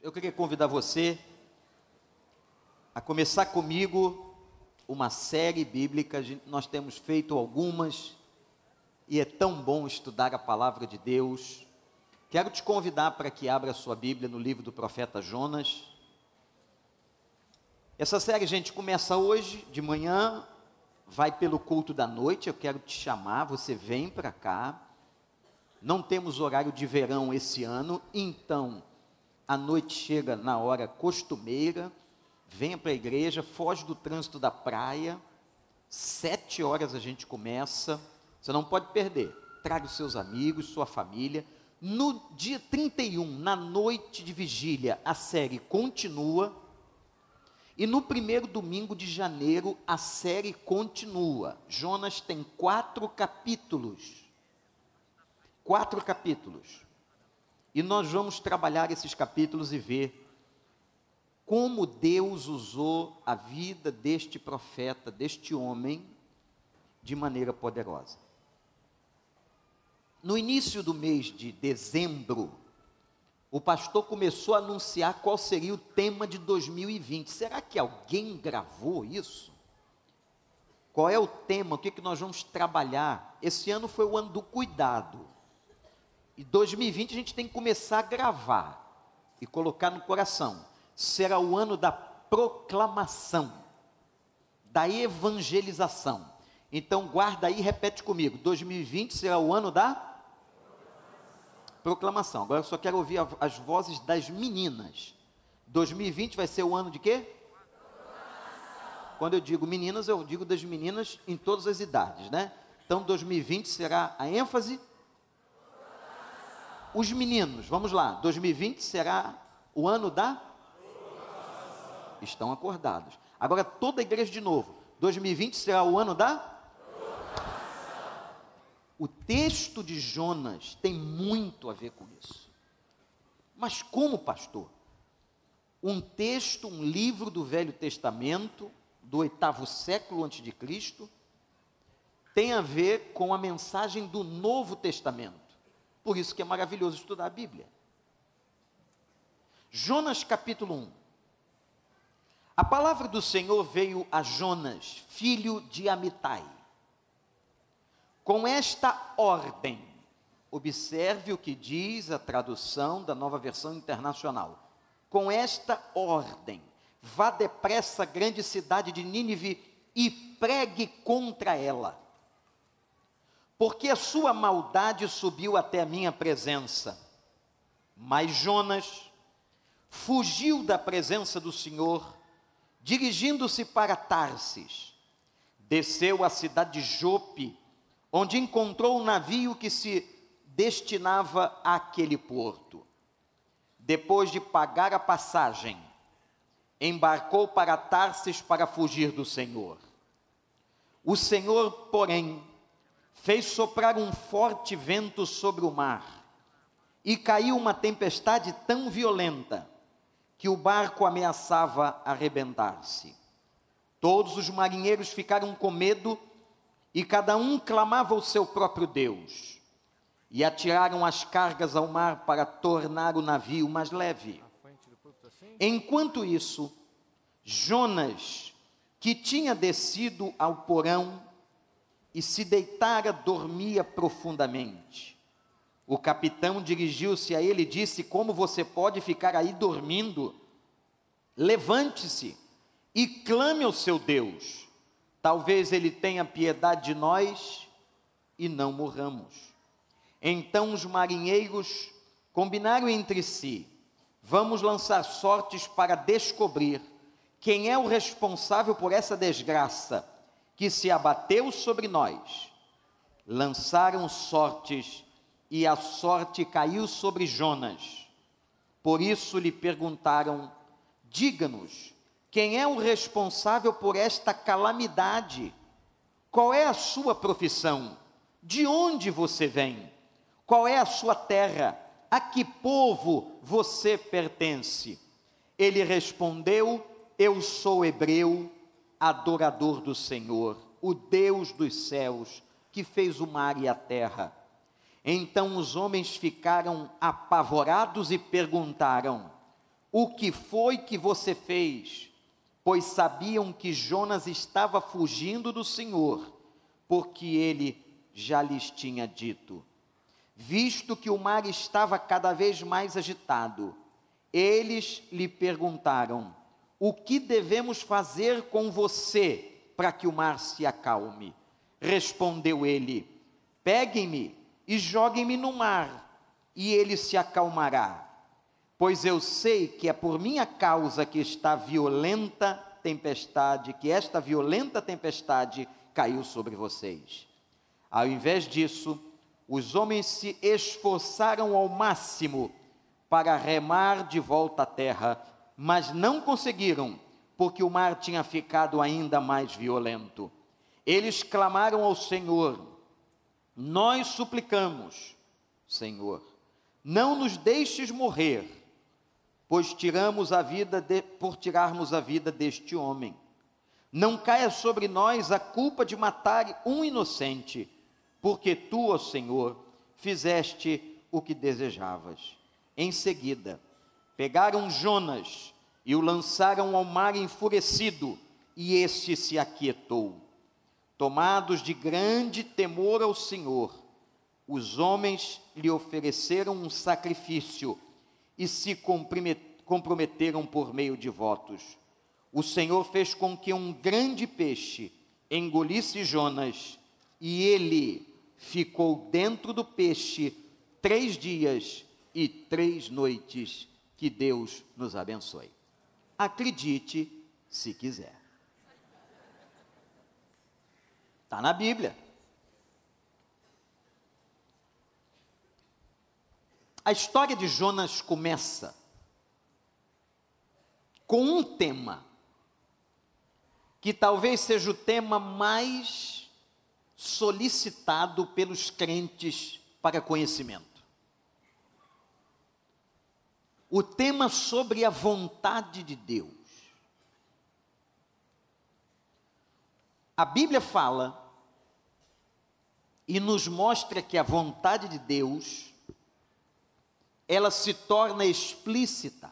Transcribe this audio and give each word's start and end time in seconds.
Eu 0.00 0.12
queria 0.12 0.30
convidar 0.30 0.68
você 0.68 1.18
a 2.94 3.00
começar 3.00 3.46
comigo 3.46 4.32
uma 4.86 5.10
série 5.10 5.64
bíblica. 5.64 6.22
Nós 6.46 6.68
temos 6.68 6.96
feito 6.96 7.36
algumas 7.36 8.14
e 9.08 9.18
é 9.18 9.24
tão 9.24 9.60
bom 9.60 9.88
estudar 9.88 10.32
a 10.32 10.38
palavra 10.38 10.86
de 10.86 10.96
Deus. 10.98 11.66
Quero 12.30 12.48
te 12.48 12.62
convidar 12.62 13.12
para 13.12 13.28
que 13.28 13.48
abra 13.48 13.74
sua 13.74 13.96
Bíblia 13.96 14.28
no 14.28 14.38
livro 14.38 14.62
do 14.62 14.70
profeta 14.70 15.20
Jonas. 15.20 15.82
Essa 17.98 18.20
série, 18.20 18.46
gente, 18.46 18.72
começa 18.72 19.16
hoje 19.16 19.66
de 19.72 19.82
manhã, 19.82 20.46
vai 21.08 21.32
pelo 21.32 21.58
culto 21.58 21.92
da 21.92 22.06
noite. 22.06 22.48
Eu 22.48 22.54
quero 22.54 22.78
te 22.78 22.96
chamar, 22.96 23.46
você 23.46 23.74
vem 23.74 24.08
para 24.08 24.30
cá. 24.30 24.80
Não 25.82 26.00
temos 26.00 26.38
horário 26.38 26.70
de 26.70 26.86
verão 26.86 27.34
esse 27.34 27.64
ano, 27.64 28.00
então 28.14 28.84
a 29.48 29.56
noite 29.56 29.94
chega 29.94 30.36
na 30.36 30.58
hora 30.58 30.86
costumeira, 30.86 31.90
venha 32.46 32.76
para 32.76 32.90
a 32.90 32.94
igreja, 32.94 33.42
foge 33.42 33.82
do 33.82 33.94
trânsito 33.94 34.38
da 34.38 34.50
praia, 34.50 35.18
sete 35.88 36.62
horas 36.62 36.94
a 36.94 36.98
gente 36.98 37.26
começa, 37.26 37.98
você 38.42 38.52
não 38.52 38.62
pode 38.62 38.92
perder, 38.92 39.34
traga 39.62 39.86
os 39.86 39.96
seus 39.96 40.16
amigos, 40.16 40.66
sua 40.66 40.84
família, 40.84 41.46
no 41.80 42.20
dia 42.36 42.60
31, 42.70 43.38
na 43.38 43.56
noite 43.56 44.22
de 44.22 44.34
vigília, 44.34 45.00
a 45.02 45.14
série 45.14 45.58
continua, 45.58 46.54
e 47.74 47.86
no 47.86 48.02
primeiro 48.02 48.46
domingo 48.46 48.94
de 48.94 49.06
janeiro, 49.06 49.78
a 49.86 49.96
série 49.96 50.52
continua, 50.52 51.56
Jonas 51.68 52.20
tem 52.20 52.44
quatro 52.58 53.08
capítulos, 53.08 54.26
quatro 55.64 56.04
capítulos, 56.04 56.87
e 57.78 57.82
nós 57.82 58.10
vamos 58.10 58.40
trabalhar 58.40 58.90
esses 58.90 59.14
capítulos 59.14 59.72
e 59.72 59.78
ver 59.78 60.28
como 61.46 61.86
Deus 61.86 62.48
usou 62.48 63.22
a 63.24 63.36
vida 63.36 63.92
deste 63.92 64.36
profeta, 64.36 65.12
deste 65.12 65.54
homem, 65.54 66.04
de 67.00 67.14
maneira 67.14 67.52
poderosa. 67.52 68.18
No 70.20 70.36
início 70.36 70.82
do 70.82 70.92
mês 70.92 71.26
de 71.26 71.52
dezembro, 71.52 72.50
o 73.48 73.60
pastor 73.60 74.06
começou 74.06 74.56
a 74.56 74.58
anunciar 74.58 75.22
qual 75.22 75.38
seria 75.38 75.72
o 75.72 75.78
tema 75.78 76.26
de 76.26 76.36
2020. 76.36 77.30
Será 77.30 77.60
que 77.60 77.78
alguém 77.78 78.36
gravou 78.38 79.04
isso? 79.04 79.52
Qual 80.92 81.08
é 81.08 81.16
o 81.16 81.28
tema? 81.28 81.76
O 81.76 81.78
que, 81.78 81.92
que 81.92 82.00
nós 82.00 82.18
vamos 82.18 82.42
trabalhar? 82.42 83.38
Esse 83.40 83.70
ano 83.70 83.86
foi 83.86 84.04
o 84.04 84.16
ano 84.18 84.30
do 84.30 84.42
cuidado. 84.42 85.37
E 86.38 86.44
2020 86.44 87.10
a 87.10 87.14
gente 87.16 87.34
tem 87.34 87.48
que 87.48 87.52
começar 87.52 87.98
a 87.98 88.02
gravar 88.02 89.34
e 89.40 89.46
colocar 89.46 89.90
no 89.90 90.00
coração. 90.00 90.64
Será 90.94 91.40
o 91.40 91.56
ano 91.56 91.76
da 91.76 91.90
proclamação, 91.90 93.52
da 94.66 94.88
evangelização. 94.88 96.24
Então 96.70 97.08
guarda 97.08 97.48
aí 97.48 97.58
e 97.58 97.60
repete 97.60 98.04
comigo. 98.04 98.38
2020 98.38 99.16
será 99.16 99.36
o 99.36 99.52
ano 99.52 99.72
da 99.72 100.20
proclamação. 101.82 102.44
Agora 102.44 102.60
eu 102.60 102.64
só 102.64 102.78
quero 102.78 102.98
ouvir 102.98 103.18
as 103.40 103.58
vozes 103.58 103.98
das 103.98 104.30
meninas. 104.30 105.16
2020 105.66 106.36
vai 106.36 106.46
ser 106.46 106.62
o 106.62 106.72
ano 106.72 106.88
de 106.88 107.00
quê? 107.00 107.34
Quando 109.18 109.34
eu 109.34 109.40
digo 109.40 109.66
meninas, 109.66 110.06
eu 110.06 110.22
digo 110.22 110.44
das 110.44 110.62
meninas 110.62 111.18
em 111.26 111.36
todas 111.36 111.66
as 111.66 111.80
idades, 111.80 112.30
né? 112.30 112.52
Então 112.86 113.02
2020 113.02 113.68
será 113.68 114.14
a 114.16 114.28
ênfase 114.28 114.80
os 116.98 117.12
meninos, 117.12 117.66
vamos 117.66 117.92
lá, 117.92 118.14
2020 118.22 118.82
será 118.82 119.40
o 119.72 119.86
ano 119.86 120.10
da? 120.10 120.42
Estão 122.20 122.50
acordados. 122.50 123.16
Agora 123.38 123.62
toda 123.62 124.00
a 124.00 124.02
igreja 124.02 124.32
de 124.32 124.40
novo. 124.40 124.74
2020 124.98 125.54
será 125.54 125.84
o 125.84 125.96
ano 125.96 126.12
da? 126.12 126.60
O 128.98 129.06
texto 129.06 129.84
de 129.84 130.00
Jonas 130.00 130.76
tem 130.82 130.92
muito 130.92 131.70
a 131.70 131.72
ver 131.72 131.90
com 131.90 132.04
isso. 132.20 132.50
Mas 133.56 133.80
como, 133.80 134.18
pastor? 134.18 134.68
Um 135.80 136.00
texto, 136.00 136.66
um 136.66 136.82
livro 136.82 137.30
do 137.30 137.44
Velho 137.44 137.72
Testamento, 137.72 138.72
do 139.04 139.18
oitavo 139.18 139.64
século 139.66 140.24
antes 140.24 140.42
de 140.42 140.50
Cristo, 140.50 141.08
tem 142.34 142.54
a 142.54 142.60
ver 142.60 143.12
com 143.12 143.32
a 143.32 143.38
mensagem 143.38 144.08
do 144.08 144.24
Novo 144.24 144.74
Testamento. 144.74 145.47
Por 146.08 146.16
isso 146.16 146.34
que 146.34 146.40
é 146.40 146.44
maravilhoso 146.46 146.96
estudar 146.96 147.26
a 147.26 147.28
Bíblia. 147.28 147.68
Jonas 149.70 150.24
capítulo 150.24 150.74
1. 150.74 150.90
A 152.56 152.64
palavra 152.64 153.06
do 153.06 153.20
Senhor 153.20 153.62
veio 153.62 154.06
a 154.10 154.22
Jonas, 154.22 155.04
filho 155.10 155.60
de 155.70 155.86
Amitai. 155.86 156.42
Com 158.24 158.46
esta 158.46 159.12
ordem, 159.18 159.84
observe 160.50 161.30
o 161.34 161.36
que 161.36 161.54
diz 161.54 162.10
a 162.10 162.18
tradução 162.18 163.02
da 163.02 163.14
nova 163.14 163.38
versão 163.38 163.74
internacional. 163.74 164.66
Com 165.10 165.30
esta 165.30 165.78
ordem, 165.94 166.62
vá 167.02 167.30
depressa 167.30 168.04
à 168.04 168.06
grande 168.06 168.42
cidade 168.42 168.92
de 168.92 169.04
Nínive 169.04 169.62
e 169.94 170.10
pregue 170.10 170.86
contra 170.86 171.54
ela 171.54 172.07
porque 173.58 173.88
a 173.88 173.96
sua 173.96 174.32
maldade 174.32 175.08
subiu 175.08 175.56
até 175.56 175.80
a 175.80 175.86
minha 175.86 176.12
presença. 176.12 176.96
Mas 177.96 178.30
Jonas 178.30 179.10
fugiu 179.90 180.62
da 180.62 180.78
presença 180.78 181.40
do 181.40 181.50
Senhor, 181.50 182.16
dirigindo-se 182.80 183.64
para 183.64 183.96
Tarsis. 183.96 184.94
Desceu 185.58 186.22
à 186.22 186.30
cidade 186.30 186.80
de 186.80 186.80
Jope, 186.80 187.58
onde 188.12 188.38
encontrou 188.38 189.00
um 189.00 189.04
navio 189.04 189.56
que 189.56 189.68
se 189.68 190.08
destinava 190.46 191.60
àquele 191.64 192.16
porto. 192.16 192.86
Depois 193.76 194.30
de 194.30 194.40
pagar 194.40 194.94
a 194.94 194.98
passagem, 195.00 195.76
embarcou 196.80 197.48
para 197.48 197.76
Tarsis 197.76 198.40
para 198.40 198.68
fugir 198.68 199.10
do 199.10 199.24
Senhor. 199.24 199.78
O 201.04 201.16
Senhor, 201.16 201.70
porém, 201.90 202.42
fez 203.22 203.44
soprar 203.46 203.96
um 203.98 204.12
forte 204.12 204.74
vento 204.76 205.26
sobre 205.26 205.64
o 205.64 205.70
mar, 205.70 206.24
e 207.04 207.16
caiu 207.16 207.56
uma 207.56 207.72
tempestade 207.72 208.54
tão 208.66 208.90
violenta 208.90 209.68
que 210.36 210.48
o 210.48 210.56
barco 210.56 211.04
ameaçava 211.04 212.00
arrebentar-se. 212.04 213.14
Todos 214.00 214.36
os 214.36 214.48
marinheiros 214.50 215.08
ficaram 215.08 215.54
com 215.54 215.70
medo 215.70 216.18
e 216.94 217.04
cada 217.04 217.36
um 217.36 217.58
clamava 217.58 218.14
o 218.14 218.22
seu 218.22 218.46
próprio 218.46 218.86
Deus. 218.86 219.58
E 220.30 220.44
atiraram 220.44 221.04
as 221.04 221.24
cargas 221.24 221.74
ao 221.74 221.88
mar 221.88 222.24
para 222.26 222.44
tornar 222.44 223.16
o 223.16 223.22
navio 223.22 223.68
mais 223.68 223.90
leve. 223.90 224.42
Enquanto 225.58 226.24
isso, 226.24 226.72
Jonas, 227.42 228.52
que 229.00 229.14
tinha 229.14 229.54
descido 229.54 230.34
ao 230.38 230.56
porão, 230.56 231.22
e 232.18 232.22
se 232.22 232.44
deitara, 232.44 233.12
dormia 233.12 233.84
profundamente. 233.84 235.16
O 235.86 235.96
capitão 235.96 236.60
dirigiu-se 236.60 237.32
a 237.32 237.40
ele 237.40 237.62
e 237.62 237.64
disse: 237.64 238.02
Como 238.02 238.34
você 238.34 238.64
pode 238.64 239.00
ficar 239.00 239.36
aí 239.36 239.52
dormindo? 239.52 240.34
Levante-se 241.36 242.36
e 242.92 243.06
clame 243.06 243.62
ao 243.62 243.72
seu 243.72 244.00
Deus. 244.00 244.66
Talvez 245.22 245.72
ele 245.72 245.92
tenha 245.92 246.24
piedade 246.24 246.86
de 246.86 246.94
nós 246.96 247.68
e 248.36 248.48
não 248.48 248.72
morramos. 248.72 249.54
Então 250.20 250.72
os 250.72 250.84
marinheiros 250.84 251.88
combinaram 252.32 252.88
entre 252.88 253.22
si: 253.22 253.64
Vamos 254.20 254.60
lançar 254.60 255.04
sortes 255.04 255.68
para 255.68 255.94
descobrir 255.94 256.82
quem 257.38 257.70
é 257.70 257.78
o 257.78 257.86
responsável 257.86 258.74
por 258.74 258.90
essa 258.90 259.16
desgraça 259.16 260.17
que 260.58 260.68
se 260.68 260.90
abateu 260.90 261.52
sobre 261.52 261.86
nós. 261.86 262.52
Lançaram 263.24 264.08
sortes 264.08 265.04
e 265.48 265.64
a 265.64 265.76
sorte 265.76 266.44
caiu 266.44 266.88
sobre 266.88 267.26
Jonas. 267.26 268.08
Por 268.82 269.00
isso 269.00 269.38
lhe 269.38 269.52
perguntaram: 269.52 270.50
Diga-nos, 271.04 271.94
quem 272.28 272.58
é 272.58 272.66
o 272.66 272.76
responsável 272.76 273.72
por 273.72 273.94
esta 273.94 274.34
calamidade? 274.34 275.54
Qual 276.28 276.52
é 276.52 276.64
a 276.64 276.74
sua 276.74 277.14
profissão? 277.14 277.96
De 278.42 278.66
onde 278.66 279.12
você 279.12 279.46
vem? 279.46 279.92
Qual 280.44 280.66
é 280.66 280.78
a 280.78 280.86
sua 280.86 281.14
terra? 281.14 281.78
A 282.10 282.18
que 282.18 282.44
povo 282.44 283.38
você 283.44 283.96
pertence? 283.96 284.98
Ele 285.56 285.84
respondeu: 285.84 286.84
Eu 287.16 287.40
sou 287.40 287.84
hebreu 287.84 288.50
adorador 289.00 289.80
do 289.80 289.94
Senhor, 289.94 290.56
o 290.80 290.94
Deus 290.94 291.52
dos 291.52 291.74
céus, 291.88 292.42
que 292.72 292.84
fez 292.84 293.20
o 293.20 293.26
mar 293.26 293.60
e 293.60 293.68
a 293.68 293.74
terra. 293.74 294.32
Então 295.04 295.56
os 295.56 295.76
homens 295.76 296.16
ficaram 296.16 296.90
apavorados 297.00 298.10
e 298.10 298.18
perguntaram: 298.18 299.30
O 299.90 300.14
que 300.14 300.30
foi 300.30 300.78
que 300.78 300.98
você 300.98 301.34
fez? 301.34 302.10
Pois 302.62 302.84
sabiam 302.84 303.52
que 303.52 303.72
Jonas 303.72 304.26
estava 304.26 304.80
fugindo 304.80 305.52
do 305.52 305.64
Senhor, 305.64 306.30
porque 306.86 307.26
ele 307.26 307.82
já 308.12 308.42
lhes 308.42 308.70
tinha 308.70 309.06
dito. 309.08 309.64
Visto 310.36 310.94
que 310.94 311.08
o 311.08 311.18
mar 311.18 311.46
estava 311.46 311.98
cada 311.98 312.32
vez 312.32 312.62
mais 312.62 312.96
agitado, 312.96 313.74
eles 314.32 315.02
lhe 315.10 315.26
perguntaram: 315.26 316.34
O 316.78 316.92
que 316.92 317.18
devemos 317.18 317.82
fazer 317.82 318.42
com 318.50 318.70
você 318.70 319.72
para 319.76 319.90
que 319.90 320.06
o 320.06 320.12
mar 320.12 320.38
se 320.38 320.64
acalme? 320.64 321.34
Respondeu 321.80 322.64
ele: 322.64 323.08
Peguem-me 323.64 324.36
e 324.66 324.78
joguem-me 324.78 325.36
no 325.36 325.52
mar, 325.52 326.20
e 326.54 326.72
ele 326.72 326.96
se 326.96 327.16
acalmará. 327.16 328.08
Pois 328.76 329.04
eu 329.04 329.20
sei 329.20 329.66
que 329.66 329.88
é 329.88 329.92
por 329.92 330.20
minha 330.20 330.46
causa 330.46 331.04
que 331.04 331.18
está 331.18 331.56
violenta 331.56 332.54
tempestade, 332.82 333.72
que 333.72 333.90
esta 333.90 334.20
violenta 334.20 334.80
tempestade 334.80 335.68
caiu 335.92 336.22
sobre 336.22 336.54
vocês. 336.54 337.26
Ao 337.90 338.06
invés 338.06 338.44
disso, 338.44 339.00
os 339.48 339.74
homens 339.74 340.06
se 340.06 340.36
esforçaram 340.40 341.56
ao 341.56 341.68
máximo 341.68 342.52
para 343.08 343.36
remar 343.36 344.06
de 344.06 344.20
volta 344.20 344.62
à 344.62 344.66
terra, 344.66 345.20
mas 345.60 345.92
não 345.92 346.20
conseguiram, 346.20 347.00
porque 347.36 347.64
o 347.64 347.68
mar 347.68 347.96
tinha 347.96 348.22
ficado 348.22 348.80
ainda 348.80 349.20
mais 349.20 349.56
violento. 349.56 350.30
Eles 350.86 351.24
clamaram 351.24 351.82
ao 351.82 351.96
Senhor: 351.96 352.64
Nós 353.56 354.06
suplicamos, 354.06 355.16
Senhor, 355.66 356.22
não 356.84 357.16
nos 357.16 357.36
deixes 357.36 357.90
morrer, 357.90 358.48
pois 359.48 359.74
tiramos 359.74 360.32
a 360.32 360.42
vida 360.42 360.80
de, 360.80 361.02
por 361.02 361.34
tirarmos 361.34 361.92
a 361.92 361.98
vida 361.98 362.30
deste 362.30 362.76
homem. 362.76 363.12
Não 363.90 364.16
caia 364.16 364.50
sobre 364.50 364.86
nós 364.86 365.32
a 365.32 365.40
culpa 365.40 365.84
de 365.84 365.96
matar 365.96 366.62
um 366.64 366.84
inocente, 366.84 367.68
porque 368.20 368.54
tu, 368.54 368.90
ó 368.90 368.98
Senhor, 368.98 369.56
fizeste 369.96 371.00
o 371.10 371.20
que 371.20 371.34
desejavas. 371.34 372.36
Em 372.76 372.92
seguida, 372.92 373.60
pegaram 374.18 374.68
Jonas 374.68 375.54
e 375.86 375.94
o 375.94 376.00
lançaram 376.00 376.74
ao 376.74 376.82
mar 376.82 377.14
enfurecido, 377.14 378.18
e 378.56 378.74
este 378.74 379.14
se 379.14 379.38
aquietou. 379.38 380.20
Tomados 380.98 381.62
de 381.62 381.72
grande 381.72 382.42
temor 382.42 383.00
ao 383.00 383.14
Senhor, 383.14 383.72
os 384.48 384.76
homens 384.76 385.40
lhe 385.54 385.70
ofereceram 385.70 386.52
um 386.52 386.68
sacrifício 386.68 387.78
e 388.36 388.48
se 388.48 388.74
comprometeram 389.64 390.44
por 390.44 390.74
meio 390.74 390.96
de 390.96 391.08
votos. 391.08 391.78
O 392.32 392.42
Senhor 392.42 392.82
fez 392.90 393.14
com 393.14 393.36
que 393.36 393.52
um 393.52 393.72
grande 393.72 394.26
peixe 394.26 394.90
engolisse 395.30 396.04
Jonas, 396.04 396.76
e 397.20 397.44
ele 397.44 398.12
ficou 398.36 399.08
dentro 399.12 399.52
do 399.52 399.64
peixe 399.64 400.36
três 400.82 401.16
dias 401.16 401.84
e 402.12 402.28
três 402.28 402.90
noites. 402.90 403.68
Que 403.98 404.08
Deus 404.08 404.64
nos 404.76 404.96
abençoe. 404.96 405.50
Acredite 406.16 407.12
se 407.50 407.74
quiser. 407.74 408.16
Está 411.24 411.42
na 411.42 411.52
Bíblia. 411.52 411.94
A 416.84 416.92
história 416.92 417.36
de 417.36 417.46
Jonas 417.46 418.00
começa 418.00 418.74
com 421.06 421.22
um 421.22 421.42
tema, 421.42 422.06
que 423.80 423.92
talvez 423.92 424.40
seja 424.40 424.70
o 424.70 424.74
tema 424.74 425.18
mais 425.18 426.30
solicitado 426.96 428.26
pelos 428.28 428.70
crentes 428.70 429.60
para 429.82 430.00
conhecimento. 430.00 430.67
O 433.70 433.82
tema 433.82 434.28
sobre 434.28 434.84
a 434.84 434.90
vontade 434.90 435.82
de 435.82 435.94
Deus. 435.94 436.32
A 440.16 440.24
Bíblia 440.24 440.60
fala 440.60 441.24
e 443.06 443.20
nos 443.20 443.46
mostra 443.46 444.02
que 444.02 444.18
a 444.18 444.22
vontade 444.22 444.88
de 444.88 444.98
Deus 444.98 445.72
ela 447.28 447.50
se 447.50 447.74
torna 447.74 448.24
explícita. 448.24 449.30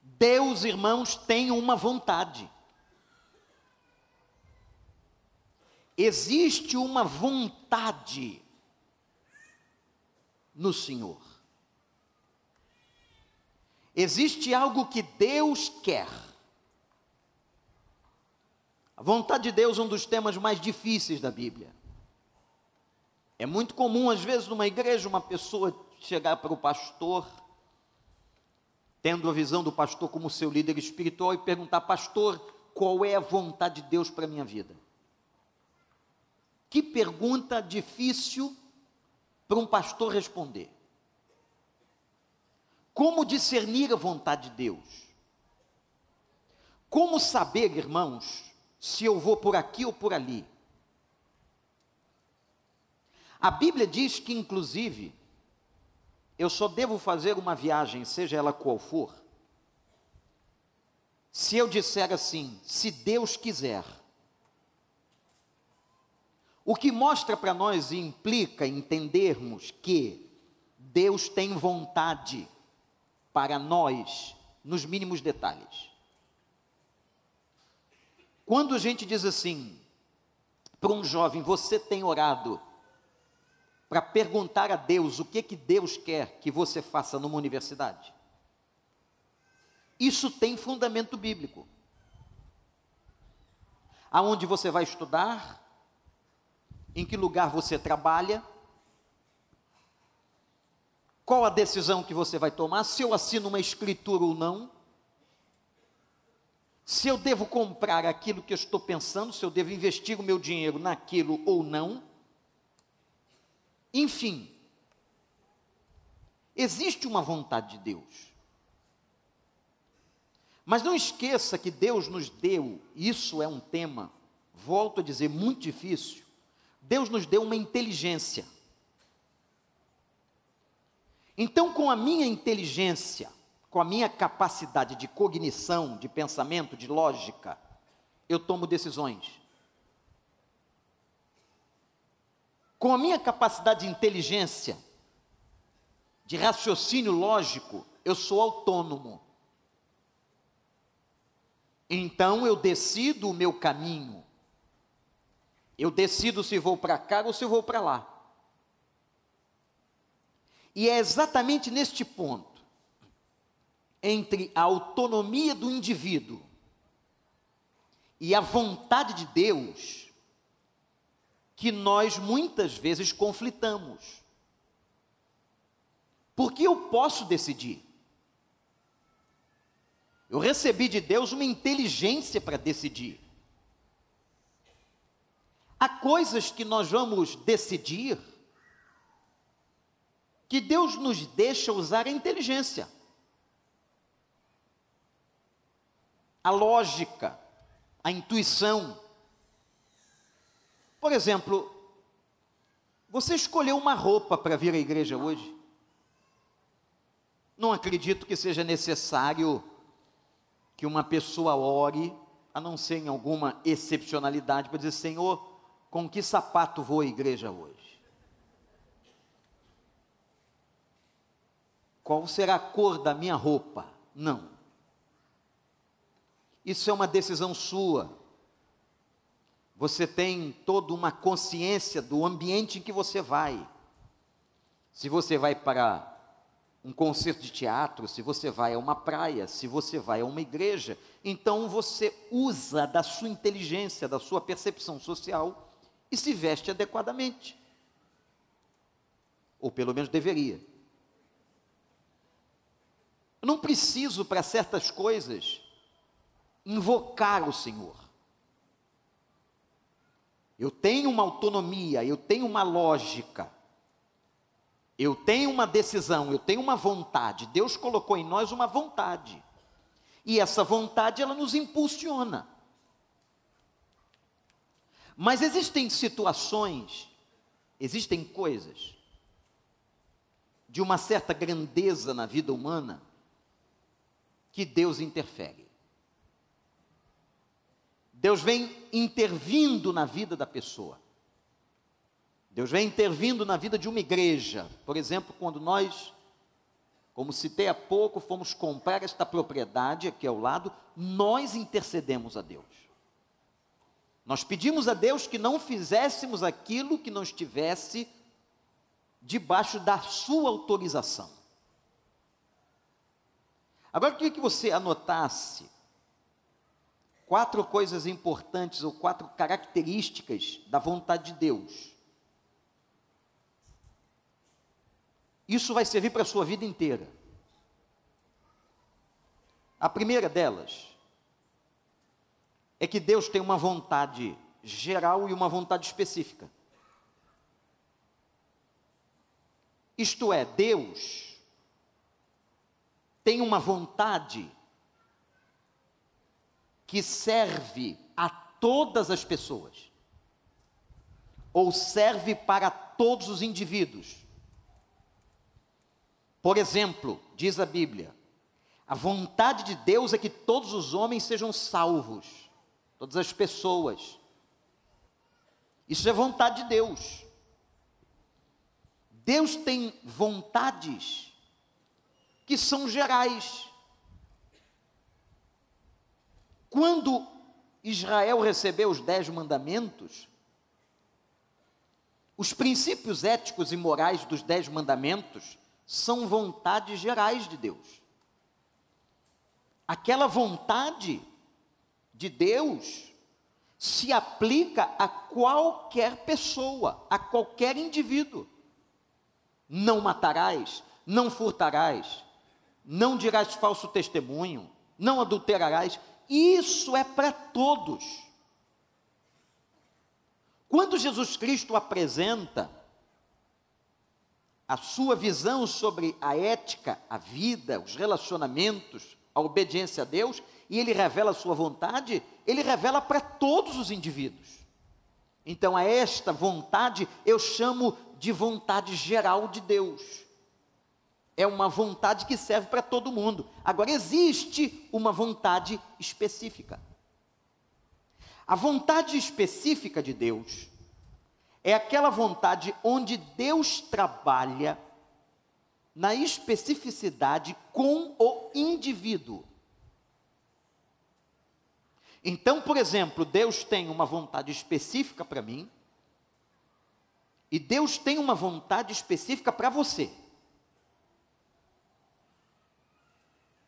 Deus, 0.00 0.64
irmãos, 0.64 1.16
tem 1.16 1.50
uma 1.50 1.74
vontade. 1.76 2.50
Existe 5.96 6.76
uma 6.76 7.02
vontade 7.02 8.40
no 10.54 10.72
Senhor. 10.72 11.35
Existe 13.96 14.52
algo 14.52 14.84
que 14.86 15.00
Deus 15.00 15.70
quer. 15.82 16.06
A 18.94 19.02
vontade 19.02 19.44
de 19.44 19.52
Deus 19.52 19.78
é 19.78 19.82
um 19.82 19.88
dos 19.88 20.04
temas 20.04 20.36
mais 20.36 20.60
difíceis 20.60 21.18
da 21.18 21.30
Bíblia. 21.30 21.74
É 23.38 23.46
muito 23.46 23.74
comum, 23.74 24.10
às 24.10 24.22
vezes, 24.22 24.48
numa 24.48 24.66
igreja, 24.66 25.08
uma 25.08 25.20
pessoa 25.20 25.74
chegar 25.98 26.36
para 26.36 26.52
o 26.52 26.56
pastor, 26.58 27.26
tendo 29.00 29.30
a 29.30 29.32
visão 29.32 29.64
do 29.64 29.72
pastor 29.72 30.10
como 30.10 30.28
seu 30.28 30.50
líder 30.50 30.76
espiritual, 30.76 31.32
e 31.32 31.38
perguntar: 31.38 31.80
Pastor, 31.80 32.38
qual 32.74 33.02
é 33.02 33.14
a 33.14 33.20
vontade 33.20 33.80
de 33.80 33.88
Deus 33.88 34.10
para 34.10 34.26
a 34.26 34.28
minha 34.28 34.44
vida? 34.44 34.76
Que 36.68 36.82
pergunta 36.82 37.62
difícil 37.62 38.54
para 39.48 39.58
um 39.58 39.66
pastor 39.66 40.12
responder. 40.12 40.75
Como 42.96 43.26
discernir 43.26 43.92
a 43.92 43.96
vontade 43.96 44.48
de 44.48 44.56
Deus? 44.56 45.06
Como 46.88 47.20
saber, 47.20 47.76
irmãos, 47.76 48.50
se 48.80 49.04
eu 49.04 49.20
vou 49.20 49.36
por 49.36 49.54
aqui 49.54 49.84
ou 49.84 49.92
por 49.92 50.14
ali? 50.14 50.46
A 53.38 53.50
Bíblia 53.50 53.86
diz 53.86 54.18
que, 54.18 54.32
inclusive, 54.32 55.14
eu 56.38 56.48
só 56.48 56.68
devo 56.68 56.98
fazer 56.98 57.36
uma 57.36 57.54
viagem, 57.54 58.02
seja 58.02 58.38
ela 58.38 58.50
qual 58.50 58.78
for, 58.78 59.14
se 61.30 61.54
eu 61.54 61.68
disser 61.68 62.10
assim, 62.14 62.58
se 62.62 62.90
Deus 62.90 63.36
quiser. 63.36 63.84
O 66.64 66.74
que 66.74 66.90
mostra 66.90 67.36
para 67.36 67.52
nós 67.52 67.90
e 67.90 67.98
implica 67.98 68.66
entendermos 68.66 69.70
que 69.82 70.30
Deus 70.78 71.28
tem 71.28 71.52
vontade 71.52 72.48
para 73.36 73.58
nós 73.58 74.34
nos 74.64 74.86
mínimos 74.86 75.20
detalhes. 75.20 75.90
Quando 78.46 78.74
a 78.74 78.78
gente 78.78 79.04
diz 79.04 79.26
assim, 79.26 79.78
para 80.80 80.90
um 80.90 81.04
jovem, 81.04 81.42
você 81.42 81.78
tem 81.78 82.02
orado 82.02 82.58
para 83.90 84.00
perguntar 84.00 84.72
a 84.72 84.76
Deus 84.76 85.18
o 85.18 85.24
que 85.26 85.42
que 85.42 85.54
Deus 85.54 85.98
quer 85.98 86.38
que 86.40 86.50
você 86.50 86.80
faça 86.80 87.18
numa 87.18 87.36
universidade? 87.36 88.10
Isso 90.00 90.30
tem 90.30 90.56
fundamento 90.56 91.14
bíblico. 91.18 91.68
Aonde 94.10 94.46
você 94.46 94.70
vai 94.70 94.84
estudar? 94.84 95.62
Em 96.94 97.04
que 97.04 97.18
lugar 97.18 97.50
você 97.50 97.78
trabalha? 97.78 98.42
Qual 101.26 101.44
a 101.44 101.50
decisão 101.50 102.04
que 102.04 102.14
você 102.14 102.38
vai 102.38 102.52
tomar? 102.52 102.84
Se 102.84 103.02
eu 103.02 103.12
assino 103.12 103.48
uma 103.48 103.58
escritura 103.58 104.22
ou 104.22 104.32
não? 104.32 104.70
Se 106.84 107.08
eu 107.08 107.18
devo 107.18 107.44
comprar 107.44 108.06
aquilo 108.06 108.40
que 108.40 108.52
eu 108.52 108.54
estou 108.54 108.78
pensando, 108.78 109.32
se 109.32 109.44
eu 109.44 109.50
devo 109.50 109.72
investir 109.72 110.20
o 110.20 110.22
meu 110.22 110.38
dinheiro 110.38 110.78
naquilo 110.78 111.42
ou 111.44 111.64
não? 111.64 112.00
Enfim, 113.92 114.48
existe 116.54 117.08
uma 117.08 117.22
vontade 117.22 117.76
de 117.76 117.78
Deus. 117.78 118.32
Mas 120.64 120.84
não 120.84 120.94
esqueça 120.94 121.58
que 121.58 121.72
Deus 121.72 122.06
nos 122.06 122.28
deu, 122.28 122.80
isso 122.94 123.42
é 123.42 123.48
um 123.48 123.58
tema, 123.58 124.12
volto 124.54 125.00
a 125.00 125.02
dizer, 125.02 125.28
muito 125.28 125.60
difícil. 125.60 126.22
Deus 126.80 127.08
nos 127.08 127.26
deu 127.26 127.42
uma 127.42 127.56
inteligência. 127.56 128.46
Então, 131.36 131.72
com 131.72 131.90
a 131.90 131.96
minha 131.96 132.26
inteligência, 132.26 133.30
com 133.70 133.80
a 133.80 133.84
minha 133.84 134.08
capacidade 134.08 134.96
de 134.96 135.06
cognição, 135.06 135.98
de 135.98 136.08
pensamento, 136.08 136.76
de 136.76 136.86
lógica, 136.86 137.58
eu 138.28 138.38
tomo 138.38 138.66
decisões. 138.66 139.38
Com 142.78 142.92
a 142.94 142.98
minha 142.98 143.18
capacidade 143.18 143.80
de 143.80 143.86
inteligência, 143.86 144.78
de 146.24 146.36
raciocínio 146.36 147.12
lógico, 147.12 147.86
eu 148.04 148.14
sou 148.14 148.40
autônomo. 148.40 149.20
Então 151.88 152.46
eu 152.46 152.56
decido 152.56 153.28
o 153.30 153.34
meu 153.34 153.52
caminho. 153.52 154.24
Eu 155.78 155.90
decido 155.90 156.42
se 156.42 156.58
vou 156.58 156.76
para 156.76 156.98
cá 156.98 157.22
ou 157.22 157.32
se 157.32 157.44
vou 157.44 157.62
para 157.62 157.80
lá. 157.80 158.15
E 160.76 160.90
é 160.90 160.98
exatamente 160.98 161.70
neste 161.70 162.04
ponto, 162.04 162.62
entre 164.02 164.52
a 164.54 164.60
autonomia 164.60 165.54
do 165.54 165.70
indivíduo 165.70 166.38
e 168.20 168.34
a 168.34 168.40
vontade 168.40 169.14
de 169.14 169.24
Deus, 169.32 170.08
que 171.56 171.72
nós 171.72 172.18
muitas 172.18 172.76
vezes 172.76 173.10
conflitamos. 173.10 174.22
Porque 176.34 176.64
eu 176.66 176.90
posso 176.90 177.24
decidir. 177.24 177.82
Eu 180.28 180.38
recebi 180.38 180.90
de 180.90 181.00
Deus 181.00 181.32
uma 181.32 181.44
inteligência 181.44 182.38
para 182.38 182.58
decidir. 182.58 183.18
Há 185.80 185.88
coisas 185.88 186.50
que 186.50 186.66
nós 186.66 186.90
vamos 186.90 187.34
decidir 187.34 188.18
que 190.48 190.60
Deus 190.60 190.96
nos 190.96 191.26
deixa 191.26 191.72
usar 191.72 192.06
a 192.06 192.10
inteligência, 192.10 192.88
a 196.42 196.50
lógica, 196.50 197.38
a 198.02 198.10
intuição. 198.10 199.00
Por 201.00 201.12
exemplo, 201.12 201.74
você 203.08 203.34
escolheu 203.34 203.76
uma 203.76 203.94
roupa 203.94 204.38
para 204.38 204.56
vir 204.56 204.74
à 204.74 204.78
igreja 204.78 205.16
hoje. 205.16 205.54
Não 207.56 207.72
acredito 207.72 208.26
que 208.26 208.36
seja 208.36 208.62
necessário 208.62 209.64
que 210.76 210.86
uma 210.86 211.02
pessoa 211.02 211.56
ore, 211.56 212.14
a 212.52 212.60
não 212.60 212.76
ser 212.76 212.98
em 212.98 213.08
alguma 213.08 213.60
excepcionalidade, 213.64 214.68
para 214.68 214.78
dizer: 214.78 214.92
Senhor, 214.92 215.44
com 215.90 216.08
que 216.08 216.22
sapato 216.22 216.82
vou 216.82 217.00
à 217.00 217.06
igreja 217.06 217.50
hoje? 217.50 217.75
Qual 222.06 222.24
será 222.28 222.54
a 222.54 222.60
cor 222.60 223.02
da 223.02 223.12
minha 223.12 223.34
roupa? 223.34 223.84
Não. 224.14 224.48
Isso 226.64 226.88
é 226.88 226.92
uma 226.92 227.04
decisão 227.04 227.52
sua. 227.52 228.16
Você 229.74 230.06
tem 230.06 230.52
toda 230.64 230.94
uma 230.94 231.10
consciência 231.10 232.00
do 232.00 232.24
ambiente 232.24 232.78
em 232.78 232.80
que 232.80 232.92
você 232.92 233.20
vai. 233.20 233.68
Se 234.92 235.08
você 235.08 235.36
vai 235.36 235.56
para 235.56 236.16
um 236.84 236.92
concerto 236.92 237.42
de 237.42 237.50
teatro, 237.50 238.06
se 238.06 238.22
você 238.22 238.52
vai 238.52 238.74
a 238.74 238.78
uma 238.78 238.94
praia, 238.94 239.48
se 239.48 239.66
você 239.66 239.98
vai 239.98 240.20
a 240.20 240.26
uma 240.26 240.40
igreja, 240.40 240.96
então 241.24 241.68
você 241.68 242.16
usa 242.30 242.86
da 242.86 243.02
sua 243.02 243.28
inteligência, 243.28 244.06
da 244.06 244.20
sua 244.20 244.40
percepção 244.40 245.00
social 245.00 245.72
e 246.08 246.16
se 246.16 246.32
veste 246.32 246.70
adequadamente. 246.70 247.58
Ou 249.58 249.72
pelo 249.72 249.92
menos 249.92 250.08
deveria. 250.08 250.75
Eu 253.46 253.54
não 253.54 253.58
preciso 253.58 254.24
para 254.24 254.42
certas 254.42 254.90
coisas 254.90 255.60
invocar 256.64 257.48
o 257.48 257.52
Senhor. 257.52 257.94
Eu 260.58 260.68
tenho 260.68 261.08
uma 261.08 261.22
autonomia, 261.22 262.04
eu 262.04 262.16
tenho 262.16 262.44
uma 262.44 262.64
lógica, 262.64 263.48
eu 264.98 265.14
tenho 265.14 265.48
uma 265.48 265.64
decisão, 265.64 266.32
eu 266.32 266.40
tenho 266.40 266.60
uma 266.60 266.74
vontade. 266.74 267.46
Deus 267.46 267.76
colocou 267.76 268.16
em 268.16 268.24
nós 268.24 268.50
uma 268.50 268.66
vontade. 268.66 269.40
E 270.24 270.40
essa 270.40 270.64
vontade 270.64 271.22
ela 271.22 271.32
nos 271.32 271.54
impulsiona. 271.54 272.48
Mas 275.16 275.40
existem 275.40 275.88
situações, 275.88 277.08
existem 277.78 278.24
coisas 278.24 278.92
de 280.68 280.82
uma 280.82 280.98
certa 280.98 281.32
grandeza 281.32 282.12
na 282.12 282.26
vida 282.26 282.52
humana 282.52 283.06
que 284.56 284.64
Deus 284.64 285.00
interfere. 285.00 285.68
Deus 288.10 288.40
vem 288.40 288.74
intervindo 288.90 289.92
na 289.92 290.06
vida 290.06 290.34
da 290.34 290.46
pessoa. 290.46 290.98
Deus 292.52 292.70
vem 292.70 292.86
intervindo 292.86 293.44
na 293.44 293.58
vida 293.58 293.78
de 293.78 293.86
uma 293.86 294.00
igreja. 294.00 294.66
Por 294.86 294.96
exemplo, 294.96 295.36
quando 295.38 295.60
nós, 295.60 296.10
como 297.12 297.34
citei 297.34 297.68
há 297.68 297.74
pouco, 297.74 298.18
fomos 298.18 298.54
comprar 298.54 299.02
esta 299.02 299.26
propriedade 299.26 300.08
aqui 300.08 300.26
ao 300.26 300.40
lado, 300.40 300.72
nós 300.96 301.54
intercedemos 301.54 302.34
a 302.34 302.40
Deus. 302.40 302.64
Nós 304.24 304.42
pedimos 304.42 304.88
a 304.88 304.94
Deus 304.94 305.26
que 305.26 305.36
não 305.36 305.60
fizéssemos 305.60 306.42
aquilo 306.42 306.98
que 306.98 307.10
não 307.10 307.22
estivesse 307.22 308.08
debaixo 309.20 309.78
da 309.80 310.00
sua 310.00 310.48
autorização. 310.48 311.35
Agora 313.96 314.12
eu 314.12 314.18
queria 314.18 314.30
que 314.30 314.40
você 314.42 314.70
anotasse 314.70 315.70
quatro 317.24 317.64
coisas 317.64 318.04
importantes 318.04 318.82
ou 318.82 318.92
quatro 318.92 319.26
características 319.26 320.60
da 320.66 320.78
vontade 320.78 321.32
de 321.32 321.38
Deus. 321.38 321.94
Isso 325.48 325.72
vai 325.72 325.86
servir 325.86 326.10
para 326.10 326.20
a 326.20 326.26
sua 326.26 326.44
vida 326.44 326.62
inteira. 326.62 327.08
A 329.80 329.88
primeira 329.88 330.28
delas 330.28 330.94
é 332.78 332.86
que 332.86 333.00
Deus 333.00 333.30
tem 333.30 333.40
uma 333.40 333.56
vontade 333.56 334.36
geral 334.62 335.26
e 335.26 335.32
uma 335.32 335.48
vontade 335.48 335.86
específica. 335.86 336.50
Isto 339.96 340.34
é, 340.34 340.44
Deus 340.44 341.35
tem 343.26 343.40
uma 343.40 343.58
vontade 343.58 344.48
que 346.86 347.02
serve 347.02 347.98
a 348.16 348.30
todas 348.30 349.10
as 349.10 349.24
pessoas, 349.24 349.90
ou 351.52 351.72
serve 351.72 352.36
para 352.36 352.70
todos 352.70 353.28
os 353.28 353.42
indivíduos. 353.42 354.24
Por 356.40 356.56
exemplo, 356.56 357.20
diz 357.34 357.58
a 357.58 357.66
Bíblia, 357.66 358.14
a 358.86 358.94
vontade 358.94 359.64
de 359.64 359.74
Deus 359.74 360.12
é 360.12 360.18
que 360.18 360.30
todos 360.30 360.72
os 360.72 360.94
homens 360.94 361.24
sejam 361.24 361.52
salvos, 361.52 362.48
todas 362.96 363.16
as 363.16 363.32
pessoas. 363.32 364.20
Isso 365.88 366.08
é 366.08 366.12
vontade 366.12 366.62
de 366.62 366.68
Deus. 366.68 367.24
Deus 369.10 369.56
tem 369.56 369.92
vontades 370.04 371.25
que 372.46 372.56
são 372.56 372.88
gerais. 372.88 373.68
Quando 376.70 377.26
Israel 377.82 378.40
recebeu 378.40 378.88
os 378.88 379.00
dez 379.00 379.28
mandamentos, 379.28 380.28
os 382.36 382.52
princípios 382.52 383.24
éticos 383.24 383.72
e 383.72 383.76
morais 383.76 384.24
dos 384.24 384.42
dez 384.42 384.68
mandamentos 384.68 385.58
são 385.84 386.28
vontades 386.28 387.00
gerais 387.00 387.48
de 387.48 387.56
Deus. 387.56 388.00
Aquela 389.88 390.26
vontade 390.26 391.22
de 392.12 392.28
Deus 392.28 393.12
se 393.78 394.12
aplica 394.12 394.84
a 394.98 395.08
qualquer 395.08 396.24
pessoa, 396.24 397.06
a 397.10 397.18
qualquer 397.18 397.76
indivíduo. 397.76 398.46
Não 399.68 400.00
matarás, 400.00 400.82
não 401.04 401.30
furtarás, 401.30 402.24
não 402.86 403.18
dirás 403.18 403.54
falso 403.54 403.88
testemunho, 403.88 404.70
não 404.96 405.20
adulterarás. 405.20 405.98
Isso 406.28 406.96
é 406.96 407.02
para 407.02 407.32
todos. 407.32 408.04
Quando 410.68 410.96
Jesus 410.96 411.36
Cristo 411.36 411.74
apresenta 411.74 412.70
a 414.68 414.76
sua 414.76 415.16
visão 415.16 415.66
sobre 415.66 416.16
a 416.20 416.36
ética, 416.36 417.00
a 417.10 417.18
vida, 417.18 417.80
os 417.80 417.96
relacionamentos, 417.96 419.16
a 419.34 419.40
obediência 419.40 420.02
a 420.02 420.06
Deus, 420.06 420.42
e 420.70 420.78
ele 420.78 420.92
revela 420.92 421.32
a 421.32 421.34
sua 421.34 421.54
vontade, 421.54 422.22
ele 422.46 422.62
revela 422.62 423.00
para 423.00 423.20
todos 423.20 423.76
os 423.76 423.90
indivíduos. 423.90 424.64
Então, 425.44 425.76
a 425.76 425.84
esta 425.84 426.32
vontade 426.32 427.08
eu 427.24 427.38
chamo 427.38 427.96
de 428.18 428.32
vontade 428.32 428.96
geral 428.96 429.46
de 429.48 429.60
Deus 429.60 430.25
é 431.36 431.46
uma 431.46 431.68
vontade 431.68 432.24
que 432.24 432.36
serve 432.36 432.68
para 432.68 432.80
todo 432.80 433.12
mundo. 433.12 433.46
Agora, 433.64 433.90
existe 433.90 434.88
uma 434.90 435.12
vontade 435.12 435.80
específica. 435.98 436.80
A 438.46 438.54
vontade 438.54 439.18
específica 439.18 440.02
de 440.02 440.14
Deus 440.14 440.68
é 441.62 441.74
aquela 441.74 442.10
vontade 442.10 442.74
onde 442.82 443.16
Deus 443.16 443.80
trabalha 443.80 444.78
na 445.94 446.14
especificidade 446.14 447.56
com 447.72 448.14
o 448.18 448.50
indivíduo. 448.54 449.44
Então, 452.24 452.60
por 452.60 452.76
exemplo, 452.76 453.24
Deus 453.24 453.62
tem 453.62 453.88
uma 453.88 454.04
vontade 454.04 454.52
específica 454.52 455.24
para 455.24 455.42
mim, 455.42 455.70
e 457.50 457.58
Deus 457.58 457.98
tem 457.98 458.18
uma 458.18 458.34
vontade 458.34 458.92
específica 458.92 459.52
para 459.52 459.70
você. 459.70 460.10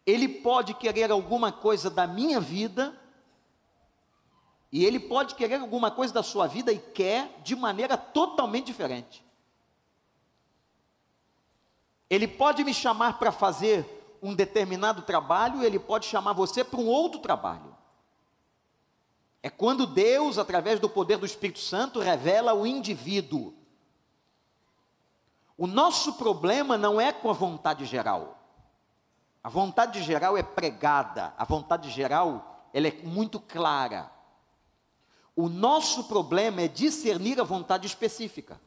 Ele 0.08 0.26
pode 0.26 0.72
querer 0.72 1.10
alguma 1.10 1.52
coisa 1.52 1.90
da 1.90 2.06
minha 2.06 2.40
vida, 2.40 2.98
e 4.72 4.82
ele 4.82 4.98
pode 4.98 5.34
querer 5.34 5.56
alguma 5.56 5.90
coisa 5.90 6.14
da 6.14 6.22
sua 6.22 6.46
vida 6.46 6.72
e 6.72 6.78
quer 6.78 7.38
de 7.44 7.54
maneira 7.54 7.94
totalmente 7.94 8.64
diferente. 8.64 9.22
Ele 12.08 12.26
pode 12.26 12.64
me 12.64 12.72
chamar 12.72 13.18
para 13.18 13.30
fazer 13.30 14.18
um 14.22 14.34
determinado 14.34 15.02
trabalho, 15.02 15.62
ele 15.62 15.78
pode 15.78 16.06
chamar 16.06 16.32
você 16.32 16.64
para 16.64 16.80
um 16.80 16.86
outro 16.86 17.20
trabalho. 17.20 17.76
É 19.42 19.50
quando 19.50 19.86
Deus, 19.86 20.38
através 20.38 20.80
do 20.80 20.88
poder 20.88 21.18
do 21.18 21.26
Espírito 21.26 21.58
Santo, 21.58 22.00
revela 22.00 22.54
o 22.54 22.66
indivíduo. 22.66 23.52
O 25.54 25.66
nosso 25.66 26.14
problema 26.14 26.78
não 26.78 26.98
é 26.98 27.12
com 27.12 27.28
a 27.28 27.34
vontade 27.34 27.84
geral. 27.84 28.37
A 29.42 29.48
vontade 29.48 30.02
geral 30.02 30.36
é 30.36 30.42
pregada, 30.42 31.32
a 31.36 31.44
vontade 31.44 31.90
geral 31.90 32.68
ela 32.72 32.88
é 32.88 32.92
muito 33.02 33.40
clara. 33.40 34.10
O 35.34 35.48
nosso 35.48 36.04
problema 36.04 36.62
é 36.62 36.68
discernir 36.68 37.40
a 37.40 37.44
vontade 37.44 37.86
específica. 37.86 38.60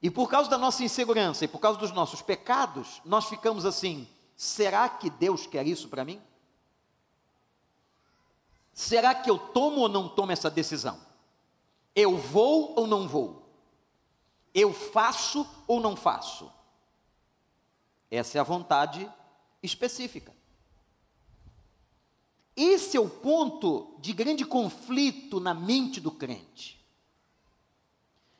E 0.00 0.10
por 0.10 0.28
causa 0.28 0.50
da 0.50 0.58
nossa 0.58 0.84
insegurança 0.84 1.44
e 1.44 1.48
por 1.48 1.58
causa 1.58 1.78
dos 1.78 1.90
nossos 1.90 2.22
pecados, 2.22 3.00
nós 3.04 3.24
ficamos 3.24 3.64
assim: 3.64 4.06
será 4.36 4.88
que 4.88 5.10
Deus 5.10 5.46
quer 5.46 5.66
isso 5.66 5.88
para 5.88 6.04
mim? 6.04 6.20
Será 8.72 9.14
que 9.14 9.30
eu 9.30 9.38
tomo 9.38 9.80
ou 9.80 9.88
não 9.88 10.08
tomo 10.08 10.32
essa 10.32 10.50
decisão? 10.50 11.00
Eu 11.94 12.18
vou 12.18 12.74
ou 12.78 12.86
não 12.86 13.08
vou? 13.08 13.48
Eu 14.52 14.72
faço 14.72 15.48
ou 15.66 15.80
não 15.80 15.96
faço? 15.96 16.52
Essa 18.14 18.38
é 18.38 18.40
a 18.40 18.44
vontade 18.44 19.10
específica. 19.62 20.32
Esse 22.56 22.96
é 22.96 23.00
o 23.00 23.08
ponto 23.08 23.96
de 23.98 24.12
grande 24.12 24.44
conflito 24.44 25.40
na 25.40 25.52
mente 25.52 26.00
do 26.00 26.12
crente. 26.12 26.80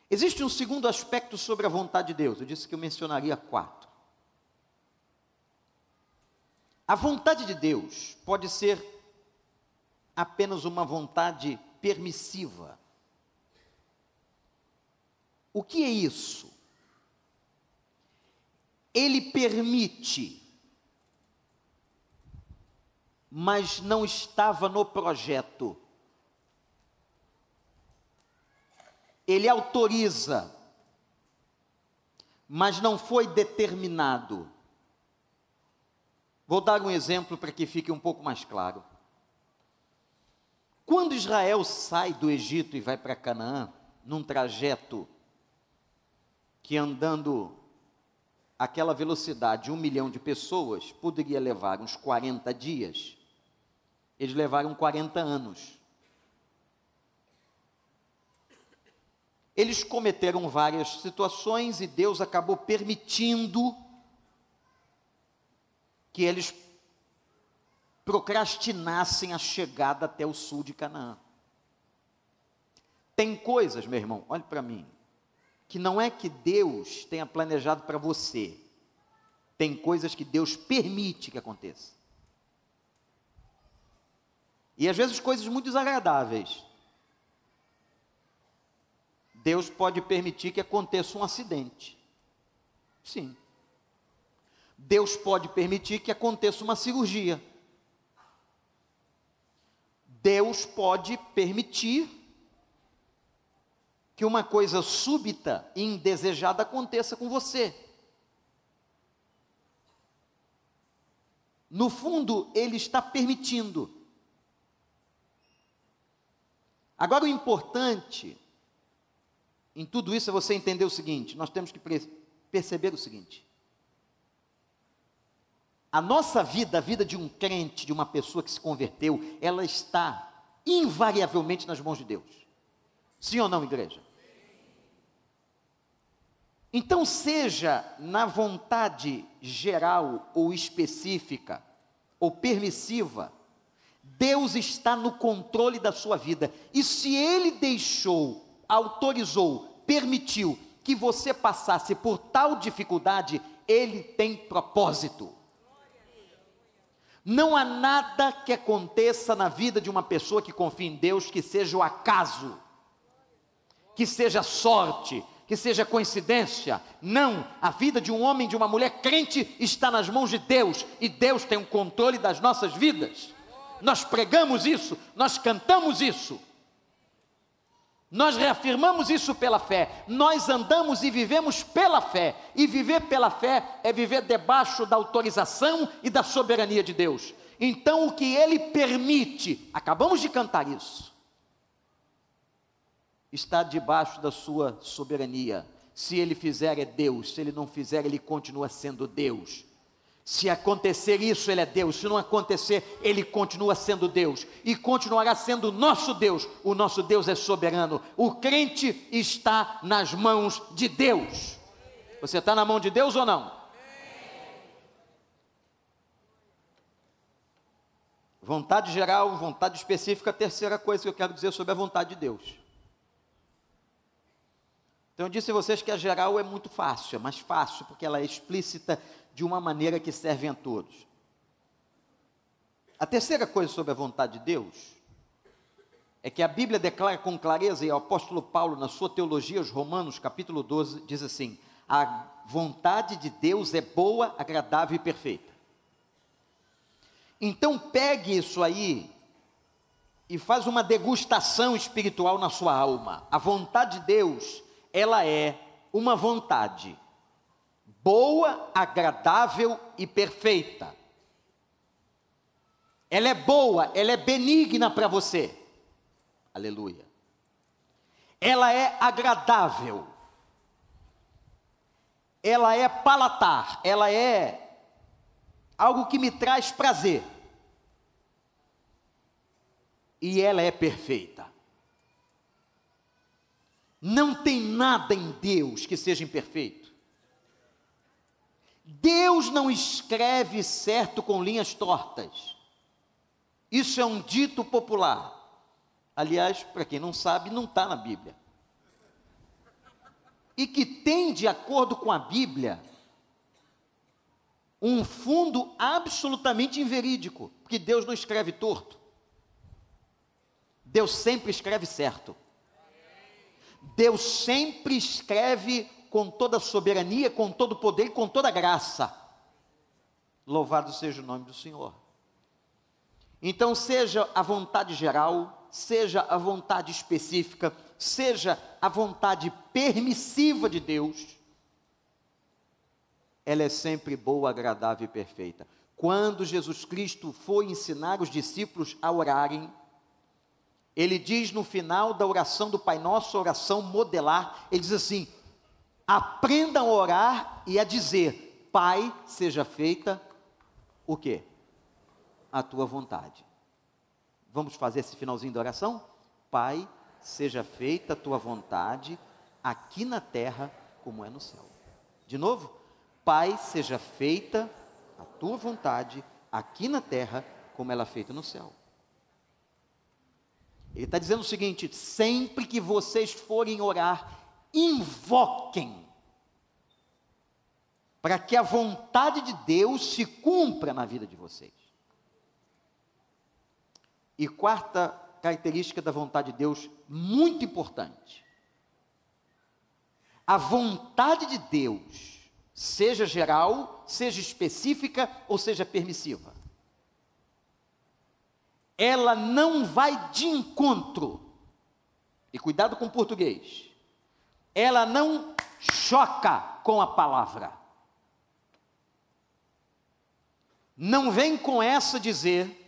Existe 0.08 0.44
um 0.44 0.48
segundo 0.48 0.86
aspecto 0.86 1.36
sobre 1.36 1.66
a 1.66 1.68
vontade 1.68 2.08
de 2.08 2.14
Deus. 2.14 2.40
Eu 2.40 2.46
disse 2.46 2.68
que 2.68 2.74
eu 2.74 2.78
mencionaria 2.78 3.36
quatro. 3.36 3.88
A 6.86 6.94
vontade 6.94 7.44
de 7.46 7.54
Deus 7.54 8.16
pode 8.24 8.48
ser 8.48 8.80
apenas 10.14 10.64
uma 10.64 10.84
vontade 10.84 11.58
permissiva. 11.80 12.78
O 15.52 15.64
que 15.64 15.82
é 15.82 15.88
isso? 15.88 16.53
Ele 18.94 19.20
permite, 19.20 20.40
mas 23.28 23.80
não 23.80 24.04
estava 24.04 24.68
no 24.68 24.84
projeto. 24.84 25.76
ele 29.26 29.48
autoriza, 29.48 30.54
mas 32.48 32.80
não 32.80 32.98
foi 32.98 33.26
determinado. 33.26 34.50
Vou 36.46 36.60
dar 36.60 36.82
um 36.82 36.90
exemplo 36.90 37.38
para 37.38 37.52
que 37.52 37.66
fique 37.66 37.90
um 37.90 37.98
pouco 37.98 38.22
mais 38.22 38.44
claro. 38.44 38.85
Quando 40.85 41.14
Israel 41.14 41.64
sai 41.64 42.12
do 42.12 42.30
Egito 42.30 42.76
e 42.76 42.80
vai 42.80 42.98
para 42.98 43.16
Canaã, 43.16 43.72
num 44.04 44.22
trajeto 44.22 45.09
que 46.62 46.76
andando 46.76 47.59
aquela 48.58 48.94
velocidade, 48.94 49.70
um 49.70 49.76
milhão 49.76 50.10
de 50.10 50.18
pessoas, 50.18 50.92
poderia 50.92 51.40
levar 51.40 51.80
uns 51.80 51.96
40 51.96 52.52
dias, 52.54 53.16
eles 54.18 54.34
levaram 54.34 54.74
40 54.74 55.20
anos. 55.20 55.78
Eles 59.56 59.84
cometeram 59.84 60.48
várias 60.48 61.00
situações 61.00 61.80
e 61.80 61.86
Deus 61.86 62.20
acabou 62.20 62.56
permitindo 62.56 63.76
que 66.12 66.24
eles 66.24 66.54
procrastinassem 68.04 69.32
a 69.32 69.38
chegada 69.38 70.06
até 70.06 70.26
o 70.26 70.34
sul 70.34 70.62
de 70.62 70.74
Canaã. 70.74 71.16
Tem 73.16 73.36
coisas, 73.36 73.86
meu 73.86 73.98
irmão, 73.98 74.24
olhe 74.28 74.42
para 74.42 74.60
mim, 74.60 74.86
que 75.68 75.79
não 75.79 76.00
é 76.00 76.11
que 76.11 76.29
Deus 76.29 77.05
tenha 77.05 77.27
planejado 77.27 77.83
para 77.83 77.98
você. 77.98 78.59
Tem 79.57 79.77
coisas 79.77 80.14
que 80.14 80.24
Deus 80.24 80.57
permite 80.57 81.31
que 81.31 81.38
aconteça. 81.38 81.92
E 84.77 84.88
às 84.88 84.96
vezes 84.96 85.20
coisas 85.20 85.46
muito 85.46 85.66
desagradáveis. 85.66 86.64
Deus 89.35 89.68
pode 89.68 90.00
permitir 90.00 90.53
que 90.53 90.61
aconteça 90.61 91.18
um 91.18 91.22
acidente. 91.22 91.98
Sim. 93.03 93.37
Deus 94.77 95.16
pode 95.16 95.48
permitir 95.48 96.00
que 96.00 96.11
aconteça 96.11 96.64
uma 96.64 96.74
cirurgia. 96.74 97.42
Deus 100.07 100.64
pode 100.64 101.18
permitir 101.35 102.23
que 104.16 104.24
uma 104.24 104.44
coisa 104.44 104.83
súbita 104.83 105.70
e 105.74 105.83
indesejada 105.83 106.62
aconteça 106.62 107.16
com 107.16 107.29
você. 107.29 107.74
No 111.68 111.90
fundo, 111.90 112.50
Ele 112.55 112.77
está 112.77 113.03
permitindo. 113.03 113.92
Agora, 116.96 117.24
o 117.24 117.29
importante 117.29 118.38
em 119.74 119.85
tudo 119.85 120.14
isso 120.14 120.31
é 120.31 120.33
você 120.33 120.55
entender 120.55 120.85
o 120.85 120.90
seguinte: 120.90 121.37
nós 121.37 121.50
temos 121.50 121.72
que 121.72 121.81
perceber 122.50 122.94
o 122.94 122.98
seguinte. 122.98 123.44
A 125.90 126.00
nossa 126.00 126.42
vida, 126.42 126.79
a 126.79 126.81
vida 126.81 127.05
de 127.05 127.16
um 127.16 127.29
crente, 127.29 127.87
de 127.87 127.92
uma 127.92 128.07
pessoa 128.07 128.42
que 128.42 128.50
se 128.50 128.61
converteu, 128.61 129.38
ela 129.40 129.64
está 129.64 130.33
invariavelmente 130.66 131.66
nas 131.66 131.81
mãos 131.81 131.98
de 131.98 132.05
Deus. 132.05 132.46
Sim 133.20 133.40
ou 133.40 133.48
não, 133.48 133.64
igreja? 133.64 134.00
Então, 136.76 137.04
seja 137.04 137.84
na 138.00 138.26
vontade 138.26 139.24
geral 139.40 140.28
ou 140.34 140.52
específica, 140.52 141.62
ou 142.18 142.32
permissiva, 142.32 143.32
Deus 144.02 144.56
está 144.56 144.96
no 144.96 145.12
controle 145.12 145.78
da 145.78 145.92
sua 145.92 146.16
vida. 146.16 146.52
E 146.72 146.82
se 146.82 147.14
Ele 147.14 147.52
deixou 147.52 148.44
autorizou, 148.68 149.82
permitiu 149.87 150.58
que 150.82 150.94
você 150.94 151.32
passasse 151.32 151.94
por 151.94 152.18
tal 152.18 152.56
dificuldade, 152.56 153.40
ele 153.66 154.02
tem 154.02 154.37
propósito. 154.37 155.32
Não 157.24 157.56
há 157.56 157.64
nada 157.64 158.32
que 158.32 158.52
aconteça 158.52 159.34
na 159.34 159.48
vida 159.48 159.80
de 159.80 159.88
uma 159.88 160.02
pessoa 160.02 160.42
que 160.42 160.52
confia 160.52 160.88
em 160.88 160.96
Deus 160.96 161.30
que 161.30 161.40
seja 161.40 161.76
o 161.76 161.82
acaso, 161.82 162.58
que 163.94 164.04
seja 164.06 164.42
sorte, 164.42 165.24
que 165.46 165.57
seja 165.57 165.85
coincidência. 165.85 166.80
Não, 167.00 167.46
a 167.61 167.70
vida 167.70 168.00
de 168.00 168.11
um 168.11 168.22
homem, 168.22 168.48
de 168.48 168.57
uma 168.57 168.68
mulher 168.68 169.02
crente 169.02 169.54
está 169.61 169.90
nas 169.90 170.09
mãos 170.09 170.30
de 170.30 170.38
Deus 170.38 170.85
e 171.00 171.09
Deus 171.09 171.44
tem 171.44 171.59
o 171.59 171.66
controle 171.66 172.18
das 172.18 172.40
nossas 172.40 172.74
vidas. 172.74 173.35
Nós 173.80 174.04
pregamos 174.04 174.66
isso, 174.66 174.96
nós 175.14 175.37
cantamos 175.38 176.00
isso. 176.00 176.40
Nós 178.11 178.37
reafirmamos 178.37 179.11
isso 179.11 179.35
pela 179.35 179.59
fé. 179.59 180.04
Nós 180.07 180.48
andamos 180.48 181.02
e 181.02 181.11
vivemos 181.11 181.64
pela 181.64 182.00
fé. 182.00 182.37
E 182.54 182.64
viver 182.64 183.00
pela 183.02 183.28
fé 183.28 183.80
é 183.83 183.92
viver 183.92 184.22
debaixo 184.22 184.87
da 184.87 184.94
autorização 184.94 185.88
e 186.00 186.09
da 186.09 186.22
soberania 186.22 186.83
de 186.83 186.94
Deus. 186.94 187.35
Então, 187.59 188.07
o 188.07 188.12
que 188.12 188.37
Ele 188.37 188.59
permite, 188.59 189.68
acabamos 189.72 190.20
de 190.20 190.28
cantar 190.28 190.68
isso, 190.68 191.12
está 193.35 193.62
debaixo 193.62 194.20
da 194.20 194.31
Sua 194.31 194.79
soberania. 194.81 195.66
Se 195.92 196.18
Ele 196.18 196.35
fizer, 196.35 196.79
é 196.79 196.85
Deus. 196.85 197.35
Se 197.35 197.40
Ele 197.40 197.53
não 197.53 197.66
fizer, 197.66 198.07
Ele 198.07 198.18
continua 198.18 198.68
sendo 198.68 199.07
Deus. 199.07 199.64
Se 200.25 200.49
acontecer 200.49 201.20
isso, 201.20 201.51
Ele 201.51 201.61
é 201.61 201.66
Deus. 201.66 201.97
Se 201.97 202.07
não 202.07 202.16
acontecer, 202.16 202.99
Ele 203.03 203.23
continua 203.23 203.75
sendo 203.75 204.09
Deus. 204.09 204.47
E 204.64 204.75
continuará 204.75 205.35
sendo 205.35 205.70
nosso 205.70 206.14
Deus. 206.14 206.49
O 206.62 206.75
nosso 206.75 207.03
Deus 207.03 207.29
é 207.29 207.35
soberano. 207.35 208.01
O 208.16 208.37
crente 208.37 209.07
está 209.12 209.81
nas 209.83 210.14
mãos 210.14 210.62
de 210.73 210.88
Deus. 210.88 211.59
Você 212.20 212.38
está 212.38 212.55
na 212.55 212.64
mão 212.64 212.81
de 212.81 212.88
Deus 212.88 213.16
ou 213.16 213.27
não? 213.27 213.53
Vontade 218.40 218.92
geral, 218.92 219.37
vontade 219.38 219.79
específica, 219.79 220.31
a 220.31 220.33
terceira 220.33 220.79
coisa 220.79 221.03
que 221.03 221.09
eu 221.09 221.14
quero 221.14 221.33
dizer 221.33 221.51
sobre 221.53 221.73
a 221.73 221.75
vontade 221.75 222.11
de 222.11 222.16
Deus. 222.16 222.63
Então 225.14 225.27
eu 225.27 225.31
disse 225.31 225.50
a 225.50 225.55
vocês 225.55 225.81
que 225.81 225.90
a 225.90 225.96
geral 225.96 226.38
é 226.38 226.42
muito 226.42 226.68
fácil, 226.68 227.16
é 227.16 227.18
mais 227.18 227.38
fácil 227.38 227.85
porque 227.87 228.05
ela 228.05 228.18
é 228.18 228.24
explícita 228.24 229.00
de 229.35 229.44
uma 229.44 229.61
maneira 229.61 230.00
que 230.00 230.11
serve 230.11 230.48
a 230.48 230.55
todos. 230.55 231.07
A 232.98 233.07
terceira 233.07 233.46
coisa 233.46 233.72
sobre 233.72 233.92
a 233.92 233.94
vontade 233.94 234.38
de 234.38 234.44
Deus 234.44 234.94
é 236.22 236.31
que 236.31 236.42
a 236.42 236.48
Bíblia 236.48 236.79
declara 236.79 237.18
com 237.18 237.38
clareza, 237.38 237.85
e 237.85 237.90
o 237.90 237.96
apóstolo 237.96 238.40
Paulo, 238.40 238.77
na 238.77 238.88
sua 238.88 239.11
teologia, 239.11 239.61
os 239.61 239.70
Romanos, 239.70 240.18
capítulo 240.18 240.62
12, 240.62 241.03
diz 241.03 241.22
assim: 241.22 241.59
a 241.88 242.24
vontade 242.46 243.16
de 243.16 243.29
Deus 243.29 243.74
é 243.74 243.83
boa, 243.83 244.35
agradável 244.38 244.96
e 244.96 244.98
perfeita. 244.98 245.53
Então 247.40 247.79
pegue 247.79 248.37
isso 248.37 248.62
aí 248.62 249.11
e 250.29 250.38
faz 250.38 250.66
uma 250.66 250.83
degustação 250.83 251.77
espiritual 251.77 252.38
na 252.38 252.48
sua 252.48 252.74
alma. 252.74 253.29
A 253.31 253.37
vontade 253.37 254.00
de 254.00 254.07
Deus, 254.07 254.63
ela 254.94 255.26
é 255.26 255.59
uma 255.92 256.14
vontade 256.14 256.96
boa, 257.85 258.70
agradável 258.72 259.78
e 259.98 260.07
perfeita. 260.07 260.94
Ela 263.11 263.30
é 263.30 263.35
boa, 263.35 263.90
ela 263.92 264.12
é 264.12 264.16
benigna 264.16 264.88
para 264.88 265.09
você. 265.09 265.52
Aleluia. 266.54 267.04
Ela 268.40 268.72
é 268.72 268.96
agradável. 269.00 270.07
Ela 272.40 272.76
é 272.76 272.88
palatar, 272.88 273.80
ela 273.83 274.12
é 274.12 274.78
algo 275.76 276.07
que 276.07 276.20
me 276.20 276.30
traz 276.30 276.70
prazer. 276.70 277.24
E 280.20 280.40
ela 280.40 280.62
é 280.62 280.70
perfeita. 280.70 281.53
Não 284.06 284.34
tem 284.34 284.60
nada 284.60 285.14
em 285.14 285.30
Deus 285.40 285.86
que 285.86 285.96
seja 285.96 286.22
imperfeito. 286.22 286.92
Deus 288.84 289.48
não 289.48 289.70
escreve 289.70 290.62
certo 290.62 291.22
com 291.22 291.42
linhas 291.42 291.72
tortas. 291.72 292.54
Isso 293.72 294.02
é 294.02 294.04
um 294.04 294.20
dito 294.20 294.62
popular. 294.62 295.32
Aliás, 296.14 296.62
para 296.62 296.84
quem 296.84 297.00
não 297.00 297.14
sabe, 297.14 297.48
não 297.48 297.64
está 297.64 297.86
na 297.86 297.96
Bíblia. 297.96 298.36
E 300.54 300.66
que 300.66 300.84
tem, 300.84 301.32
de 301.32 301.48
acordo 301.48 301.96
com 301.96 302.12
a 302.12 302.18
Bíblia, 302.18 302.84
um 304.82 305.02
fundo 305.02 305.74
absolutamente 305.78 306.78
inverídico, 306.78 307.50
porque 307.62 307.78
Deus 307.78 308.04
não 308.04 308.12
escreve 308.12 308.52
torto. 308.52 308.98
Deus 310.84 311.14
sempre 311.14 311.50
escreve 311.50 311.86
certo. 311.86 312.36
Deus 313.97 314.20
sempre 314.20 314.97
escreve 314.97 315.85
com 316.11 316.31
toda 316.31 316.61
soberania, 316.61 317.31
com 317.31 317.51
todo 317.51 317.77
poder 317.77 318.07
e 318.07 318.11
com 318.11 318.29
toda 318.29 318.51
graça. 318.51 319.14
Louvado 320.47 320.92
seja 320.92 321.23
o 321.23 321.25
nome 321.25 321.44
do 321.44 321.55
Senhor. 321.55 321.94
Então, 323.40 323.75
seja 323.75 324.29
a 324.35 324.42
vontade 324.42 324.94
geral, 324.94 325.68
seja 325.70 326.23
a 326.23 326.37
vontade 326.38 326.90
específica, 326.92 327.73
seja 327.99 328.59
a 328.81 328.88
vontade 328.88 329.53
permissiva 329.73 330.68
de 330.68 330.81
Deus, 330.81 331.37
ela 333.44 333.62
é 333.62 333.68
sempre 333.68 334.16
boa, 334.16 334.51
agradável 334.51 335.05
e 335.05 335.09
perfeita. 335.09 335.66
Quando 335.97 336.44
Jesus 336.44 336.85
Cristo 336.85 337.33
foi 337.33 337.66
ensinar 337.66 338.23
os 338.23 338.31
discípulos 338.31 338.97
a 339.03 339.12
orarem, 339.12 339.70
ele 340.96 341.18
diz 341.18 341.50
no 341.50 341.64
final 341.64 342.14
da 342.14 342.26
oração 342.26 342.70
do 342.70 342.78
Pai 342.78 342.98
Nosso, 342.98 343.38
oração 343.38 343.83
modelar, 343.83 344.66
ele 344.70 344.80
diz 344.80 344.92
assim: 344.92 345.28
aprendam 346.07 346.88
a 346.88 346.92
orar 346.92 347.62
e 347.66 347.78
a 347.78 347.85
dizer: 347.85 348.68
Pai, 348.72 349.12
seja 349.26 349.64
feita 349.64 350.20
o 351.07 351.16
quê? 351.16 351.42
A 352.52 352.62
tua 352.62 352.87
vontade. 352.87 353.44
Vamos 354.52 354.76
fazer 354.76 355.00
esse 355.00 355.16
finalzinho 355.16 355.52
da 355.52 355.61
oração? 355.61 356.02
Pai, 356.50 356.88
seja 357.20 357.64
feita 357.64 358.12
a 358.12 358.16
tua 358.16 358.38
vontade, 358.38 359.18
aqui 359.62 360.04
na 360.04 360.20
terra 360.20 360.70
como 361.02 361.24
é 361.24 361.30
no 361.30 361.40
céu. 361.40 361.64
De 362.26 362.38
novo, 362.38 362.70
Pai, 363.24 363.59
seja 363.59 363.98
feita 363.98 364.70
a 365.18 365.24
tua 365.24 365.57
vontade, 365.57 366.22
aqui 366.52 366.87
na 366.87 367.00
terra 367.00 367.44
como 367.76 367.90
ela 367.90 368.04
é 368.04 368.07
feita 368.07 368.33
no 368.33 368.42
céu. 368.42 368.72
Ele 370.94 371.04
está 371.04 371.18
dizendo 371.18 371.40
o 371.40 371.44
seguinte: 371.44 371.92
sempre 371.94 372.66
que 372.66 372.80
vocês 372.80 373.33
forem 373.33 373.80
orar, 373.80 374.38
invoquem, 374.72 376.07
para 378.22 378.38
que 378.38 378.57
a 378.57 378.62
vontade 378.62 379.40
de 379.42 379.52
Deus 379.64 380.14
se 380.14 380.24
cumpra 380.24 380.94
na 380.94 381.04
vida 381.04 381.26
de 381.26 381.37
vocês. 381.37 381.72
E 384.38 384.48
quarta 384.48 385.09
característica 385.42 386.00
da 386.00 386.11
vontade 386.11 386.52
de 386.52 386.59
Deus, 386.59 386.88
muito 387.09 387.64
importante. 387.64 388.42
A 390.46 390.57
vontade 390.57 391.46
de 391.46 391.59
Deus, 391.59 392.50
seja 392.72 393.26
geral, 393.26 394.02
seja 394.07 394.40
específica 394.40 395.30
ou 395.46 395.59
seja 395.59 395.85
permissiva, 395.85 396.53
ela 398.96 399.35
não 399.35 399.85
vai 399.85 400.30
de 400.30 400.46
encontro, 400.46 401.40
e 402.52 402.59
cuidado 402.59 402.96
com 402.96 403.07
o 403.07 403.11
português, 403.11 403.90
ela 404.74 405.04
não 405.04 405.54
choca 405.78 406.61
com 406.83 407.00
a 407.00 407.07
palavra. 407.07 407.72
Não 410.96 411.33
vem 411.33 411.59
com 411.59 411.83
essa 411.83 412.20
dizer 412.20 412.80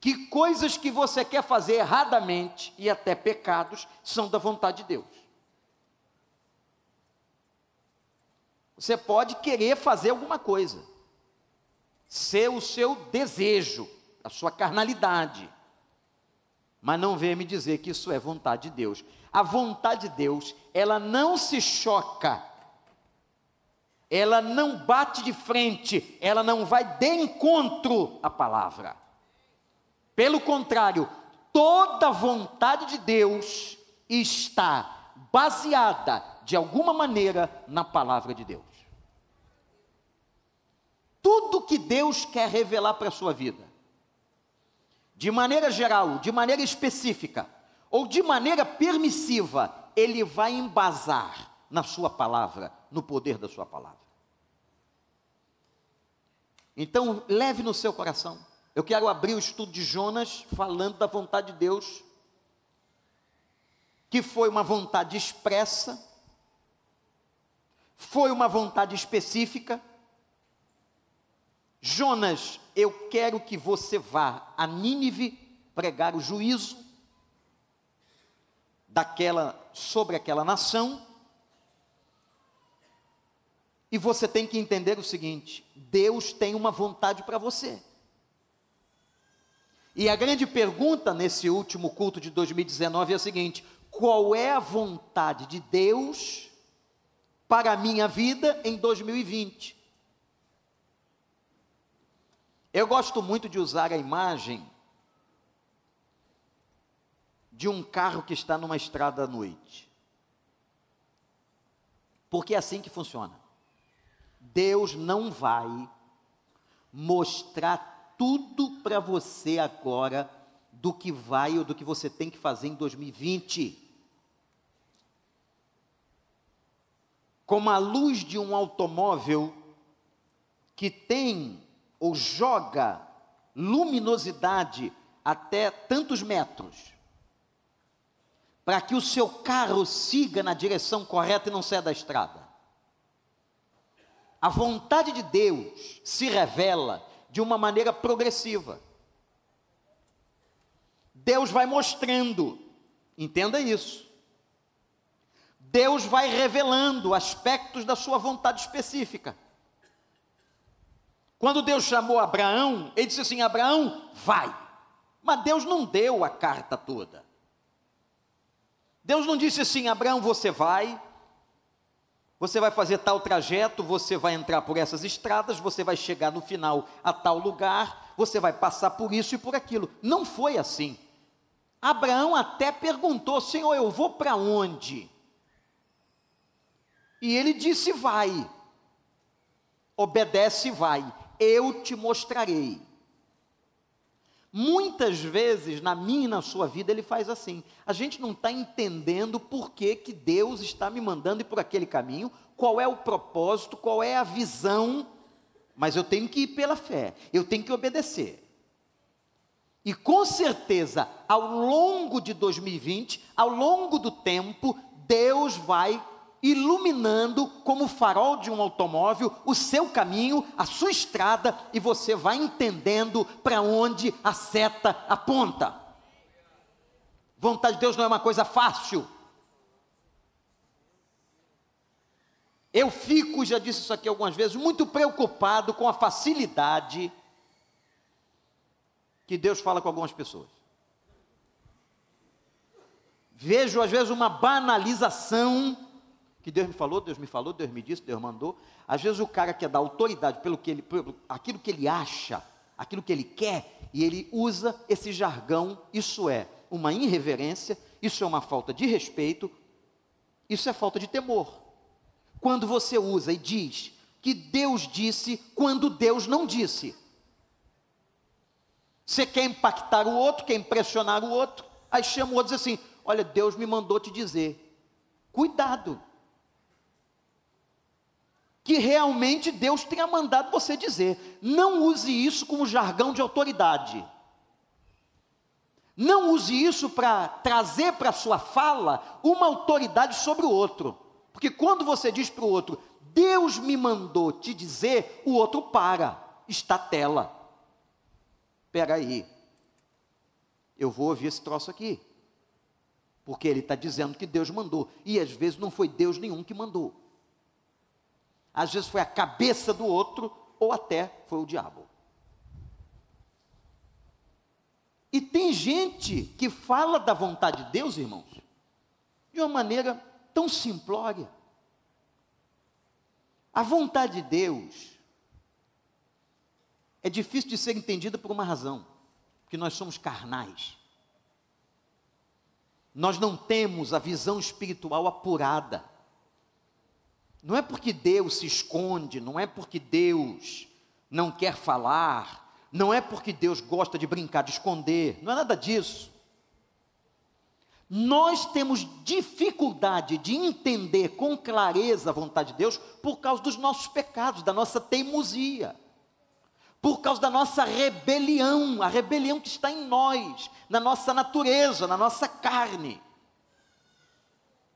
que 0.00 0.26
coisas 0.26 0.76
que 0.76 0.90
você 0.90 1.24
quer 1.24 1.42
fazer 1.42 1.76
erradamente 1.76 2.72
e 2.78 2.88
até 2.88 3.14
pecados 3.14 3.88
são 4.04 4.28
da 4.28 4.38
vontade 4.38 4.78
de 4.78 4.84
Deus. 4.84 5.06
Você 8.76 8.96
pode 8.96 9.36
querer 9.36 9.76
fazer 9.76 10.10
alguma 10.10 10.38
coisa, 10.38 10.84
ser 12.06 12.48
o 12.48 12.60
seu 12.60 12.94
desejo, 13.06 13.88
a 14.22 14.28
sua 14.28 14.50
carnalidade, 14.50 15.48
mas 16.80 16.98
não 17.00 17.16
venha 17.16 17.36
me 17.36 17.44
dizer 17.44 17.78
que 17.78 17.90
isso 17.90 18.10
é 18.12 18.18
vontade 18.18 18.70
de 18.70 18.76
Deus. 18.76 19.04
A 19.32 19.42
vontade 19.42 20.08
de 20.08 20.16
Deus, 20.16 20.54
ela 20.72 20.98
não 20.98 21.36
se 21.36 21.60
choca, 21.60 22.42
ela 24.10 24.40
não 24.40 24.78
bate 24.78 25.22
de 25.22 25.32
frente, 25.32 26.16
ela 26.20 26.42
não 26.42 26.64
vai 26.64 26.84
de 26.98 27.06
encontro 27.06 28.18
à 28.22 28.30
palavra. 28.30 28.96
Pelo 30.14 30.40
contrário, 30.40 31.08
toda 31.52 32.10
vontade 32.10 32.86
de 32.86 32.98
Deus 32.98 33.76
está 34.08 35.12
baseada, 35.30 36.24
de 36.44 36.56
alguma 36.56 36.94
maneira, 36.94 37.50
na 37.68 37.84
palavra 37.84 38.34
de 38.34 38.44
Deus. 38.44 38.64
Tudo 41.20 41.62
que 41.62 41.76
Deus 41.76 42.24
quer 42.24 42.48
revelar 42.48 42.94
para 42.94 43.08
a 43.08 43.12
sua 43.12 43.34
vida, 43.34 43.67
de 45.18 45.32
maneira 45.32 45.68
geral, 45.68 46.20
de 46.20 46.30
maneira 46.30 46.62
específica, 46.62 47.44
ou 47.90 48.06
de 48.06 48.22
maneira 48.22 48.64
permissiva, 48.64 49.90
Ele 49.96 50.22
vai 50.22 50.52
embasar 50.52 51.50
na 51.68 51.82
Sua 51.82 52.08
palavra, 52.08 52.72
no 52.88 53.02
poder 53.02 53.36
da 53.36 53.48
Sua 53.48 53.66
palavra. 53.66 53.98
Então, 56.76 57.24
leve 57.28 57.64
no 57.64 57.74
seu 57.74 57.92
coração 57.92 58.38
eu 58.76 58.84
quero 58.84 59.08
abrir 59.08 59.34
o 59.34 59.40
estudo 59.40 59.72
de 59.72 59.82
Jonas 59.82 60.46
falando 60.54 60.98
da 60.98 61.06
vontade 61.08 61.50
de 61.50 61.58
Deus, 61.58 62.04
que 64.08 64.22
foi 64.22 64.48
uma 64.48 64.62
vontade 64.62 65.16
expressa, 65.16 66.00
foi 67.96 68.30
uma 68.30 68.46
vontade 68.46 68.94
específica. 68.94 69.82
Jonas, 71.80 72.60
eu 72.78 72.92
quero 73.08 73.40
que 73.40 73.56
você 73.56 73.98
vá 73.98 74.54
a 74.56 74.64
Nínive 74.64 75.32
pregar 75.74 76.14
o 76.14 76.20
juízo 76.20 76.78
daquela 78.86 79.68
sobre 79.72 80.14
aquela 80.14 80.44
nação. 80.44 81.04
E 83.90 83.98
você 83.98 84.28
tem 84.28 84.46
que 84.46 84.58
entender 84.58 84.96
o 84.96 85.02
seguinte: 85.02 85.68
Deus 85.74 86.32
tem 86.32 86.54
uma 86.54 86.70
vontade 86.70 87.24
para 87.24 87.36
você. 87.36 87.82
E 89.96 90.08
a 90.08 90.14
grande 90.14 90.46
pergunta 90.46 91.12
nesse 91.12 91.50
último 91.50 91.90
culto 91.90 92.20
de 92.20 92.30
2019 92.30 93.12
é 93.12 93.16
a 93.16 93.18
seguinte: 93.18 93.64
qual 93.90 94.36
é 94.36 94.52
a 94.52 94.60
vontade 94.60 95.46
de 95.46 95.58
Deus 95.58 96.48
para 97.48 97.72
a 97.72 97.76
minha 97.76 98.06
vida 98.06 98.60
em 98.62 98.76
2020. 98.76 99.77
Eu 102.72 102.86
gosto 102.86 103.22
muito 103.22 103.48
de 103.48 103.58
usar 103.58 103.92
a 103.92 103.96
imagem 103.96 104.68
de 107.50 107.68
um 107.68 107.82
carro 107.82 108.22
que 108.22 108.34
está 108.34 108.56
numa 108.56 108.76
estrada 108.76 109.24
à 109.24 109.26
noite. 109.26 109.90
Porque 112.30 112.54
é 112.54 112.58
assim 112.58 112.80
que 112.80 112.90
funciona. 112.90 113.34
Deus 114.38 114.94
não 114.94 115.30
vai 115.30 115.90
mostrar 116.92 118.14
tudo 118.18 118.80
para 118.82 119.00
você 119.00 119.58
agora 119.58 120.30
do 120.72 120.92
que 120.92 121.10
vai 121.10 121.58
ou 121.58 121.64
do 121.64 121.74
que 121.74 121.84
você 121.84 122.08
tem 122.08 122.30
que 122.30 122.38
fazer 122.38 122.68
em 122.68 122.74
2020. 122.74 123.76
Como 127.46 127.70
a 127.70 127.78
luz 127.78 128.18
de 128.18 128.38
um 128.38 128.54
automóvel 128.54 129.54
que 130.76 130.90
tem 130.90 131.66
ou 131.98 132.14
joga 132.14 133.00
luminosidade 133.54 134.92
até 135.24 135.70
tantos 135.70 136.22
metros, 136.22 136.92
para 138.64 138.80
que 138.80 138.94
o 138.94 139.00
seu 139.00 139.28
carro 139.28 139.84
siga 139.84 140.42
na 140.42 140.54
direção 140.54 141.04
correta 141.04 141.48
e 141.48 141.52
não 141.52 141.62
saia 141.62 141.82
da 141.82 141.92
estrada. 141.92 142.46
A 144.40 144.48
vontade 144.48 145.12
de 145.12 145.22
Deus 145.22 146.00
se 146.04 146.28
revela 146.28 147.04
de 147.30 147.40
uma 147.40 147.58
maneira 147.58 147.92
progressiva. 147.92 148.80
Deus 151.12 151.50
vai 151.50 151.66
mostrando, 151.66 152.58
entenda 153.16 153.60
isso. 153.60 154.08
Deus 155.58 156.04
vai 156.04 156.28
revelando 156.28 157.12
aspectos 157.12 157.84
da 157.84 157.96
sua 157.96 158.16
vontade 158.16 158.60
específica. 158.60 159.36
Quando 161.38 161.62
Deus 161.62 161.84
chamou 161.84 162.18
Abraão, 162.18 162.92
ele 162.96 163.06
disse 163.06 163.20
assim: 163.20 163.42
Abraão, 163.42 164.10
vai. 164.24 164.54
Mas 165.22 165.42
Deus 165.44 165.64
não 165.64 165.84
deu 165.84 166.24
a 166.24 166.30
carta 166.30 166.76
toda. 166.76 167.24
Deus 169.04 169.24
não 169.24 169.36
disse 169.36 169.60
assim: 169.60 169.88
Abraão, 169.88 170.20
você 170.20 170.50
vai, 170.50 171.00
você 172.40 172.58
vai 172.58 172.72
fazer 172.72 172.98
tal 172.98 173.20
trajeto, 173.20 173.84
você 173.84 174.16
vai 174.16 174.34
entrar 174.34 174.62
por 174.62 174.76
essas 174.76 175.04
estradas, 175.04 175.60
você 175.60 175.84
vai 175.84 175.96
chegar 175.96 176.32
no 176.32 176.40
final 176.40 176.88
a 177.04 177.12
tal 177.12 177.38
lugar, 177.38 178.12
você 178.16 178.40
vai 178.40 178.52
passar 178.52 178.90
por 178.90 179.12
isso 179.12 179.36
e 179.36 179.38
por 179.38 179.54
aquilo. 179.54 179.88
Não 180.02 180.24
foi 180.24 180.58
assim. 180.58 180.98
Abraão 181.80 182.34
até 182.34 182.72
perguntou: 182.72 183.40
Senhor, 183.40 183.74
eu 183.74 183.92
vou 183.92 184.14
para 184.14 184.34
onde? 184.34 185.08
E 187.22 187.36
ele 187.36 187.52
disse: 187.52 187.92
Vai. 187.92 188.50
Obedece 189.96 190.70
vai 190.70 191.12
eu 191.38 191.82
te 191.82 191.94
mostrarei. 191.94 192.80
Muitas 194.52 195.18
vezes 195.18 195.80
na 195.80 195.94
minha 195.94 196.24
e 196.24 196.28
na 196.28 196.40
sua 196.40 196.66
vida 196.66 196.90
ele 196.90 197.02
faz 197.02 197.28
assim. 197.28 197.62
A 197.84 197.92
gente 197.92 198.20
não 198.20 198.32
está 198.32 198.50
entendendo 198.50 199.38
por 199.38 199.72
que, 199.72 199.94
que 199.94 200.12
Deus 200.12 200.60
está 200.60 200.88
me 200.88 201.00
mandando 201.00 201.42
ir 201.42 201.44
por 201.44 201.60
aquele 201.60 201.86
caminho, 201.86 202.32
qual 202.56 202.80
é 202.80 202.88
o 202.88 202.96
propósito, 202.96 203.76
qual 203.76 204.02
é 204.02 204.16
a 204.16 204.24
visão, 204.24 205.06
mas 205.76 205.94
eu 205.94 206.02
tenho 206.02 206.28
que 206.28 206.40
ir 206.40 206.48
pela 206.48 206.76
fé, 206.76 207.14
eu 207.32 207.44
tenho 207.44 207.62
que 207.62 207.72
obedecer. 207.72 208.44
E 209.84 209.94
com 209.94 210.24
certeza, 210.24 211.08
ao 211.28 211.56
longo 211.56 212.20
de 212.20 212.34
2020, 212.34 213.24
ao 213.36 213.48
longo 213.48 213.98
do 213.98 214.10
tempo, 214.10 214.76
Deus 215.06 215.56
vai 215.56 216.02
iluminando 216.42 217.48
como 217.64 217.88
farol 217.88 218.36
de 218.36 218.50
um 218.50 218.60
automóvel 218.60 219.34
o 219.44 219.54
seu 219.54 219.88
caminho, 219.88 220.46
a 220.56 220.64
sua 220.64 220.90
estrada, 220.90 221.58
e 221.72 221.80
você 221.80 222.14
vai 222.14 222.36
entendendo 222.36 223.24
para 223.42 223.60
onde 223.60 224.14
a 224.22 224.32
seta 224.32 224.96
aponta. 225.08 225.74
Vontade 227.38 227.74
de 227.74 227.80
Deus 227.80 227.96
não 227.96 228.04
é 228.04 228.08
uma 228.08 228.20
coisa 228.20 228.44
fácil. 228.44 229.06
Eu 232.72 232.90
fico, 232.90 233.44
já 233.44 233.58
disse 233.58 233.80
isso 233.80 233.92
aqui 233.92 234.08
algumas 234.08 234.36
vezes, 234.36 234.54
muito 234.54 234.86
preocupado 234.86 235.72
com 235.72 235.88
a 235.88 235.92
facilidade 235.92 237.10
que 239.26 239.36
Deus 239.36 239.60
fala 239.60 239.80
com 239.80 239.88
algumas 239.88 240.12
pessoas. 240.12 240.48
Vejo 243.32 243.80
às 243.80 243.90
vezes 243.90 244.10
uma 244.10 244.28
banalização 244.28 245.76
que 246.48 246.52
Deus 246.52 246.68
me 246.68 246.72
falou, 246.72 246.98
Deus 246.98 247.18
me 247.18 247.26
falou, 247.26 247.52
Deus 247.52 247.70
me 247.70 247.82
disse, 247.82 248.00
Deus 248.00 248.18
mandou. 248.18 248.58
Às 248.86 249.02
vezes 249.02 249.20
o 249.20 249.26
cara 249.26 249.52
quer 249.52 249.68
dar 249.68 249.80
autoridade 249.80 250.40
pelo 250.40 250.56
que 250.56 250.70
ele, 250.70 250.80
pelo, 250.80 251.14
aquilo 251.28 251.58
que 251.58 251.70
ele 251.70 251.86
acha, 251.86 252.42
aquilo 252.76 253.02
que 253.02 253.12
ele 253.12 253.22
quer, 253.22 253.90
e 253.92 254.02
ele 254.02 254.26
usa 254.32 254.74
esse 254.88 255.12
jargão. 255.12 255.78
Isso 255.92 256.30
é 256.30 256.48
uma 256.70 256.90
irreverência, 256.90 257.76
isso 258.00 258.24
é 258.24 258.26
uma 258.26 258.40
falta 258.40 258.72
de 258.72 258.86
respeito, 258.86 259.50
isso 260.48 260.70
é 260.70 260.72
falta 260.72 260.98
de 260.98 261.06
temor. 261.06 261.52
Quando 262.40 262.66
você 262.66 262.96
usa 262.96 263.30
e 263.30 263.36
diz 263.36 263.92
que 264.22 264.32
Deus 264.32 264.88
disse 264.88 265.36
quando 265.54 265.90
Deus 265.90 266.26
não 266.26 266.46
disse. 266.46 266.96
Você 269.04 269.26
quer 269.26 269.44
impactar 269.44 270.06
o 270.06 270.14
outro, 270.14 270.46
quer 270.46 270.54
impressionar 270.54 271.22
o 271.22 271.28
outro, 271.28 271.66
aí 271.90 272.02
chama 272.02 272.32
o 272.32 272.36
outro 272.36 272.54
e 272.54 272.56
diz 272.56 272.62
assim: 272.62 272.78
Olha, 273.04 273.22
Deus 273.22 273.54
me 273.54 273.66
mandou 273.66 274.00
te 274.00 274.10
dizer. 274.10 274.64
Cuidado 275.30 276.07
que 278.68 278.76
realmente 278.76 279.50
Deus 279.50 279.82
tenha 279.82 280.06
mandado 280.06 280.50
você 280.50 280.76
dizer. 280.76 281.38
Não 281.40 281.84
use 281.84 282.12
isso 282.12 282.44
como 282.44 282.66
jargão 282.66 283.14
de 283.14 283.22
autoridade. 283.22 284.06
Não 285.96 286.32
use 286.32 286.54
isso 286.54 286.90
para 286.90 287.28
trazer 287.28 287.94
para 287.94 288.10
a 288.10 288.12
sua 288.12 288.38
fala 288.38 289.20
uma 289.22 289.46
autoridade 289.46 290.16
sobre 290.16 290.44
o 290.44 290.50
outro. 290.50 290.98
Porque 291.32 291.48
quando 291.48 291.82
você 291.82 292.12
diz 292.12 292.28
para 292.28 292.44
o 292.44 292.50
outro, 292.50 292.78
Deus 293.14 293.58
me 293.58 293.74
mandou 293.74 294.32
te 294.32 294.52
dizer, 294.52 295.22
o 295.24 295.32
outro 295.32 295.62
para, 295.62 296.22
está 296.46 296.76
tela. 296.76 297.34
Espera 298.66 298.96
aí, 298.96 299.24
eu 300.78 300.90
vou 300.90 301.08
ouvir 301.08 301.28
esse 301.28 301.40
troço 301.40 301.70
aqui. 301.70 301.98
Porque 303.24 303.48
ele 303.48 303.60
está 303.60 303.74
dizendo 303.74 304.18
que 304.18 304.26
Deus 304.26 304.50
mandou. 304.50 304.90
E 305.06 305.18
às 305.18 305.30
vezes 305.30 305.58
não 305.58 305.70
foi 305.70 305.88
Deus 305.88 306.18
nenhum 306.18 306.44
que 306.44 306.52
mandou 306.52 307.07
às 308.58 308.72
vezes 308.72 308.88
foi 308.88 309.00
a 309.00 309.06
cabeça 309.06 309.72
do 309.72 309.86
outro, 309.86 310.36
ou 310.58 310.72
até 310.72 311.06
foi 311.28 311.38
o 311.38 311.46
diabo. 311.46 311.86
E 315.12 315.20
tem 315.20 315.52
gente 315.52 316.24
que 316.36 316.50
fala 316.50 316.98
da 316.98 317.14
vontade 317.14 317.64
de 317.64 317.70
Deus, 317.70 317.96
irmãos, 317.96 318.26
de 319.32 319.40
uma 319.40 319.48
maneira 319.48 319.94
tão 320.34 320.48
simplória. 320.48 321.30
A 323.54 323.62
vontade 323.62 324.14
de 324.14 324.28
Deus 324.28 324.90
é 327.00 327.08
difícil 327.08 327.50
de 327.50 327.56
ser 327.56 327.76
entendida 327.76 328.18
por 328.18 328.32
uma 328.32 328.42
razão, 328.42 328.84
porque 329.44 329.56
nós 329.56 329.74
somos 329.74 329.96
carnais. 329.96 330.76
Nós 332.92 333.20
não 333.20 333.36
temos 333.36 333.94
a 333.94 334.00
visão 334.00 334.40
espiritual 334.40 335.06
apurada. 335.06 335.84
Não 337.42 337.56
é 337.56 337.62
porque 337.62 337.92
Deus 337.92 338.36
se 338.38 338.46
esconde, 338.46 339.20
não 339.20 339.38
é 339.38 339.46
porque 339.46 339.78
Deus 339.78 340.66
não 341.10 341.30
quer 341.30 341.54
falar, 341.54 342.48
não 342.72 342.92
é 342.92 343.00
porque 343.00 343.32
Deus 343.32 343.60
gosta 343.60 343.98
de 343.98 344.06
brincar 344.06 344.42
de 344.42 344.50
esconder, 344.50 345.18
não 345.22 345.32
é 345.32 345.36
nada 345.36 345.56
disso. 345.56 346.12
Nós 347.88 348.44
temos 348.46 348.86
dificuldade 349.02 350.18
de 350.18 350.34
entender 350.34 351.10
com 351.10 351.36
clareza 351.36 352.10
a 352.10 352.12
vontade 352.12 352.52
de 352.52 352.58
Deus 352.58 352.76
por 352.76 353.16
causa 353.16 353.42
dos 353.42 353.56
nossos 353.56 353.86
pecados, 353.86 354.42
da 354.42 354.52
nossa 354.52 354.78
teimosia, 354.78 355.74
por 356.82 356.98
causa 357.00 357.20
da 357.20 357.30
nossa 357.30 357.64
rebelião, 357.64 358.82
a 358.82 358.88
rebelião 358.88 359.40
que 359.40 359.48
está 359.48 359.70
em 359.70 359.86
nós, 359.86 360.50
na 360.68 360.78
nossa 360.78 361.14
natureza, 361.14 361.86
na 361.86 361.96
nossa 361.96 362.28
carne. 362.28 363.00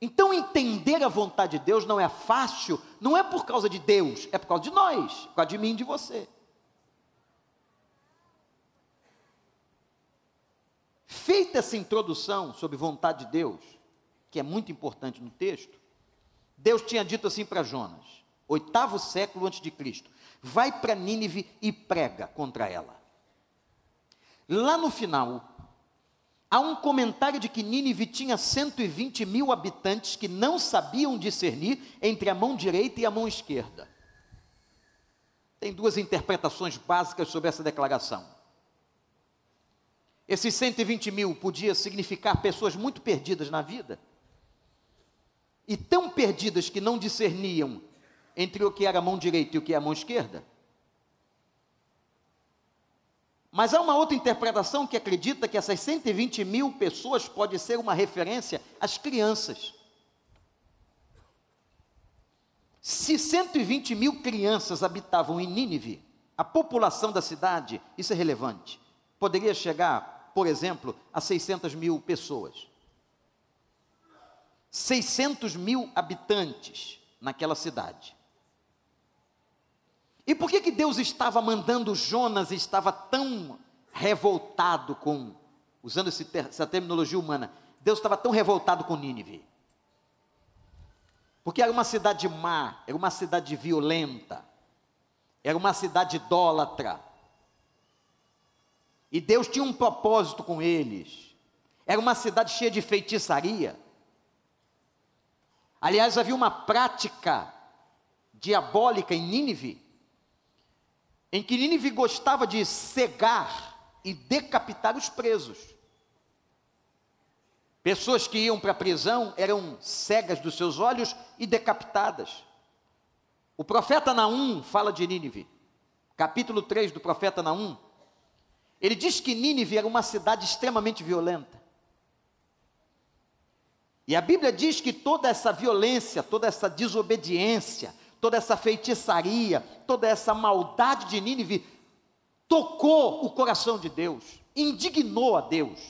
Então, 0.04 0.34
entender 0.34 1.00
a 1.04 1.08
vontade 1.08 1.60
de 1.60 1.64
Deus 1.64 1.86
não 1.86 2.00
é 2.00 2.08
fácil, 2.08 2.82
não 3.00 3.16
é 3.16 3.22
por 3.22 3.46
causa 3.46 3.68
de 3.68 3.78
Deus, 3.78 4.28
é 4.32 4.36
por 4.36 4.48
causa 4.48 4.64
de 4.64 4.70
nós, 4.70 5.26
por 5.26 5.34
causa 5.36 5.50
de 5.50 5.56
mim 5.56 5.70
e 5.70 5.76
de 5.76 5.84
você. 5.84 6.28
Feita 11.06 11.60
essa 11.60 11.76
introdução 11.76 12.52
sobre 12.52 12.76
vontade 12.76 13.26
de 13.26 13.30
Deus, 13.30 13.60
que 14.28 14.40
é 14.40 14.42
muito 14.42 14.72
importante 14.72 15.22
no 15.22 15.30
texto, 15.30 15.78
Deus 16.56 16.82
tinha 16.82 17.04
dito 17.04 17.28
assim 17.28 17.44
para 17.44 17.62
Jonas, 17.62 18.24
oitavo 18.48 18.98
século 18.98 19.46
antes 19.46 19.60
de 19.60 19.70
Cristo: 19.70 20.10
vai 20.42 20.80
para 20.80 20.96
Nínive 20.96 21.48
e 21.62 21.70
prega 21.70 22.26
contra 22.26 22.68
ela. 22.68 23.00
Lá 24.48 24.76
no 24.76 24.90
final, 24.90 25.51
há 26.52 26.60
um 26.60 26.76
comentário 26.76 27.40
de 27.40 27.48
que 27.48 27.62
Nínive 27.62 28.04
tinha 28.04 28.36
120 28.36 29.24
mil 29.24 29.50
habitantes 29.50 30.16
que 30.16 30.28
não 30.28 30.58
sabiam 30.58 31.16
discernir 31.16 31.80
entre 32.02 32.28
a 32.28 32.34
mão 32.34 32.54
direita 32.54 33.00
e 33.00 33.06
a 33.06 33.10
mão 33.10 33.26
esquerda. 33.26 33.88
Tem 35.58 35.72
duas 35.72 35.96
interpretações 35.96 36.76
básicas 36.76 37.28
sobre 37.28 37.48
essa 37.48 37.62
declaração. 37.62 38.22
Esses 40.28 40.54
120 40.54 41.10
mil 41.10 41.34
podia 41.34 41.74
significar 41.74 42.42
pessoas 42.42 42.76
muito 42.76 43.00
perdidas 43.00 43.48
na 43.48 43.62
vida 43.62 43.98
e 45.66 45.74
tão 45.74 46.10
perdidas 46.10 46.68
que 46.68 46.82
não 46.82 46.98
discerniam 46.98 47.80
entre 48.36 48.62
o 48.62 48.70
que 48.70 48.84
era 48.84 48.98
a 48.98 49.02
mão 49.02 49.16
direita 49.16 49.56
e 49.56 49.58
o 49.58 49.62
que 49.62 49.72
é 49.72 49.76
a 49.76 49.80
mão 49.80 49.94
esquerda. 49.94 50.44
Mas 53.54 53.74
há 53.74 53.82
uma 53.82 53.94
outra 53.94 54.16
interpretação 54.16 54.86
que 54.86 54.96
acredita 54.96 55.46
que 55.46 55.58
essas 55.58 55.78
120 55.78 56.42
mil 56.42 56.72
pessoas 56.72 57.28
pode 57.28 57.58
ser 57.58 57.78
uma 57.78 57.92
referência 57.92 58.62
às 58.80 58.96
crianças. 58.96 59.74
Se 62.80 63.18
120 63.18 63.94
mil 63.94 64.22
crianças 64.22 64.82
habitavam 64.82 65.38
em 65.38 65.46
Nínive, 65.46 66.02
a 66.36 66.42
população 66.42 67.12
da 67.12 67.20
cidade, 67.20 67.78
isso 67.98 68.14
é 68.14 68.16
relevante, 68.16 68.80
poderia 69.18 69.52
chegar, 69.52 70.32
por 70.34 70.46
exemplo, 70.46 70.96
a 71.12 71.20
600 71.20 71.74
mil 71.74 72.00
pessoas. 72.00 72.66
600 74.70 75.54
mil 75.56 75.92
habitantes 75.94 76.98
naquela 77.20 77.54
cidade. 77.54 78.16
E 80.26 80.35
por 80.35 80.50
que, 80.50 80.61
que 80.61 80.70
Deus 80.70 80.98
estava 80.98 81.40
mandando 81.42 81.94
Jonas 81.94 82.52
estava 82.52 82.92
tão 82.92 83.58
revoltado 83.92 84.94
com, 84.94 85.35
usando 85.82 86.08
essa 86.08 86.66
terminologia 86.66 87.18
humana, 87.18 87.52
Deus 87.80 87.98
estava 87.98 88.16
tão 88.16 88.30
revoltado 88.30 88.85
com 88.85 88.96
Nínive? 88.96 89.44
Porque 91.42 91.61
era 91.61 91.72
uma 91.72 91.82
cidade 91.82 92.28
má, 92.28 92.82
era 92.87 92.96
uma 92.96 93.11
cidade 93.11 93.56
violenta, 93.56 94.44
era 95.42 95.58
uma 95.58 95.74
cidade 95.74 96.16
idólatra. 96.16 97.00
E 99.11 99.20
Deus 99.20 99.48
tinha 99.48 99.64
um 99.64 99.72
propósito 99.72 100.44
com 100.44 100.62
eles. 100.62 101.35
Era 101.85 102.00
uma 102.00 102.14
cidade 102.14 102.52
cheia 102.52 102.70
de 102.70 102.80
feitiçaria. 102.80 103.78
Aliás, 105.80 106.16
havia 106.16 106.35
uma 106.35 106.50
prática 106.50 107.52
diabólica 108.32 109.12
em 109.14 109.20
Nínive, 109.20 109.82
em 111.33 111.42
que 111.42 111.57
Nínive 111.57 111.88
gostava 111.88 112.47
de 112.47 112.62
cegar 112.66 113.97
e 114.05 114.12
decapitar 114.12 114.97
os 114.97 115.09
presos. 115.09 115.59
Pessoas 117.83 118.29
que 118.29 118.38
iam 118.38 118.61
para 118.61 118.73
a 118.73 118.75
prisão 118.75 119.33
eram 119.37 119.79
cegas 119.81 120.38
dos 120.40 120.57
seus 120.57 120.79
olhos 120.79 121.16
e 121.38 121.47
decapitadas. 121.47 122.45
O 123.57 123.64
profeta 123.64 124.12
Naum 124.12 124.62
fala 124.62 124.92
de 124.92 125.07
Nínive, 125.07 125.49
capítulo 126.16 126.61
3 126.62 126.92
do 126.92 127.01
profeta 127.01 127.42
Naum. 127.42 127.77
Ele 128.81 128.95
diz 128.95 129.18
que 129.18 129.35
Nínive 129.35 129.79
era 129.79 129.87
uma 129.87 130.03
cidade 130.03 130.45
extremamente 130.45 131.03
violenta. 131.03 131.61
E 134.07 134.14
a 134.14 134.21
Bíblia 134.21 134.53
diz 134.53 134.81
que 134.81 134.92
toda 134.92 135.29
essa 135.29 135.53
violência, 135.53 136.23
toda 136.23 136.47
essa 136.47 136.68
desobediência, 136.68 137.95
toda 138.22 138.37
essa 138.37 138.56
feitiçaria, 138.56 139.61
toda 139.85 140.06
essa 140.06 140.32
maldade 140.32 141.06
de 141.06 141.20
Nínive 141.20 141.66
tocou 142.46 143.26
o 143.26 143.30
coração 143.30 143.80
de 143.80 143.88
Deus, 143.88 144.40
indignou 144.54 145.37
a 145.37 145.40
Deus. 145.40 145.80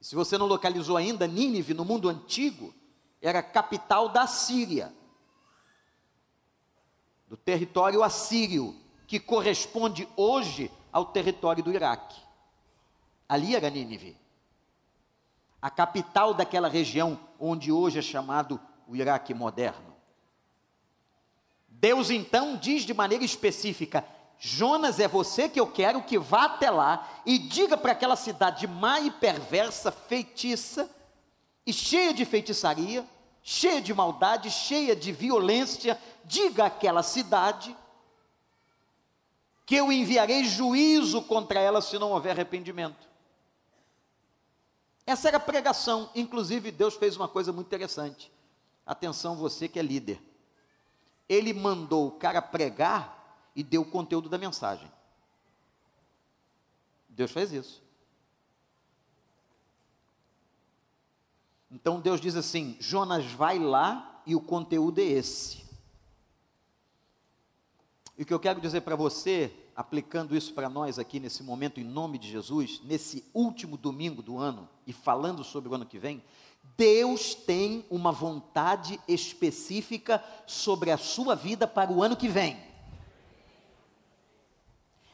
Se 0.00 0.16
você 0.16 0.36
não 0.36 0.46
localizou 0.46 0.96
ainda, 0.96 1.28
Nínive 1.28 1.72
no 1.72 1.84
mundo 1.84 2.08
antigo 2.08 2.74
era 3.20 3.38
a 3.38 3.44
capital 3.44 4.08
da 4.08 4.26
Síria, 4.26 4.92
do 7.28 7.36
território 7.36 8.02
assírio, 8.02 8.74
que 9.06 9.20
corresponde 9.20 10.08
hoje 10.16 10.68
ao 10.90 11.06
território 11.06 11.62
do 11.62 11.72
Iraque. 11.72 12.20
Ali 13.28 13.54
era 13.54 13.70
Nínive 13.70 14.20
a 15.62 15.70
capital 15.70 16.34
daquela 16.34 16.66
região 16.66 17.16
onde 17.38 17.70
hoje 17.70 18.00
é 18.00 18.02
chamado 18.02 18.60
o 18.88 18.96
Iraque 18.96 19.32
moderno. 19.32 19.91
Deus 21.82 22.10
então 22.10 22.56
diz 22.56 22.84
de 22.84 22.94
maneira 22.94 23.24
específica: 23.24 24.06
Jonas, 24.38 25.00
é 25.00 25.08
você 25.08 25.48
que 25.48 25.58
eu 25.58 25.66
quero 25.66 26.00
que 26.04 26.16
vá 26.16 26.44
até 26.44 26.70
lá 26.70 27.22
e 27.26 27.40
diga 27.40 27.76
para 27.76 27.90
aquela 27.90 28.14
cidade 28.14 28.68
má 28.68 29.00
e 29.00 29.10
perversa, 29.10 29.90
feitiça 29.90 30.88
e 31.66 31.72
cheia 31.72 32.14
de 32.14 32.24
feitiçaria, 32.24 33.04
cheia 33.42 33.82
de 33.82 33.92
maldade, 33.92 34.48
cheia 34.48 34.94
de 34.94 35.10
violência, 35.10 36.00
diga 36.24 36.66
àquela 36.66 37.02
cidade 37.02 37.76
que 39.66 39.74
eu 39.74 39.90
enviarei 39.90 40.44
juízo 40.44 41.20
contra 41.22 41.58
ela 41.58 41.82
se 41.82 41.98
não 41.98 42.12
houver 42.12 42.30
arrependimento. 42.30 43.08
Essa 45.04 45.26
era 45.26 45.38
a 45.38 45.40
pregação. 45.40 46.10
Inclusive, 46.14 46.70
Deus 46.70 46.94
fez 46.94 47.16
uma 47.16 47.26
coisa 47.26 47.52
muito 47.52 47.66
interessante. 47.66 48.30
Atenção, 48.86 49.34
você 49.34 49.66
que 49.66 49.80
é 49.80 49.82
líder. 49.82 50.22
Ele 51.32 51.54
mandou 51.54 52.08
o 52.08 52.10
cara 52.10 52.42
pregar 52.42 53.48
e 53.56 53.62
deu 53.62 53.80
o 53.80 53.90
conteúdo 53.90 54.28
da 54.28 54.36
mensagem. 54.36 54.92
Deus 57.08 57.30
fez 57.30 57.50
isso. 57.52 57.82
Então 61.70 62.02
Deus 62.02 62.20
diz 62.20 62.36
assim: 62.36 62.76
Jonas 62.78 63.24
vai 63.32 63.58
lá 63.58 64.20
e 64.26 64.34
o 64.34 64.42
conteúdo 64.42 64.98
é 64.98 65.04
esse. 65.04 65.64
E 68.18 68.24
o 68.24 68.26
que 68.26 68.34
eu 68.34 68.38
quero 68.38 68.60
dizer 68.60 68.82
para 68.82 68.94
você, 68.94 69.50
aplicando 69.74 70.36
isso 70.36 70.52
para 70.52 70.68
nós 70.68 70.98
aqui 70.98 71.18
nesse 71.18 71.42
momento, 71.42 71.80
em 71.80 71.84
nome 71.84 72.18
de 72.18 72.28
Jesus, 72.28 72.78
nesse 72.84 73.24
último 73.32 73.78
domingo 73.78 74.20
do 74.20 74.36
ano, 74.36 74.68
e 74.86 74.92
falando 74.92 75.42
sobre 75.42 75.70
o 75.70 75.74
ano 75.74 75.86
que 75.86 75.98
vem, 75.98 76.22
Deus 76.62 77.34
tem 77.34 77.84
uma 77.90 78.10
vontade 78.10 79.00
específica 79.06 80.22
sobre 80.46 80.90
a 80.90 80.96
sua 80.96 81.34
vida 81.34 81.66
para 81.66 81.92
o 81.92 82.02
ano 82.02 82.16
que 82.16 82.28
vem. 82.28 82.58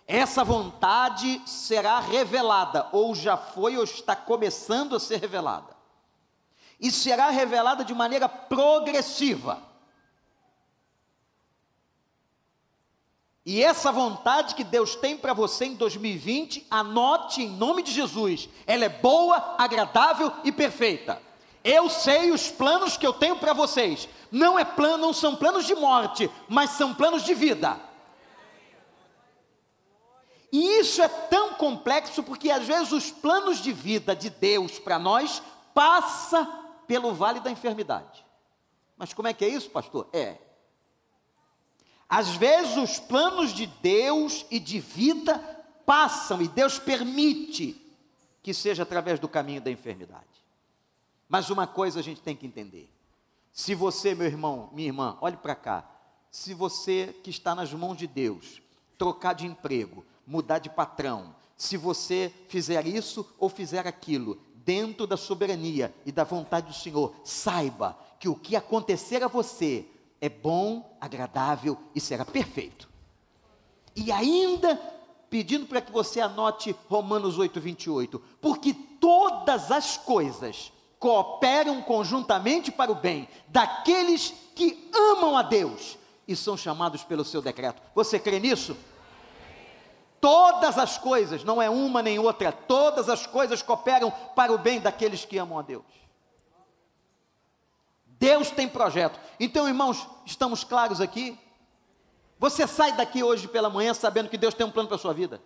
Essa 0.06 0.42
vontade 0.42 1.42
será 1.44 2.00
revelada, 2.00 2.88
ou 2.92 3.14
já 3.14 3.36
foi, 3.36 3.76
ou 3.76 3.84
está 3.84 4.16
começando 4.16 4.96
a 4.96 5.00
ser 5.00 5.20
revelada. 5.20 5.76
E 6.80 6.90
será 6.90 7.28
revelada 7.28 7.84
de 7.84 7.92
maneira 7.92 8.28
progressiva. 8.28 9.62
E 13.44 13.62
essa 13.62 13.90
vontade 13.90 14.54
que 14.54 14.64
Deus 14.64 14.94
tem 14.94 15.16
para 15.16 15.34
você 15.34 15.66
em 15.66 15.74
2020, 15.74 16.66
anote 16.70 17.42
em 17.42 17.48
nome 17.48 17.82
de 17.82 17.90
Jesus. 17.92 18.48
Ela 18.66 18.84
é 18.86 18.88
boa, 18.88 19.56
agradável 19.58 20.32
e 20.44 20.52
perfeita. 20.52 21.27
Eu 21.70 21.90
sei 21.90 22.30
os 22.30 22.50
planos 22.50 22.96
que 22.96 23.06
eu 23.06 23.12
tenho 23.12 23.36
para 23.36 23.52
vocês. 23.52 24.08
Não 24.32 24.58
é 24.58 24.64
plano, 24.64 24.96
não 24.96 25.12
são 25.12 25.36
planos 25.36 25.66
de 25.66 25.74
morte, 25.74 26.30
mas 26.48 26.70
são 26.70 26.94
planos 26.94 27.22
de 27.22 27.34
vida. 27.34 27.78
E 30.50 30.78
isso 30.78 31.02
é 31.02 31.08
tão 31.08 31.52
complexo 31.52 32.22
porque 32.22 32.50
às 32.50 32.66
vezes 32.66 32.90
os 32.90 33.10
planos 33.10 33.60
de 33.60 33.70
vida 33.70 34.16
de 34.16 34.30
Deus 34.30 34.78
para 34.78 34.98
nós 34.98 35.42
passa 35.74 36.46
pelo 36.86 37.12
vale 37.12 37.38
da 37.38 37.50
enfermidade. 37.50 38.24
Mas 38.96 39.12
como 39.12 39.28
é 39.28 39.34
que 39.34 39.44
é 39.44 39.48
isso, 39.48 39.68
pastor? 39.68 40.08
É, 40.10 40.38
às 42.08 42.30
vezes 42.30 42.78
os 42.78 42.98
planos 42.98 43.52
de 43.52 43.66
Deus 43.66 44.46
e 44.50 44.58
de 44.58 44.80
vida 44.80 45.38
passam 45.84 46.40
e 46.40 46.48
Deus 46.48 46.78
permite 46.78 47.76
que 48.42 48.54
seja 48.54 48.84
através 48.84 49.20
do 49.20 49.28
caminho 49.28 49.60
da 49.60 49.70
enfermidade. 49.70 50.37
Mas 51.28 51.50
uma 51.50 51.66
coisa 51.66 52.00
a 52.00 52.02
gente 52.02 52.22
tem 52.22 52.34
que 52.34 52.46
entender: 52.46 52.90
se 53.52 53.74
você, 53.74 54.14
meu 54.14 54.26
irmão, 54.26 54.70
minha 54.72 54.88
irmã, 54.88 55.18
olhe 55.20 55.36
para 55.36 55.54
cá, 55.54 55.88
se 56.30 56.54
você 56.54 57.14
que 57.22 57.30
está 57.30 57.54
nas 57.54 57.72
mãos 57.72 57.96
de 57.96 58.06
Deus, 58.06 58.62
trocar 58.96 59.34
de 59.34 59.46
emprego, 59.46 60.04
mudar 60.26 60.58
de 60.58 60.70
patrão, 60.70 61.34
se 61.56 61.76
você 61.76 62.32
fizer 62.48 62.86
isso 62.86 63.26
ou 63.38 63.48
fizer 63.48 63.86
aquilo, 63.86 64.40
dentro 64.64 65.06
da 65.06 65.16
soberania 65.16 65.94
e 66.04 66.12
da 66.12 66.24
vontade 66.24 66.68
do 66.68 66.74
Senhor, 66.74 67.14
saiba 67.24 67.98
que 68.20 68.28
o 68.28 68.34
que 68.34 68.54
acontecer 68.54 69.22
a 69.22 69.28
você 69.28 69.86
é 70.20 70.28
bom, 70.28 70.96
agradável 71.00 71.78
e 71.94 72.00
será 72.00 72.24
perfeito. 72.24 72.88
E 73.94 74.12
ainda 74.12 74.76
pedindo 75.30 75.66
para 75.66 75.80
que 75.80 75.92
você 75.92 76.20
anote 76.20 76.74
Romanos 76.88 77.38
8, 77.38 77.60
28, 77.60 78.22
porque 78.40 78.74
todas 79.00 79.70
as 79.70 79.96
coisas 79.96 80.72
cooperam 80.98 81.80
conjuntamente 81.82 82.72
para 82.72 82.90
o 82.90 82.94
bem 82.94 83.28
daqueles 83.48 84.34
que 84.54 84.90
amam 84.92 85.36
a 85.36 85.42
Deus 85.42 85.96
e 86.26 86.34
são 86.34 86.56
chamados 86.56 87.04
pelo 87.04 87.24
seu 87.24 87.40
decreto. 87.40 87.80
Você 87.94 88.18
crê 88.18 88.38
nisso? 88.38 88.76
Todas 90.20 90.76
as 90.76 90.98
coisas, 90.98 91.44
não 91.44 91.62
é 91.62 91.70
uma 91.70 92.02
nem 92.02 92.18
outra, 92.18 92.50
todas 92.50 93.08
as 93.08 93.26
coisas 93.26 93.62
cooperam 93.62 94.10
para 94.34 94.52
o 94.52 94.58
bem 94.58 94.80
daqueles 94.80 95.24
que 95.24 95.38
amam 95.38 95.58
a 95.58 95.62
Deus. 95.62 95.84
Deus 98.18 98.50
tem 98.50 98.68
projeto. 98.68 99.18
Então, 99.38 99.68
irmãos, 99.68 100.06
estamos 100.26 100.64
claros 100.64 101.00
aqui? 101.00 101.38
Você 102.38 102.66
sai 102.66 102.92
daqui 102.92 103.22
hoje 103.22 103.46
pela 103.46 103.70
manhã 103.70 103.94
sabendo 103.94 104.28
que 104.28 104.36
Deus 104.36 104.54
tem 104.54 104.66
um 104.66 104.70
plano 104.70 104.88
para 104.88 104.96
a 104.96 105.00
sua 105.00 105.14
vida. 105.14 105.40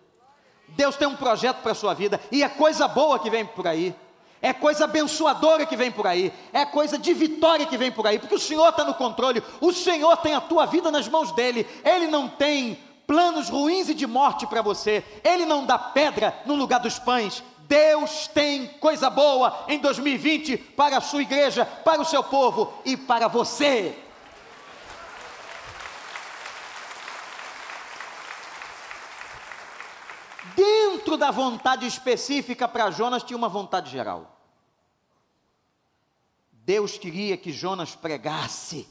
Deus 0.69 0.95
tem 0.95 1.07
um 1.07 1.15
projeto 1.15 1.61
para 1.61 1.71
a 1.71 1.75
sua 1.75 1.93
vida. 1.93 2.19
E 2.31 2.43
é 2.43 2.49
coisa 2.49 2.87
boa 2.87 3.19
que 3.19 3.29
vem 3.29 3.45
por 3.45 3.67
aí. 3.67 3.95
É 4.43 4.51
coisa 4.51 4.83
abençoadora 4.83 5.65
que 5.65 5.77
vem 5.77 5.89
por 5.89 6.05
aí. 6.05 6.29
É 6.51 6.65
coisa 6.65 6.97
de 6.97 7.13
vitória 7.13 7.65
que 7.65 7.77
vem 7.77 7.89
por 7.89 8.05
aí. 8.05 8.19
Porque 8.19 8.35
o 8.35 8.39
Senhor 8.39 8.67
está 8.67 8.83
no 8.83 8.93
controle. 8.93 9.41
O 9.61 9.71
Senhor 9.71 10.17
tem 10.17 10.35
a 10.35 10.41
tua 10.41 10.65
vida 10.65 10.91
nas 10.91 11.07
mãos 11.07 11.31
dele. 11.31 11.65
Ele 11.85 12.07
não 12.07 12.27
tem 12.27 12.77
planos 13.07 13.47
ruins 13.47 13.87
e 13.87 13.93
de 13.93 14.05
morte 14.05 14.45
para 14.45 14.61
você. 14.61 15.01
Ele 15.23 15.45
não 15.45 15.65
dá 15.65 15.79
pedra 15.79 16.37
no 16.45 16.55
lugar 16.55 16.81
dos 16.81 16.99
pães. 16.99 17.41
Deus 17.69 18.27
tem 18.27 18.67
coisa 18.81 19.09
boa 19.09 19.63
em 19.69 19.79
2020 19.79 20.57
para 20.57 20.97
a 20.97 21.01
sua 21.01 21.21
igreja, 21.21 21.65
para 21.65 22.01
o 22.01 22.05
seu 22.05 22.21
povo 22.21 22.73
e 22.83 22.97
para 22.97 23.29
você. 23.29 23.97
Dentro 30.55 31.17
da 31.17 31.31
vontade 31.31 31.85
específica 31.85 32.67
para 32.67 32.91
Jonas 32.91 33.23
tinha 33.23 33.37
uma 33.37 33.49
vontade 33.49 33.89
geral. 33.89 34.39
Deus 36.51 36.97
queria 36.97 37.35
que 37.35 37.51
Jonas 37.51 37.95
pregasse 37.95 38.87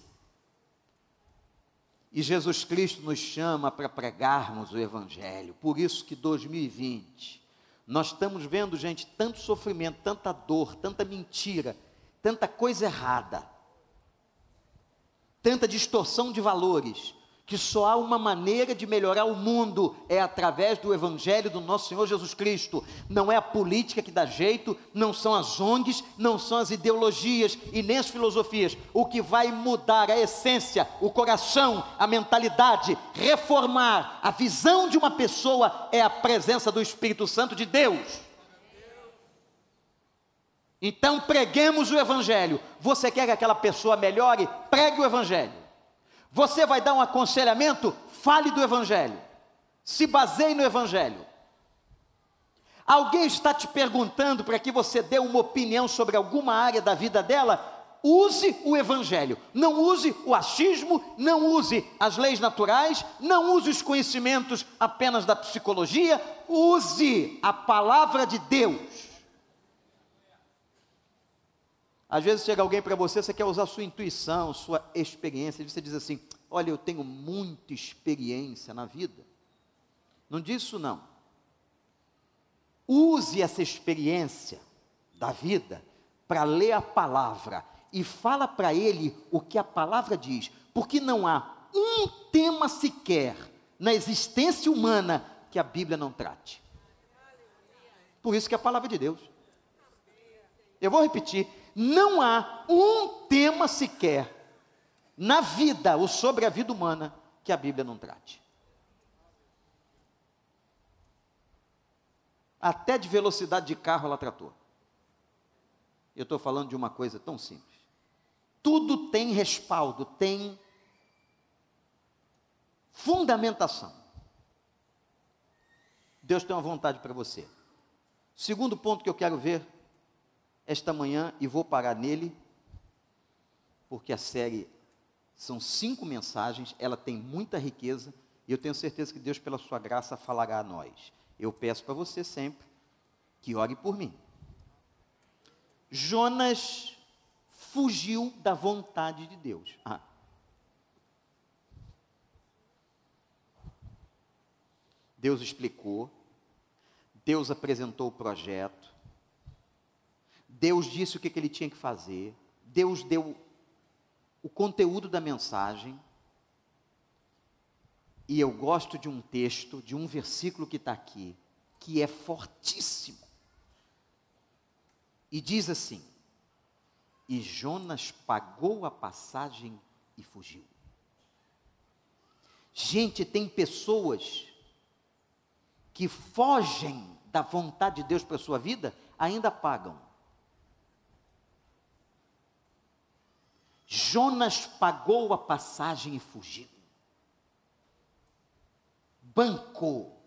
e 2.13 2.23
Jesus 2.23 2.63
Cristo 2.63 3.01
nos 3.01 3.19
chama 3.19 3.71
para 3.71 3.89
pregarmos 3.89 4.71
o 4.73 4.79
Evangelho. 4.79 5.55
Por 5.55 5.79
isso 5.79 6.05
que 6.05 6.15
2020, 6.15 7.43
nós 7.87 8.09
estamos 8.09 8.45
vendo, 8.45 8.77
gente, 8.77 9.07
tanto 9.07 9.39
sofrimento, 9.39 9.99
tanta 10.05 10.31
dor, 10.31 10.75
tanta 10.75 11.05
mentira, 11.05 11.75
tanta 12.21 12.47
coisa 12.47 12.85
errada, 12.85 13.49
tanta 15.43 15.67
distorção 15.67 16.31
de 16.31 16.41
valores 16.41 17.15
que 17.45 17.59
só 17.59 17.86
há 17.86 17.97
uma 17.97 18.18
maneira 18.18 18.74
de 18.74 18.86
melhorar 18.86 19.24
o 19.24 19.34
mundo, 19.34 19.97
é 20.09 20.20
através 20.20 20.78
do 20.78 20.95
Evangelho 20.95 21.51
do 21.51 21.61
nosso 21.61 21.88
Senhor 21.88 22.07
Jesus 22.07 22.32
Cristo. 22.34 22.84
Não 23.09 23.30
é 23.30 23.36
a 23.36 23.43
política 23.43 24.01
que 24.01 24.11
dá 24.11 24.24
jeito, 24.24 24.76
não 24.95 25.12
são 25.12 25.34
as 25.34 25.61
ONGs, 25.61 26.05
não 26.16 26.38
são 26.38 26.59
as 26.59 26.70
ideologias 26.70 27.59
e 27.72 27.82
nem 27.82 27.99
as 27.99 28.09
filosofias. 28.09 28.76
O 28.95 29.05
que 29.05 29.20
vai 29.20 29.51
mudar 29.51 30.11
a 30.11 30.18
essência, 30.18 30.88
o 31.01 31.11
coração, 31.11 31.84
a 31.99 32.07
mentalidade, 32.07 32.97
reformar 33.12 34.20
a 34.22 34.30
visão 34.30 34.88
de 34.88 34.97
uma 34.97 35.11
pessoa 35.11 35.88
é 35.90 36.01
a 36.01 36.11
presença 36.11 36.70
do 36.70 36.80
Espírito 36.80 37.26
Santo 37.26 37.57
de 37.57 37.66
Deus. 37.66 38.20
Então 40.80 41.20
preguemos 41.20 41.90
o 41.90 41.99
Evangelho. 41.99 42.61
Você 42.80 43.11
quer 43.11 43.26
que 43.26 43.32
aquela 43.32 43.55
pessoa 43.55 43.97
melhore? 43.97 44.49
Pregue 44.70 45.01
o 45.01 45.05
Evangelho. 45.05 45.62
Você 46.33 46.64
vai 46.64 46.80
dar 46.80 46.95
um 46.95 47.01
aconselhamento? 47.01 47.95
Fale 48.22 48.51
do 48.51 48.62
Evangelho. 48.62 49.20
Se 49.85 50.07
baseie 50.07 50.55
no 50.55 50.62
Evangelho. 50.62 51.26
Alguém 52.87 53.26
está 53.26 53.53
te 53.53 53.68
perguntando 53.68 54.43
para 54.43 54.59
que 54.59 54.72
você 54.72 55.03
dê 55.03 55.18
uma 55.18 55.41
opinião 55.41 55.87
sobre 55.87 56.16
alguma 56.16 56.55
área 56.55 56.80
da 56.80 56.95
vida 56.95 57.22
dela? 57.22 57.68
Use 58.03 58.57
o 58.64 58.76
Evangelho. 58.76 59.39
Não 59.53 59.74
use 59.74 60.16
o 60.24 60.35
achismo, 60.35 61.05
não 61.16 61.47
use 61.53 61.87
as 62.01 62.16
leis 62.16 62.41
naturais, 62.41 63.05
não 63.20 63.55
use 63.55 63.70
os 63.70 63.83
conhecimentos 63.83 64.66
apenas 64.80 65.24
da 65.24 65.37
psicologia. 65.37 66.20
Use 66.49 67.39
a 67.43 67.53
palavra 67.53 68.26
de 68.26 68.39
Deus. 68.41 69.12
Às 72.13 72.25
vezes 72.25 72.45
chega 72.45 72.61
alguém 72.61 72.83
para 72.83 72.95
você, 72.95 73.23
você 73.23 73.33
quer 73.33 73.47
usar 73.47 73.65
sua 73.65 73.83
intuição, 73.83 74.53
sua 74.53 74.87
experiência, 74.95 75.63
e 75.63 75.71
você 75.71 75.81
diz 75.81 75.95
assim: 75.95 76.21
Olha, 76.51 76.69
eu 76.69 76.77
tenho 76.77 77.03
muita 77.03 77.73
experiência 77.73 78.75
na 78.75 78.85
vida. 78.85 79.25
Não 80.29 80.39
diz 80.39 80.63
isso, 80.63 80.79
não. 80.79 81.03
Use 82.87 83.41
essa 83.41 83.63
experiência 83.63 84.61
da 85.15 85.33
vida 85.33 85.83
para 86.29 86.45
ler 86.45 86.73
a 86.73 86.83
palavra 86.83 87.65
e 87.91 88.05
fala 88.05 88.47
para 88.47 88.75
ele 88.75 89.17
o 89.31 89.41
que 89.41 89.57
a 89.57 89.65
palavra 89.65 90.15
diz, 90.15 90.51
porque 90.75 91.01
não 91.01 91.27
há 91.27 91.51
um 91.75 92.07
tema 92.31 92.69
sequer 92.69 93.35
na 93.79 93.95
existência 93.95 94.71
humana 94.71 95.25
que 95.51 95.59
a 95.59 95.63
Bíblia 95.63 95.97
não 95.97 96.13
trate. 96.13 96.63
Por 98.21 98.35
isso 98.35 98.51
que 98.51 98.55
é 98.55 98.57
a 98.57 98.59
palavra 98.59 98.87
de 98.87 98.99
Deus. 98.99 99.19
Eu 100.79 100.91
vou 100.91 101.01
repetir: 101.01 101.49
não 101.75 102.20
há 102.20 102.64
um 102.68 103.27
tema 103.29 103.66
sequer 103.66 104.43
na 105.16 105.41
vida 105.41 105.97
ou 105.97 106.09
sobre 106.09 106.45
a 106.45 106.51
vida 106.51 106.73
humana 106.73 107.14
que 107.45 107.53
a 107.53 107.57
Bíblia 107.57 107.85
não 107.85 107.99
trate. 107.99 108.43
Até 112.61 112.97
de 112.97 113.09
velocidade 113.09 113.66
de 113.66 113.77
carro 113.77 114.07
ela 114.07 114.18
tratou. 114.18 114.53
Eu 116.14 116.23
estou 116.23 116.39
falando 116.39 116.68
de 116.68 116.77
uma 116.77 116.91
coisa 116.91 117.18
tão 117.18 117.37
simples. 117.37 117.81
Tudo 118.62 119.11
tem 119.11 119.33
respaldo, 119.33 120.05
tem 120.05 120.59
fundamentação. 122.93 123.93
Deus 126.23 126.45
tem 126.45 126.55
uma 126.55 126.62
vontade 126.62 127.01
para 127.01 127.12
você. 127.12 127.49
Segundo 128.37 128.77
ponto 128.77 129.03
que 129.03 129.11
eu 129.11 129.14
quero 129.14 129.37
ver 129.37 129.66
esta 130.67 130.93
manhã 130.93 131.33
e 131.41 131.47
vou 131.47 131.65
parar 131.65 131.95
nele, 131.95 132.35
porque 133.89 134.13
a 134.13 134.19
série 134.19 134.69
são 135.35 135.59
cinco 135.59 136.07
mensagens, 136.07 136.75
ela 136.79 136.97
tem 136.97 137.17
muita 137.17 137.59
riqueza 137.59 138.15
e 138.47 138.53
eu 138.53 138.59
tenho 138.59 138.75
certeza 138.75 139.13
que 139.13 139.19
Deus, 139.19 139.39
pela 139.39 139.59
sua 139.59 139.79
graça, 139.79 140.17
falará 140.17 140.59
a 140.59 140.63
nós. 140.63 141.13
Eu 141.39 141.53
peço 141.53 141.85
para 141.85 141.95
você 141.95 142.23
sempre 142.23 142.67
que 143.41 143.55
ore 143.55 143.75
por 143.75 143.97
mim. 143.97 144.15
Jonas 145.91 146.97
fugiu 147.51 148.33
da 148.39 148.55
vontade 148.55 149.27
de 149.27 149.37
Deus. 149.37 149.77
Ah. 149.85 150.01
Deus 155.19 155.41
explicou, 155.41 156.11
Deus 157.25 157.51
apresentou 157.51 158.09
o 158.09 158.13
projeto, 158.13 158.91
Deus 160.63 160.87
disse 160.87 161.17
o 161.17 161.21
que, 161.21 161.29
que 161.29 161.41
ele 161.41 161.49
tinha 161.49 161.69
que 161.69 161.77
fazer, 161.77 162.33
Deus 162.67 163.03
deu 163.03 163.37
o 164.41 164.49
conteúdo 164.49 165.09
da 165.09 165.21
mensagem, 165.21 166.01
e 168.29 168.39
eu 168.39 168.49
gosto 168.53 168.97
de 168.97 169.09
um 169.09 169.21
texto, 169.21 169.83
de 169.83 169.97
um 169.97 170.07
versículo 170.07 170.65
que 170.65 170.77
está 170.77 170.93
aqui, 170.93 171.37
que 171.81 172.01
é 172.01 172.07
fortíssimo. 172.07 173.19
E 175.33 175.41
diz 175.41 175.69
assim: 175.69 176.01
E 177.29 177.41
Jonas 177.41 178.13
pagou 178.13 178.87
a 178.87 178.91
passagem 178.91 179.81
e 180.17 180.23
fugiu. 180.23 180.65
Gente, 182.73 183.25
tem 183.25 183.49
pessoas 183.49 184.47
que 185.93 186.07
fogem 186.07 187.19
da 187.33 187.43
vontade 187.43 188.03
de 188.03 188.09
Deus 188.09 188.23
para 188.23 188.37
a 188.37 188.39
sua 188.39 188.61
vida, 188.61 188.95
ainda 189.19 189.51
pagam. 189.51 190.01
Jonas 193.95 194.64
pagou 194.64 195.34
a 195.34 195.38
passagem 195.38 196.16
e 196.16 196.18
fugiu. 196.18 196.66
Bancou. 199.20 200.18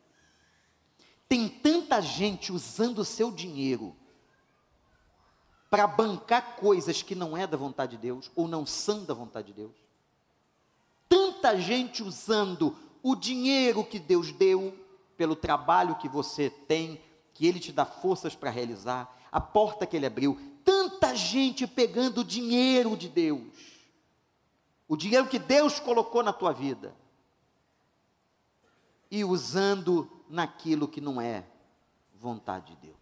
Tem 1.27 1.49
tanta 1.49 1.99
gente 1.99 2.51
usando 2.51 2.99
o 2.99 3.05
seu 3.05 3.31
dinheiro 3.31 3.95
para 5.67 5.87
bancar 5.87 6.57
coisas 6.57 7.01
que 7.01 7.15
não 7.15 7.35
é 7.35 7.47
da 7.47 7.57
vontade 7.57 7.95
de 7.95 8.03
Deus 8.03 8.29
ou 8.35 8.47
não 8.47 8.67
são 8.67 9.03
da 9.03 9.15
vontade 9.15 9.47
de 9.47 9.53
Deus. 9.53 9.75
Tanta 11.09 11.59
gente 11.59 12.03
usando 12.03 12.77
o 13.01 13.15
dinheiro 13.15 13.83
que 13.83 13.97
Deus 13.97 14.31
deu 14.31 14.77
pelo 15.17 15.35
trabalho 15.35 15.97
que 15.97 16.07
você 16.07 16.51
tem, 16.51 17.01
que 17.33 17.47
Ele 17.47 17.59
te 17.59 17.71
dá 17.71 17.83
forças 17.83 18.35
para 18.35 18.51
realizar, 18.51 19.11
a 19.31 19.41
porta 19.41 19.87
que 19.87 19.97
Ele 19.97 20.05
abriu, 20.05 20.54
tanta 20.89 21.15
gente 21.15 21.65
pegando 21.65 22.23
dinheiro 22.23 22.95
de 22.95 23.09
Deus, 23.09 23.53
o 24.87 24.95
dinheiro 24.95 25.27
que 25.27 25.39
Deus 25.39 25.79
colocou 25.79 26.21
na 26.21 26.31
tua 26.31 26.51
vida, 26.51 26.95
e 29.09 29.23
usando 29.23 30.09
naquilo 30.29 30.87
que 30.87 31.01
não 31.01 31.19
é 31.19 31.45
vontade 32.13 32.73
de 32.73 32.87
Deus. 32.87 32.95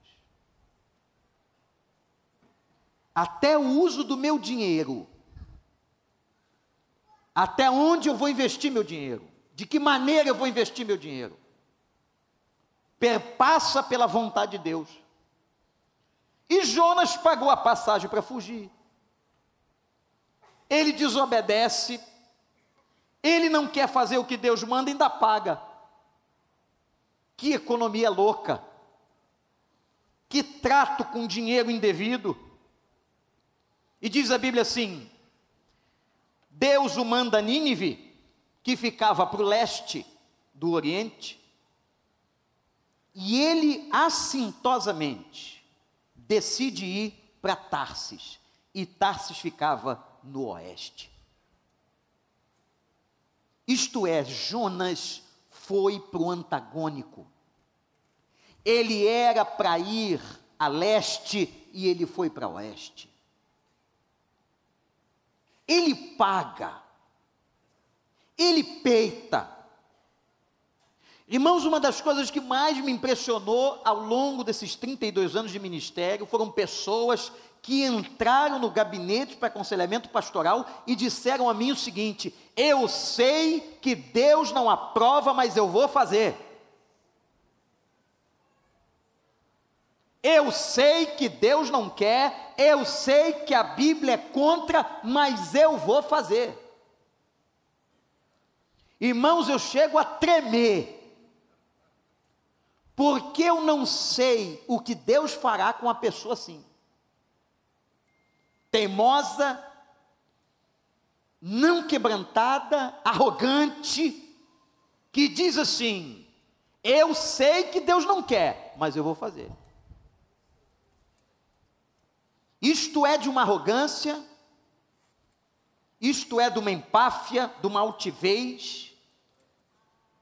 Até 3.15 3.57
o 3.57 3.79
uso 3.79 4.03
do 4.03 4.17
meu 4.17 4.39
dinheiro, 4.39 5.07
até 7.35 7.69
onde 7.69 8.09
eu 8.09 8.15
vou 8.15 8.29
investir 8.29 8.71
meu 8.71 8.83
dinheiro, 8.83 9.27
de 9.53 9.65
que 9.65 9.79
maneira 9.79 10.29
eu 10.29 10.35
vou 10.35 10.47
investir 10.47 10.85
meu 10.85 10.97
dinheiro. 10.97 11.37
perpassa 12.99 13.83
pela 13.83 14.07
vontade 14.07 14.57
de 14.57 14.63
Deus. 14.63 15.02
E 16.49 16.65
Jonas 16.65 17.17
pagou 17.17 17.49
a 17.49 17.57
passagem 17.57 18.09
para 18.09 18.21
fugir. 18.21 18.69
Ele 20.69 20.91
desobedece, 20.91 21.99
ele 23.21 23.49
não 23.49 23.67
quer 23.67 23.87
fazer 23.87 24.17
o 24.17 24.25
que 24.25 24.37
Deus 24.37 24.63
manda, 24.63 24.89
ainda 24.89 25.09
paga. 25.09 25.61
Que 27.37 27.53
economia 27.53 28.09
louca! 28.09 28.63
Que 30.27 30.43
trato 30.43 31.05
com 31.05 31.27
dinheiro 31.27 31.69
indevido! 31.69 32.37
E 34.01 34.09
diz 34.09 34.31
a 34.31 34.37
Bíblia 34.37 34.63
assim: 34.63 35.09
Deus 36.49 36.97
o 36.97 37.05
manda 37.05 37.37
a 37.37 37.41
Nínive, 37.41 38.13
que 38.61 38.75
ficava 38.75 39.25
para 39.25 39.41
o 39.41 39.45
leste 39.45 40.05
do 40.53 40.71
Oriente, 40.71 41.39
e 43.13 43.39
ele 43.39 43.87
assintosamente 43.91 45.62
decide 46.33 46.85
ir 46.85 47.37
para 47.41 47.55
Tarsis, 47.55 48.39
e 48.73 48.85
Tarsis 48.85 49.37
ficava 49.37 50.03
no 50.23 50.47
oeste. 50.47 51.11
Isto 53.67 54.07
é, 54.07 54.23
Jonas 54.23 55.21
foi 55.49 55.99
para 55.99 56.19
o 56.19 56.31
antagônico. 56.31 57.27
Ele 58.65 59.05
era 59.05 59.45
para 59.45 59.77
ir 59.77 60.21
a 60.57 60.67
leste 60.67 61.69
e 61.71 61.87
ele 61.87 62.05
foi 62.05 62.29
para 62.29 62.47
oeste. 62.47 63.09
Ele 65.67 65.95
paga, 66.15 66.81
ele 68.37 68.63
peita. 68.63 69.62
Irmãos, 71.27 71.65
uma 71.65 71.79
das 71.79 72.01
coisas 72.01 72.29
que 72.29 72.41
mais 72.41 72.77
me 72.77 72.91
impressionou 72.91 73.81
ao 73.85 73.99
longo 73.99 74.43
desses 74.43 74.75
32 74.75 75.35
anos 75.35 75.51
de 75.51 75.59
ministério 75.59 76.25
foram 76.25 76.51
pessoas 76.51 77.31
que 77.61 77.85
entraram 77.85 78.59
no 78.59 78.69
gabinete 78.69 79.37
para 79.37 79.47
aconselhamento 79.47 80.09
pastoral 80.09 80.83
e 80.85 80.95
disseram 80.95 81.49
a 81.49 81.53
mim 81.53 81.71
o 81.71 81.77
seguinte: 81.77 82.35
Eu 82.57 82.89
sei 82.89 83.77
que 83.81 83.95
Deus 83.95 84.51
não 84.51 84.69
aprova, 84.69 85.33
mas 85.33 85.55
eu 85.55 85.69
vou 85.69 85.87
fazer. 85.87 86.35
Eu 90.21 90.51
sei 90.51 91.05
que 91.05 91.27
Deus 91.27 91.69
não 91.69 91.89
quer, 91.89 92.53
eu 92.57 92.85
sei 92.85 93.33
que 93.33 93.53
a 93.53 93.63
Bíblia 93.63 94.13
é 94.13 94.17
contra, 94.17 94.99
mas 95.03 95.53
eu 95.53 95.77
vou 95.77 96.01
fazer. 96.01 96.57
Irmãos, 99.01 99.49
eu 99.49 99.59
chego 99.59 99.97
a 99.97 100.05
tremer, 100.05 101.02
porque 102.95 103.43
eu 103.43 103.61
não 103.61 103.85
sei 103.85 104.63
o 104.67 104.79
que 104.79 104.93
Deus 104.93 105.33
fará 105.33 105.73
com 105.73 105.87
uma 105.87 105.95
pessoa 105.95 106.33
assim. 106.33 106.63
Teimosa, 108.69 109.63
não 111.41 111.87
quebrantada, 111.87 112.97
arrogante, 113.03 114.19
que 115.11 115.27
diz 115.27 115.57
assim: 115.57 116.27
Eu 116.83 117.13
sei 117.13 117.65
que 117.65 117.81
Deus 117.81 118.05
não 118.05 118.21
quer, 118.21 118.75
mas 118.77 118.95
eu 118.95 119.03
vou 119.03 119.15
fazer. 119.15 119.51
Isto 122.61 123.05
é 123.05 123.17
de 123.17 123.27
uma 123.27 123.41
arrogância, 123.41 124.23
isto 125.99 126.39
é 126.39 126.49
de 126.49 126.59
uma 126.59 126.71
empáfia, 126.71 127.53
de 127.59 127.67
uma 127.67 127.81
altivez, 127.81 128.93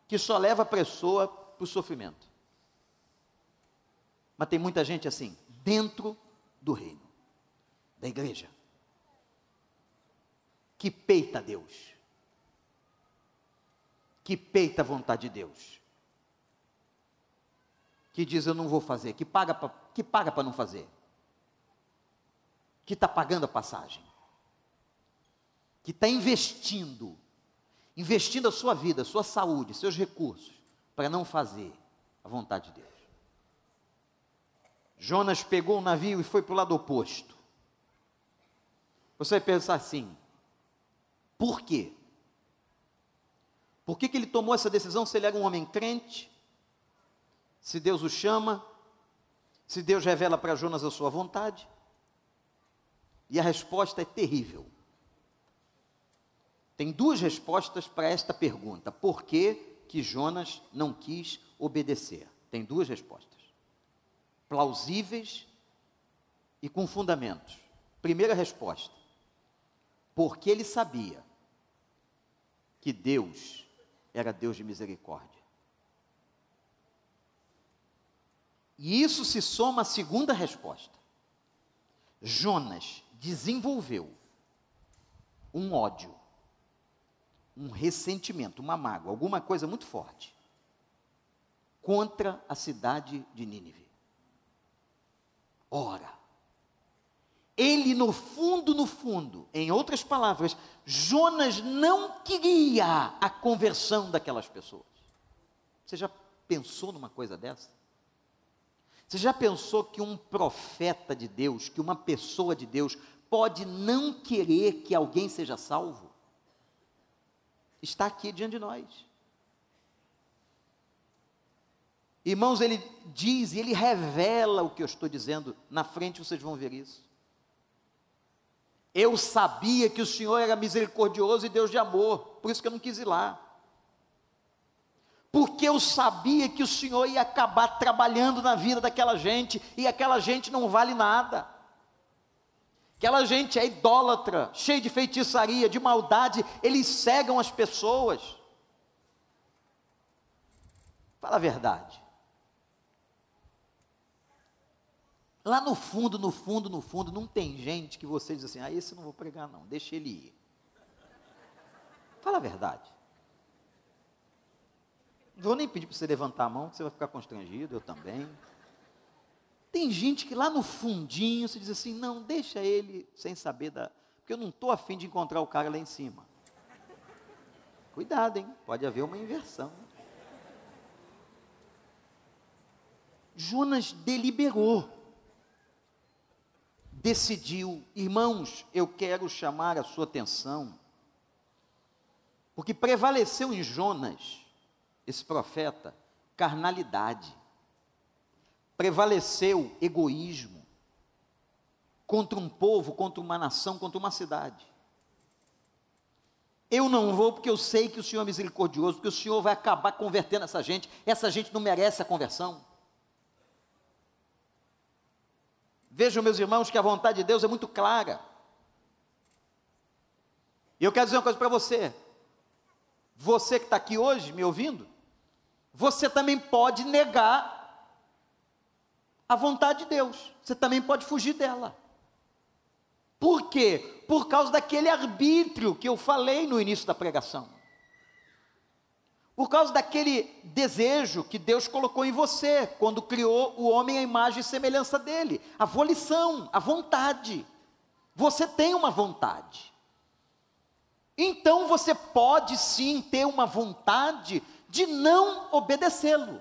que 0.08 0.18
só 0.18 0.38
leva 0.38 0.64
a 0.64 0.66
pessoa 0.66 1.28
para 1.28 1.64
o 1.64 1.68
sofrimento. 1.68 2.31
Mas 4.42 4.50
tem 4.50 4.58
muita 4.58 4.84
gente 4.84 5.08
assim, 5.08 5.38
dentro 5.64 6.18
do 6.60 6.74
reino, 6.74 7.08
da 8.00 8.08
igreja, 8.08 8.50
que 10.80 10.90
peita 10.90 11.40
Deus, 11.40 11.94
que 14.24 14.36
peita 14.36 14.82
a 14.82 14.84
vontade 14.84 15.30
de 15.30 15.30
Deus, 15.30 15.80
que 18.14 18.26
diz 18.26 18.48
eu 18.48 18.56
não 18.56 18.68
vou 18.68 18.82
fazer, 18.82 19.14
que 19.14 19.24
paga 19.24 19.54
para 19.54 20.44
não 20.44 20.52
fazer 20.52 20.90
que 22.84 22.96
está 22.96 23.08
pagando 23.08 23.44
a 23.44 23.48
passagem, 23.48 24.04
que 25.84 25.92
está 25.92 26.08
investindo, 26.08 27.16
investindo 27.96 28.48
a 28.48 28.52
sua 28.52 28.74
vida, 28.74 29.04
a 29.04 29.06
sua 29.06 29.24
saúde, 29.24 29.76
seus 29.76 29.96
recursos, 29.96 30.56
para 30.96 31.08
não 31.12 31.24
fazer 31.24 31.72
a 32.24 32.28
vontade 32.28 32.72
de 32.72 32.82
Deus. 32.82 33.01
Jonas 35.04 35.44
pegou 35.44 35.80
o 35.80 35.82
navio 35.82 36.22
e 36.22 36.24
foi 36.24 36.44
para 36.44 36.54
o 36.54 36.56
lado 36.56 36.76
oposto. 36.76 37.36
Você 39.18 39.34
vai 39.34 39.42
pensar 39.42 39.74
assim: 39.74 40.16
por 41.40 41.62
quê? 41.62 41.92
Por 43.84 43.98
que, 43.98 44.08
que 44.08 44.16
ele 44.16 44.28
tomou 44.28 44.54
essa 44.54 44.70
decisão 44.70 45.04
se 45.04 45.18
ele 45.18 45.26
era 45.26 45.36
um 45.36 45.42
homem 45.42 45.66
crente? 45.66 46.32
Se 47.60 47.80
Deus 47.80 48.04
o 48.04 48.10
chama? 48.10 48.64
Se 49.66 49.82
Deus 49.82 50.06
revela 50.06 50.38
para 50.38 50.56
Jonas 50.56 50.84
a 50.84 50.92
sua 50.92 51.10
vontade? 51.10 51.68
E 53.28 53.40
a 53.40 53.44
resposta 53.44 54.04
é 54.04 54.06
terrível. 54.06 54.68
Tem 56.78 56.92
duas 56.92 57.20
respostas 57.20 57.88
para 57.88 58.08
esta 58.08 58.36
pergunta: 58.36 58.92
por 58.92 59.24
que, 59.24 59.56
que 59.88 60.04
Jonas 60.04 60.62
não 60.72 60.94
quis 60.94 61.40
obedecer? 61.58 62.30
Tem 62.52 62.64
duas 62.64 62.88
respostas. 62.88 63.41
Plausíveis 64.52 65.48
e 66.62 66.68
com 66.68 66.86
fundamentos. 66.86 67.58
Primeira 68.02 68.34
resposta: 68.34 68.94
porque 70.14 70.50
ele 70.50 70.66
sabia 70.66 71.24
que 72.82 72.92
Deus 72.92 73.66
era 74.14 74.34
Deus 74.34 74.58
de 74.58 74.64
misericórdia. 74.66 75.42
E 78.78 79.02
isso 79.02 79.24
se 79.24 79.42
soma 79.42 79.84
à 79.84 79.86
segunda 79.86 80.34
resposta. 80.34 81.00
Jonas 82.22 83.06
desenvolveu 83.14 84.14
um 85.54 85.72
ódio, 85.72 86.14
um 87.56 87.70
ressentimento, 87.70 88.62
uma 88.62 88.76
mágoa, 88.76 89.12
alguma 89.12 89.40
coisa 89.40 89.66
muito 89.66 89.86
forte 89.86 90.36
contra 91.82 92.44
a 92.50 92.54
cidade 92.54 93.26
de 93.34 93.46
Nínive. 93.46 93.81
Ora, 95.72 96.14
ele 97.56 97.94
no 97.94 98.12
fundo, 98.12 98.76
no 98.76 98.86
fundo, 98.86 99.48
em 99.54 99.72
outras 99.72 100.04
palavras, 100.04 100.58
Jonas 100.86 101.62
não 101.62 102.20
queria 102.22 103.16
a 103.22 103.30
conversão 103.30 104.12
daquelas 104.12 104.50
pessoas. 104.50 104.84
Você 105.86 105.96
já 105.96 106.10
pensou 106.48 106.92
numa 106.92 107.10
coisa 107.10 107.38
dessa? 107.38 107.70
Você 109.08 109.18
já 109.18 109.34
pensou 109.34 109.84
que 109.84 110.02
um 110.02 110.18
profeta 110.18 111.16
de 111.16 111.28
Deus, 111.28 111.70
que 111.70 111.80
uma 111.80 111.96
pessoa 111.96 112.56
de 112.56 112.66
Deus, 112.66 112.98
pode 113.30 113.66
não 113.66 114.14
querer 114.14 114.84
que 114.84 114.94
alguém 114.94 115.30
seja 115.30 115.56
salvo? 115.56 116.12
Está 117.82 118.06
aqui 118.06 118.32
diante 118.32 118.52
de 118.52 118.60
nós. 118.60 119.06
Irmãos, 122.24 122.62
ele 122.62 122.82
diz 123.08 123.54
e 123.54 123.60
ele 123.60 123.74
revela 123.74 124.62
o 124.64 124.70
que 124.70 124.82
eu 124.82 124.86
estou 124.86 125.10
dizendo, 125.10 125.56
na 125.70 125.84
frente 125.84 126.24
vocês 126.24 126.42
vão 126.42 126.56
ver 126.56 126.72
isso. 126.72 127.04
Eu 128.94 129.16
sabia 129.18 129.90
que 129.90 130.02
o 130.02 130.06
Senhor 130.06 130.38
era 130.38 130.56
misericordioso 130.56 131.46
e 131.46 131.50
Deus 131.50 131.72
de 131.72 131.78
amor, 131.78 132.20
por 132.42 132.52
isso 132.52 132.62
que 132.62 132.68
eu 132.68 132.72
não 132.72 132.80
quis 132.80 132.98
ir 132.98 133.06
lá 133.06 133.52
porque 135.32 135.68
eu 135.68 135.80
sabia 135.80 136.50
que 136.50 136.62
o 136.62 136.68
Senhor 136.68 137.06
ia 137.06 137.22
acabar 137.22 137.80
trabalhando 137.80 138.42
na 138.42 138.54
vida 138.54 138.82
daquela 138.82 139.16
gente, 139.16 139.62
e 139.78 139.88
aquela 139.88 140.20
gente 140.20 140.52
não 140.52 140.68
vale 140.68 140.94
nada. 140.94 141.48
Aquela 142.98 143.26
gente 143.26 143.58
é 143.58 143.66
idólatra, 143.66 144.52
cheia 144.54 144.82
de 144.82 144.90
feitiçaria, 144.90 145.70
de 145.70 145.80
maldade, 145.80 146.46
eles 146.62 146.86
cegam 146.86 147.40
as 147.40 147.50
pessoas. 147.50 148.22
Fala 151.22 151.38
a 151.38 151.40
verdade. 151.40 152.01
Lá 155.44 155.60
no 155.60 155.74
fundo, 155.74 156.20
no 156.20 156.32
fundo, 156.32 156.70
no 156.70 156.82
fundo, 156.82 157.12
não 157.12 157.26
tem 157.26 157.58
gente 157.58 157.98
que 157.98 158.06
você 158.06 158.36
diz 158.36 158.46
assim: 158.46 158.60
ah, 158.60 158.72
esse 158.72 158.94
eu 158.94 158.98
não 158.98 159.04
vou 159.04 159.14
pregar, 159.14 159.48
não, 159.48 159.66
deixa 159.66 159.96
ele 159.96 160.10
ir. 160.10 160.36
Fala 162.22 162.38
a 162.38 162.40
verdade. 162.40 162.92
Não 165.36 165.44
vou 165.44 165.56
nem 165.56 165.68
pedir 165.68 165.88
para 165.88 165.96
você 165.96 166.06
levantar 166.06 166.46
a 166.46 166.50
mão, 166.50 166.70
que 166.70 166.78
você 166.78 166.84
vai 166.84 166.92
ficar 166.92 167.08
constrangido, 167.08 167.76
eu 167.76 167.82
também. 167.82 168.30
Tem 169.72 169.90
gente 169.90 170.26
que 170.26 170.36
lá 170.36 170.50
no 170.50 170.62
fundinho 170.62 171.48
se 171.48 171.60
diz 171.60 171.70
assim: 171.70 171.94
não, 171.94 172.22
deixa 172.22 172.60
ele 172.60 173.10
sem 173.16 173.34
saber 173.34 173.72
da. 173.72 173.90
Porque 174.18 174.34
eu 174.34 174.38
não 174.38 174.50
estou 174.50 174.70
afim 174.70 174.98
de 174.98 175.08
encontrar 175.08 175.42
o 175.42 175.48
cara 175.48 175.70
lá 175.70 175.78
em 175.78 175.86
cima. 175.86 176.24
Cuidado, 177.94 178.38
hein? 178.38 178.48
Pode 178.66 178.86
haver 178.86 179.02
uma 179.02 179.18
inversão. 179.18 179.72
Jonas 183.36 183.92
deliberou, 183.92 184.88
decidiu, 187.02 187.84
irmãos, 187.96 188.66
eu 188.74 188.88
quero 188.88 189.28
chamar 189.28 189.78
a 189.78 189.84
sua 189.84 190.04
atenção, 190.04 190.78
porque 192.56 192.74
prevaleceu 192.74 193.52
em 193.52 193.64
Jonas, 193.64 194.40
esse 195.08 195.26
profeta, 195.26 195.96
carnalidade, 196.38 197.36
prevaleceu 198.78 199.76
egoísmo 199.82 200.64
contra 202.06 202.38
um 202.38 202.48
povo, 202.48 202.94
contra 202.94 203.20
uma 203.20 203.38
nação, 203.38 203.80
contra 203.80 203.98
uma 203.98 204.12
cidade. 204.12 204.66
Eu 206.70 206.88
não 206.88 207.16
vou 207.16 207.34
porque 207.34 207.50
eu 207.50 207.58
sei 207.58 207.90
que 207.90 208.00
o 208.00 208.04
Senhor 208.04 208.22
é 208.22 208.26
misericordioso, 208.26 208.96
porque 208.96 209.08
o 209.08 209.12
Senhor 209.12 209.42
vai 209.42 209.54
acabar 209.54 209.92
convertendo 209.94 210.46
essa 210.46 210.62
gente. 210.62 210.90
Essa 211.06 211.30
gente 211.32 211.54
não 211.54 211.60
merece 211.60 212.02
a 212.02 212.06
conversão. 212.06 212.64
Vejam, 215.94 216.24
meus 216.24 216.40
irmãos, 216.40 216.72
que 216.72 216.78
a 216.78 216.82
vontade 216.82 217.18
de 217.18 217.24
Deus 217.26 217.44
é 217.44 217.48
muito 217.48 217.68
clara. 217.68 218.20
E 220.80 220.86
eu 220.86 220.92
quero 220.92 221.06
dizer 221.06 221.18
uma 221.18 221.24
coisa 221.24 221.38
para 221.38 221.50
você. 221.50 221.94
Você 223.18 223.60
que 223.60 223.66
está 223.66 223.76
aqui 223.76 223.98
hoje 223.98 224.32
me 224.32 224.44
ouvindo, 224.44 224.88
você 225.74 226.10
também 226.10 226.40
pode 226.40 226.86
negar 226.86 227.60
a 229.28 229.36
vontade 229.36 229.80
de 229.80 229.86
Deus. 229.86 230.32
Você 230.42 230.56
também 230.56 230.82
pode 230.82 231.06
fugir 231.06 231.34
dela. 231.34 231.78
Por 233.20 233.50
quê? 233.50 234.04
Por 234.08 234.28
causa 234.28 234.52
daquele 234.52 234.90
arbítrio 234.90 235.76
que 235.76 235.88
eu 235.88 235.96
falei 235.96 236.48
no 236.48 236.60
início 236.60 236.88
da 236.88 236.96
pregação. 236.96 237.48
Por 239.42 239.50
causa 239.50 239.74
daquele 239.74 240.40
desejo 240.44 241.24
que 241.24 241.40
Deus 241.40 241.68
colocou 241.68 242.06
em 242.06 242.12
você 242.12 242.68
quando 242.78 243.02
criou 243.02 243.56
o 243.58 243.68
homem 243.68 243.98
à 243.98 244.02
imagem 244.04 244.42
e 244.42 244.44
semelhança 244.44 245.00
dele, 245.00 245.42
a 245.58 245.66
volição, 245.66 246.48
a 246.54 246.60
vontade. 246.60 247.44
Você 248.16 248.46
tem 248.46 248.76
uma 248.76 248.92
vontade. 248.92 249.74
Então 251.18 251.68
você 251.68 251.96
pode 251.96 252.56
sim 252.56 253.02
ter 253.02 253.26
uma 253.26 253.48
vontade 253.48 254.44
de 254.70 254.86
não 254.86 255.48
obedecê-lo. 255.52 256.40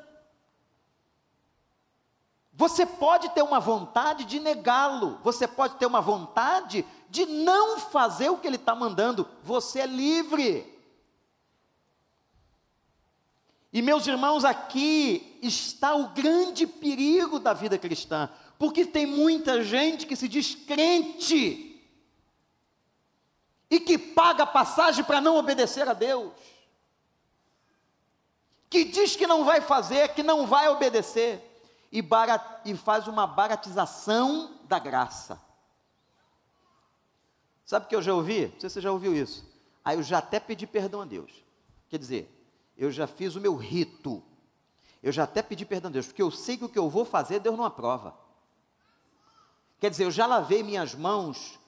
Você 2.53 2.85
pode 2.85 3.31
ter 3.31 3.41
uma 3.41 3.61
vontade 3.61 4.27
de 4.27 4.39
negá-lo, 4.39 5.19
você 5.25 5.49
pode 5.49 5.77
ter 5.77 5.87
uma 5.87 6.03
vontade 6.03 6.85
de 7.09 7.25
não 7.25 7.79
fazer 7.79 8.29
o 8.29 8.37
que 8.37 8.47
ele 8.47 8.57
está 8.57 8.75
mandando, 8.75 9.27
você 9.43 9.81
é 9.81 9.87
livre. 9.87 10.80
E 13.73 13.81
meus 13.81 14.07
irmãos, 14.07 14.45
aqui 14.45 15.39
está 15.43 15.95
o 15.95 16.09
grande 16.09 16.67
perigo 16.67 17.39
da 17.39 17.53
vida 17.53 17.79
cristã, 17.79 18.29
porque 18.59 18.85
tem 18.85 19.07
muita 19.07 19.63
gente 19.63 20.07
que 20.07 20.17
se 20.17 20.29
diz 20.29 20.55
crente 20.55 21.81
e 23.71 23.79
que 23.79 23.97
paga 23.97 24.45
passagem 24.45 25.05
para 25.05 25.21
não 25.21 25.37
obedecer 25.37 25.89
a 25.89 25.93
Deus, 25.93 26.33
que 28.69 28.85
diz 28.85 29.15
que 29.15 29.27
não 29.27 29.45
vai 29.45 29.61
fazer, 29.61 30.15
que 30.15 30.23
não 30.23 30.47
vai 30.47 30.69
obedecer 30.69 31.41
e, 31.93 32.03
barat, 32.03 32.43
e 32.65 32.77
faz 32.77 33.07
uma 33.07 33.27
baratização 33.27 34.59
da 34.65 34.81
graça. 34.81 35.41
Sabe 37.65 37.87
o 37.87 37.89
que 37.89 37.95
eu 37.95 38.03
já 38.03 38.13
ouvi? 38.13 38.47
Não 38.47 38.61
sei 38.61 38.69
se 38.69 38.75
você 38.75 38.81
já 38.81 38.91
ouviu 38.91 39.15
isso. 39.15 39.49
Aí 39.85 39.97
eu 39.97 40.03
já 40.03 40.19
até 40.19 40.41
pedi 40.41 40.67
perdão 40.67 41.03
a 41.03 41.05
Deus. 41.05 41.31
Quer 41.89 41.99
dizer, 41.99 42.40
eu 42.81 42.91
já 42.91 43.07
fiz 43.07 43.37
o 43.37 43.41
meu 43.41 43.55
rito. 43.57 44.23
Eu 45.03 45.13
já 45.13 45.25
até 45.25 45.43
pedi 45.43 45.67
perdão 45.67 45.91
a 45.91 45.93
Deus, 45.93 46.07
porque 46.07 46.23
eu 46.23 46.31
sei 46.31 46.57
que 46.57 46.65
o 46.65 46.69
que 46.69 46.79
eu 46.79 46.89
vou 46.89 47.05
fazer, 47.05 47.39
Deus 47.39 47.57
não 47.57 47.65
aprova. 47.67 48.17
Quer 49.79 49.91
dizer, 49.91 50.05
eu 50.05 50.11
já 50.11 50.27
lavei 50.27 50.63
minhas 50.63 50.95
mãos. 50.95 51.61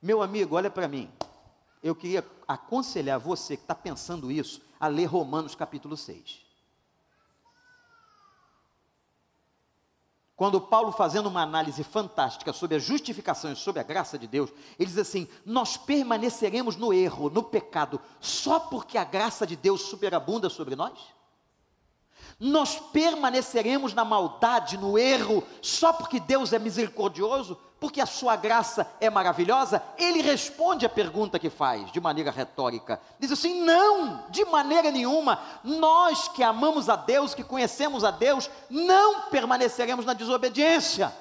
Meu 0.00 0.22
amigo, 0.22 0.56
olha 0.56 0.70
para 0.70 0.88
mim. 0.88 1.12
Eu 1.82 1.94
queria 1.94 2.26
aconselhar 2.48 3.20
você 3.20 3.58
que 3.58 3.62
está 3.64 3.74
pensando 3.74 4.32
isso 4.32 4.62
a 4.80 4.86
ler 4.86 5.04
Romanos 5.04 5.54
capítulo 5.54 5.98
6. 5.98 6.45
Quando 10.36 10.60
Paulo, 10.60 10.92
fazendo 10.92 11.30
uma 11.30 11.40
análise 11.40 11.82
fantástica 11.82 12.52
sobre 12.52 12.76
a 12.76 12.78
justificação 12.78 13.50
e 13.52 13.56
sobre 13.56 13.80
a 13.80 13.82
graça 13.82 14.18
de 14.18 14.26
Deus, 14.26 14.50
ele 14.78 14.90
diz 14.90 14.98
assim: 14.98 15.26
Nós 15.46 15.78
permaneceremos 15.78 16.76
no 16.76 16.92
erro, 16.92 17.30
no 17.30 17.42
pecado, 17.42 17.98
só 18.20 18.60
porque 18.60 18.98
a 18.98 19.04
graça 19.04 19.46
de 19.46 19.56
Deus 19.56 19.80
superabunda 19.80 20.50
sobre 20.50 20.76
nós? 20.76 21.15
Nós 22.38 22.78
permaneceremos 22.92 23.94
na 23.94 24.04
maldade, 24.04 24.76
no 24.76 24.98
erro, 24.98 25.42
só 25.62 25.92
porque 25.92 26.20
Deus 26.20 26.52
é 26.52 26.58
misericordioso? 26.58 27.58
porque 27.78 28.00
a 28.00 28.06
sua 28.06 28.36
graça 28.36 28.90
é 29.00 29.10
maravilhosa, 29.10 29.82
ele 29.98 30.22
responde 30.22 30.86
a 30.86 30.88
pergunta 30.88 31.38
que 31.38 31.50
faz, 31.50 31.92
de 31.92 32.00
maneira 32.00 32.30
retórica. 32.30 33.00
Diz 33.18 33.30
assim: 33.30 33.62
não, 33.62 34.24
de 34.30 34.44
maneira 34.46 34.90
nenhuma, 34.90 35.40
nós 35.62 36.28
que 36.28 36.42
amamos 36.42 36.88
a 36.88 36.96
Deus, 36.96 37.34
que 37.34 37.44
conhecemos 37.44 38.02
a 38.02 38.10
Deus, 38.10 38.50
não 38.70 39.28
permaneceremos 39.30 40.06
na 40.06 40.14
desobediência. 40.14 41.14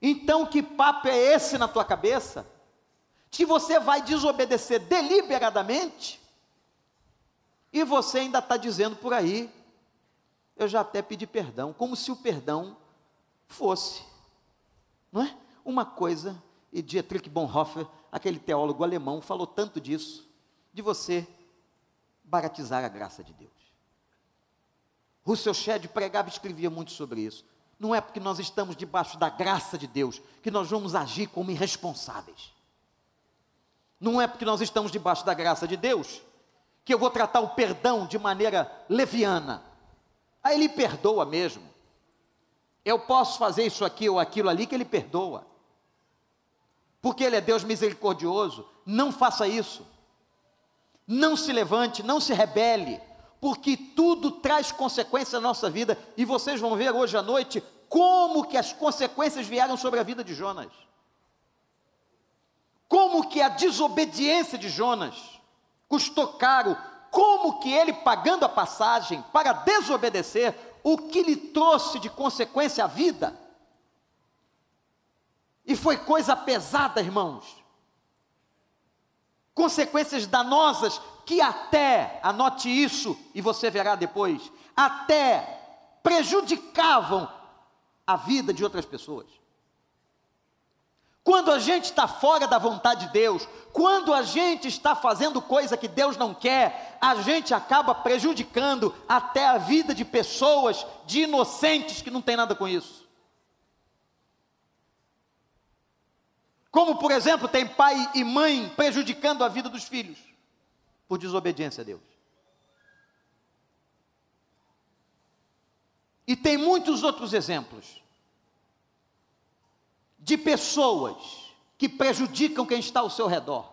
Então, 0.00 0.46
que 0.46 0.62
papo 0.62 1.08
é 1.08 1.34
esse 1.34 1.58
na 1.58 1.66
tua 1.66 1.84
cabeça? 1.84 2.46
Que 3.30 3.44
você 3.44 3.80
vai 3.80 4.00
desobedecer 4.00 4.78
deliberadamente 4.80 6.20
e 7.76 7.84
você 7.84 8.20
ainda 8.20 8.38
está 8.38 8.56
dizendo 8.56 8.96
por 8.96 9.12
aí, 9.12 9.52
eu 10.56 10.66
já 10.66 10.80
até 10.80 11.02
pedi 11.02 11.26
perdão, 11.26 11.74
como 11.74 11.94
se 11.94 12.10
o 12.10 12.16
perdão 12.16 12.74
fosse, 13.46 14.02
não 15.12 15.22
é? 15.22 15.36
Uma 15.62 15.84
coisa, 15.84 16.42
e 16.72 16.80
Dietrich 16.80 17.28
Bonhoeffer, 17.28 17.86
aquele 18.10 18.38
teólogo 18.38 18.82
alemão, 18.82 19.20
falou 19.20 19.46
tanto 19.46 19.78
disso, 19.78 20.26
de 20.72 20.80
você 20.80 21.28
baratizar 22.24 22.82
a 22.82 22.88
graça 22.88 23.22
de 23.22 23.34
Deus. 23.34 23.52
Russell 25.22 25.52
Shedd 25.52 25.86
pregava 25.88 26.30
e 26.30 26.32
escrevia 26.32 26.70
muito 26.70 26.92
sobre 26.92 27.20
isso. 27.20 27.44
Não 27.78 27.94
é 27.94 28.00
porque 28.00 28.20
nós 28.20 28.38
estamos 28.38 28.74
debaixo 28.74 29.18
da 29.18 29.28
graça 29.28 29.76
de 29.76 29.86
Deus 29.86 30.22
que 30.42 30.50
nós 30.50 30.70
vamos 30.70 30.94
agir 30.94 31.26
como 31.26 31.50
irresponsáveis. 31.50 32.54
Não 34.00 34.18
é 34.18 34.26
porque 34.26 34.46
nós 34.46 34.62
estamos 34.62 34.90
debaixo 34.90 35.26
da 35.26 35.34
graça 35.34 35.68
de 35.68 35.76
Deus 35.76 36.22
que 36.86 36.94
eu 36.94 36.98
vou 37.00 37.10
tratar 37.10 37.40
o 37.40 37.48
perdão 37.48 38.06
de 38.06 38.16
maneira 38.16 38.70
leviana. 38.88 39.64
Aí 40.42 40.54
ele 40.54 40.68
perdoa 40.68 41.26
mesmo. 41.26 41.68
Eu 42.84 43.00
posso 43.00 43.36
fazer 43.40 43.66
isso 43.66 43.84
aqui 43.84 44.08
ou 44.08 44.20
aquilo 44.20 44.48
ali 44.48 44.64
que 44.64 44.72
Ele 44.72 44.84
perdoa. 44.84 45.44
Porque 47.02 47.24
Ele 47.24 47.34
é 47.34 47.40
Deus 47.40 47.64
misericordioso. 47.64 48.64
Não 48.86 49.10
faça 49.10 49.48
isso. 49.48 49.84
Não 51.04 51.36
se 51.36 51.52
levante, 51.52 52.04
não 52.04 52.20
se 52.20 52.32
rebele, 52.32 53.00
porque 53.40 53.76
tudo 53.76 54.30
traz 54.30 54.70
consequências 54.70 55.32
na 55.42 55.48
nossa 55.48 55.68
vida. 55.68 55.98
E 56.16 56.24
vocês 56.24 56.60
vão 56.60 56.76
ver 56.76 56.92
hoje 56.92 57.16
à 57.16 57.22
noite 57.22 57.60
como 57.88 58.44
que 58.44 58.56
as 58.56 58.72
consequências 58.72 59.48
vieram 59.48 59.76
sobre 59.76 59.98
a 59.98 60.04
vida 60.04 60.22
de 60.22 60.34
Jonas. 60.34 60.70
Como 62.88 63.28
que 63.28 63.42
a 63.42 63.48
desobediência 63.48 64.56
de 64.56 64.68
Jonas 64.68 65.35
custou 65.88 66.34
caro, 66.34 66.76
como 67.10 67.60
que 67.60 67.72
ele 67.72 67.92
pagando 67.92 68.44
a 68.44 68.48
passagem 68.48 69.22
para 69.32 69.52
desobedecer, 69.52 70.54
o 70.82 70.98
que 70.98 71.22
lhe 71.22 71.36
trouxe 71.36 71.98
de 71.98 72.10
consequência 72.10 72.84
a 72.84 72.86
vida. 72.86 73.38
E 75.64 75.74
foi 75.74 75.96
coisa 75.96 76.36
pesada, 76.36 77.00
irmãos. 77.00 77.64
Consequências 79.54 80.26
danosas 80.26 81.00
que 81.24 81.40
até, 81.40 82.20
anote 82.22 82.68
isso 82.68 83.18
e 83.34 83.40
você 83.40 83.68
verá 83.68 83.96
depois, 83.96 84.52
até 84.76 85.98
prejudicavam 86.02 87.28
a 88.06 88.14
vida 88.16 88.52
de 88.52 88.62
outras 88.62 88.84
pessoas. 88.84 89.26
Quando 91.26 91.50
a 91.50 91.58
gente 91.58 91.86
está 91.86 92.06
fora 92.06 92.46
da 92.46 92.56
vontade 92.56 93.06
de 93.06 93.12
Deus, 93.12 93.48
quando 93.72 94.14
a 94.14 94.22
gente 94.22 94.68
está 94.68 94.94
fazendo 94.94 95.42
coisa 95.42 95.76
que 95.76 95.88
Deus 95.88 96.16
não 96.16 96.32
quer, 96.32 96.96
a 97.00 97.16
gente 97.16 97.52
acaba 97.52 97.92
prejudicando 97.96 98.94
até 99.08 99.44
a 99.44 99.58
vida 99.58 99.92
de 99.92 100.04
pessoas, 100.04 100.86
de 101.04 101.22
inocentes 101.22 102.00
que 102.00 102.12
não 102.12 102.22
tem 102.22 102.36
nada 102.36 102.54
com 102.54 102.68
isso. 102.68 103.04
Como, 106.70 106.94
por 106.96 107.10
exemplo, 107.10 107.48
tem 107.48 107.66
pai 107.66 108.08
e 108.14 108.22
mãe 108.22 108.68
prejudicando 108.76 109.42
a 109.42 109.48
vida 109.48 109.68
dos 109.68 109.82
filhos 109.82 110.18
por 111.08 111.18
desobediência 111.18 111.80
a 111.80 111.84
Deus. 111.84 112.02
E 116.24 116.36
tem 116.36 116.56
muitos 116.56 117.02
outros 117.02 117.32
exemplos 117.32 118.05
de 120.26 120.36
pessoas 120.36 121.54
que 121.78 121.88
prejudicam 121.88 122.66
quem 122.66 122.80
está 122.80 122.98
ao 122.98 123.08
seu 123.08 123.28
redor, 123.28 123.72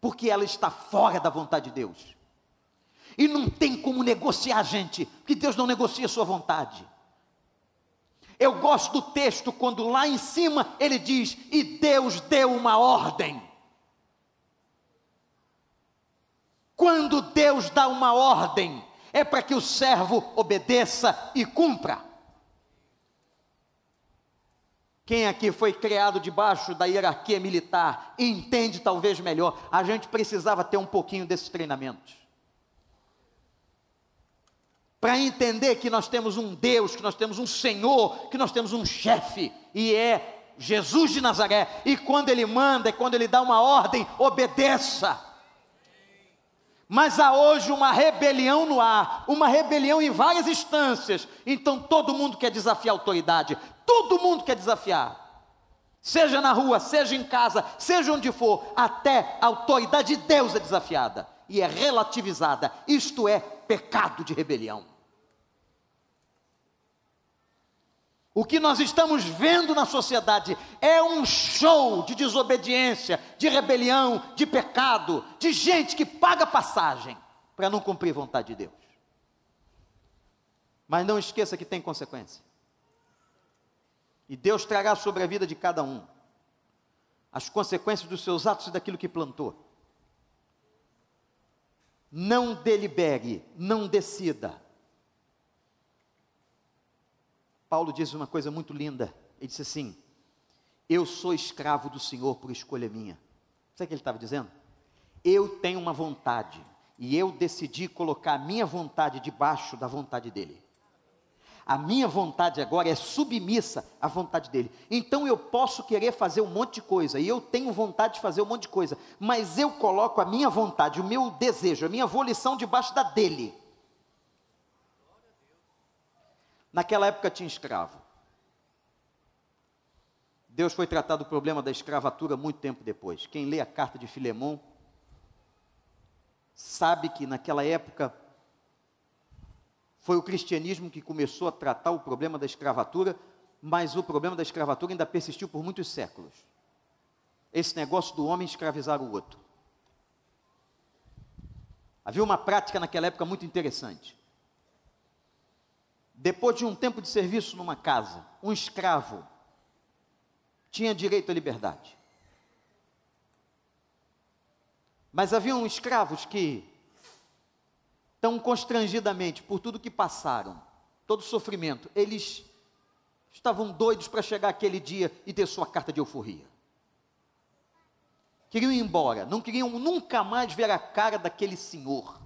porque 0.00 0.30
ela 0.30 0.44
está 0.44 0.70
fora 0.70 1.20
da 1.20 1.28
vontade 1.28 1.66
de 1.66 1.74
Deus. 1.74 2.16
E 3.18 3.28
não 3.28 3.50
tem 3.50 3.82
como 3.82 4.02
negociar, 4.02 4.62
gente, 4.62 5.04
porque 5.04 5.34
Deus 5.34 5.56
não 5.56 5.66
negocia 5.66 6.06
a 6.06 6.08
sua 6.08 6.24
vontade. 6.24 6.88
Eu 8.38 8.60
gosto 8.60 8.94
do 8.94 9.02
texto 9.02 9.52
quando 9.52 9.86
lá 9.86 10.08
em 10.08 10.16
cima 10.16 10.74
ele 10.80 10.98
diz: 10.98 11.36
E 11.50 11.62
Deus 11.62 12.22
deu 12.22 12.50
uma 12.50 12.78
ordem. 12.78 13.42
Quando 16.74 17.20
Deus 17.20 17.68
dá 17.68 17.88
uma 17.88 18.14
ordem, 18.14 18.82
é 19.12 19.22
para 19.22 19.42
que 19.42 19.54
o 19.54 19.60
servo 19.60 20.32
obedeça 20.34 21.30
e 21.34 21.44
cumpra. 21.44 22.11
Quem 25.04 25.26
aqui 25.26 25.50
foi 25.50 25.72
criado 25.72 26.20
debaixo 26.20 26.74
da 26.74 26.84
hierarquia 26.84 27.40
militar 27.40 28.14
entende 28.18 28.80
talvez 28.80 29.18
melhor. 29.18 29.58
A 29.70 29.82
gente 29.82 30.08
precisava 30.08 30.62
ter 30.62 30.76
um 30.76 30.86
pouquinho 30.86 31.26
desses 31.26 31.48
treinamentos. 31.48 32.14
Para 35.00 35.18
entender 35.18 35.74
que 35.76 35.90
nós 35.90 36.06
temos 36.06 36.36
um 36.36 36.54
Deus, 36.54 36.94
que 36.94 37.02
nós 37.02 37.16
temos 37.16 37.40
um 37.40 37.46
Senhor, 37.46 38.28
que 38.28 38.38
nós 38.38 38.52
temos 38.52 38.72
um 38.72 38.86
chefe, 38.86 39.52
e 39.74 39.92
é 39.92 40.44
Jesus 40.56 41.10
de 41.10 41.20
Nazaré. 41.20 41.68
E 41.84 41.96
quando 41.96 42.28
Ele 42.28 42.46
manda, 42.46 42.88
e 42.88 42.92
quando 42.92 43.14
Ele 43.14 43.26
dá 43.26 43.42
uma 43.42 43.60
ordem, 43.60 44.06
obedeça. 44.16 45.20
Mas 46.88 47.18
há 47.18 47.32
hoje 47.32 47.72
uma 47.72 47.90
rebelião 47.90 48.66
no 48.66 48.78
ar, 48.78 49.24
uma 49.26 49.48
rebelião 49.48 50.02
em 50.02 50.10
várias 50.10 50.46
instâncias. 50.46 51.26
Então 51.46 51.80
todo 51.80 52.14
mundo 52.14 52.36
quer 52.36 52.50
desafiar 52.50 52.94
a 52.94 52.98
autoridade, 52.98 53.56
todo 53.86 54.20
mundo 54.20 54.44
quer 54.44 54.56
desafiar. 54.56 55.20
Seja 56.00 56.40
na 56.40 56.52
rua, 56.52 56.80
seja 56.80 57.14
em 57.14 57.22
casa, 57.22 57.64
seja 57.78 58.12
onde 58.12 58.32
for, 58.32 58.72
até 58.74 59.38
a 59.40 59.46
autoridade 59.46 60.16
de 60.16 60.22
Deus 60.22 60.54
é 60.54 60.58
desafiada 60.58 61.28
e 61.48 61.60
é 61.60 61.66
relativizada. 61.66 62.72
Isto 62.88 63.28
é 63.28 63.38
pecado 63.38 64.24
de 64.24 64.34
rebelião. 64.34 64.84
O 68.34 68.44
que 68.44 68.58
nós 68.58 68.80
estamos 68.80 69.24
vendo 69.24 69.74
na 69.74 69.84
sociedade 69.84 70.56
é 70.80 71.02
um 71.02 71.24
show 71.24 72.02
de 72.02 72.14
desobediência, 72.14 73.20
de 73.36 73.48
rebelião, 73.48 74.22
de 74.34 74.46
pecado, 74.46 75.22
de 75.38 75.52
gente 75.52 75.94
que 75.94 76.06
paga 76.06 76.46
passagem 76.46 77.16
para 77.54 77.68
não 77.68 77.78
cumprir 77.78 78.12
vontade 78.12 78.48
de 78.48 78.54
Deus. 78.54 78.72
Mas 80.88 81.06
não 81.06 81.18
esqueça 81.18 81.56
que 81.56 81.64
tem 81.64 81.80
consequência. 81.80 82.42
E 84.32 84.36
Deus 84.36 84.64
trará 84.64 84.96
sobre 84.96 85.22
a 85.22 85.26
vida 85.26 85.46
de 85.46 85.54
cada 85.54 85.82
um 85.82 86.06
as 87.30 87.50
consequências 87.50 88.08
dos 88.08 88.24
seus 88.24 88.46
atos 88.46 88.68
e 88.68 88.70
daquilo 88.70 88.96
que 88.96 89.06
plantou. 89.06 89.62
Não 92.10 92.54
delibere, 92.54 93.44
não 93.58 93.86
decida, 93.86 94.58
Paulo 97.68 97.92
diz 97.92 98.14
uma 98.14 98.26
coisa 98.26 98.50
muito 98.50 98.72
linda. 98.72 99.14
Ele 99.38 99.48
disse 99.48 99.60
assim: 99.60 99.94
Eu 100.88 101.04
sou 101.04 101.34
escravo 101.34 101.90
do 101.90 102.00
Senhor 102.00 102.36
por 102.36 102.50
escolha 102.50 102.88
minha. 102.88 103.20
Sabe 103.74 103.84
o 103.84 103.88
que 103.88 103.92
ele 103.92 104.00
estava 104.00 104.18
dizendo? 104.18 104.50
Eu 105.22 105.60
tenho 105.60 105.78
uma 105.78 105.92
vontade 105.92 106.64
e 106.98 107.14
eu 107.18 107.30
decidi 107.30 107.86
colocar 107.86 108.36
a 108.36 108.38
minha 108.38 108.64
vontade 108.64 109.20
debaixo 109.20 109.76
da 109.76 109.86
vontade 109.86 110.30
dele. 110.30 110.71
A 111.64 111.78
minha 111.78 112.08
vontade 112.08 112.60
agora 112.60 112.88
é 112.88 112.94
submissa 112.94 113.86
à 114.00 114.08
vontade 114.08 114.50
dele. 114.50 114.70
Então 114.90 115.26
eu 115.26 115.38
posso 115.38 115.84
querer 115.84 116.12
fazer 116.12 116.40
um 116.40 116.46
monte 116.46 116.74
de 116.74 116.82
coisa, 116.82 117.20
e 117.20 117.28
eu 117.28 117.40
tenho 117.40 117.72
vontade 117.72 118.14
de 118.14 118.20
fazer 118.20 118.42
um 118.42 118.46
monte 118.46 118.62
de 118.62 118.68
coisa, 118.68 118.98
mas 119.18 119.58
eu 119.58 119.70
coloco 119.70 120.20
a 120.20 120.24
minha 120.24 120.50
vontade, 120.50 121.00
o 121.00 121.04
meu 121.04 121.30
desejo, 121.30 121.86
a 121.86 121.88
minha 121.88 122.06
volição 122.06 122.56
debaixo 122.56 122.94
da 122.94 123.04
dele. 123.04 123.54
Naquela 126.72 127.06
época 127.06 127.30
tinha 127.30 127.46
escravo. 127.46 128.00
Deus 130.48 130.72
foi 130.72 130.86
tratar 130.86 131.16
do 131.16 131.24
problema 131.24 131.62
da 131.62 131.70
escravatura 131.70 132.36
muito 132.36 132.58
tempo 132.58 132.82
depois. 132.82 133.26
Quem 133.26 133.46
lê 133.46 133.60
a 133.60 133.66
carta 133.66 133.98
de 133.98 134.06
Filemão 134.06 134.60
sabe 136.54 137.08
que 137.08 137.26
naquela 137.26 137.64
época 137.64 138.14
foi 140.02 140.16
o 140.16 140.22
cristianismo 140.22 140.90
que 140.90 141.00
começou 141.00 141.46
a 141.46 141.52
tratar 141.52 141.92
o 141.92 142.00
problema 142.00 142.36
da 142.38 142.44
escravatura, 142.44 143.16
mas 143.62 143.96
o 143.96 144.02
problema 144.02 144.34
da 144.34 144.42
escravatura 144.42 144.92
ainda 144.92 145.06
persistiu 145.06 145.48
por 145.48 145.62
muitos 145.62 145.88
séculos. 145.88 146.34
Esse 147.52 147.76
negócio 147.76 148.14
do 148.16 148.26
homem 148.26 148.44
escravizar 148.44 149.00
o 149.00 149.12
outro. 149.12 149.38
Havia 152.04 152.24
uma 152.24 152.36
prática 152.36 152.80
naquela 152.80 153.06
época 153.06 153.24
muito 153.24 153.44
interessante. 153.46 154.18
Depois 156.12 156.56
de 156.56 156.64
um 156.64 156.74
tempo 156.74 157.00
de 157.00 157.08
serviço 157.08 157.56
numa 157.56 157.76
casa, 157.76 158.26
um 158.42 158.52
escravo 158.52 159.24
tinha 160.68 160.92
direito 160.92 161.30
à 161.30 161.34
liberdade. 161.34 161.96
Mas 165.12 165.32
haviam 165.32 165.64
escravos 165.64 166.24
que, 166.26 166.68
tão 168.22 168.38
constrangidamente, 168.38 169.42
por 169.42 169.60
tudo 169.60 169.78
que 169.78 169.90
passaram, 169.90 170.58
todo 171.06 171.20
o 171.20 171.24
sofrimento, 171.24 171.90
eles 171.94 172.42
estavam 173.30 173.70
doidos 173.70 174.08
para 174.08 174.22
chegar 174.22 174.48
aquele 174.48 174.80
dia 174.80 175.12
e 175.26 175.32
ter 175.34 175.46
sua 175.46 175.66
carta 175.66 175.92
de 175.92 176.00
euforia. 176.00 176.46
Queriam 178.48 178.72
ir 178.72 178.78
embora, 178.78 179.26
não 179.26 179.42
queriam 179.42 179.68
nunca 179.78 180.24
mais 180.24 180.54
ver 180.54 180.70
a 180.70 180.78
cara 180.78 181.18
daquele 181.18 181.56
senhor 181.56 182.18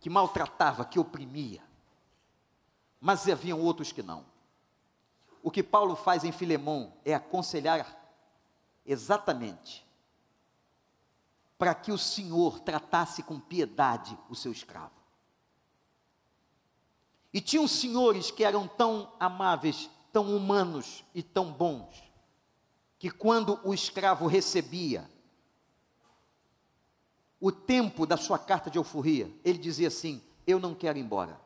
que 0.00 0.10
maltratava, 0.10 0.84
que 0.84 0.98
oprimia 0.98 1.62
mas 3.00 3.26
haviam 3.28 3.60
outros 3.60 3.90
que 3.90 4.02
não. 4.02 4.24
O 5.42 5.50
que 5.50 5.62
Paulo 5.62 5.96
faz 5.96 6.22
em 6.22 6.30
Filemão 6.30 6.92
é 7.02 7.14
aconselhar 7.14 7.98
exatamente 8.84 9.86
para 11.60 11.74
que 11.74 11.92
o 11.92 11.98
Senhor 11.98 12.58
tratasse 12.60 13.22
com 13.22 13.38
piedade 13.38 14.18
o 14.30 14.34
seu 14.34 14.50
escravo. 14.50 14.94
E 17.34 17.38
tinham 17.38 17.68
senhores 17.68 18.30
que 18.30 18.42
eram 18.42 18.66
tão 18.66 19.12
amáveis, 19.20 19.90
tão 20.10 20.34
humanos 20.34 21.04
e 21.14 21.22
tão 21.22 21.52
bons, 21.52 22.02
que 22.98 23.10
quando 23.10 23.60
o 23.62 23.74
escravo 23.74 24.26
recebia 24.26 25.06
o 27.38 27.52
tempo 27.52 28.06
da 28.06 28.16
sua 28.16 28.38
carta 28.38 28.70
de 28.70 28.78
euforia, 28.78 29.30
ele 29.44 29.58
dizia 29.58 29.88
assim: 29.88 30.22
Eu 30.46 30.58
não 30.58 30.74
quero 30.74 30.96
ir 30.96 31.02
embora. 31.02 31.38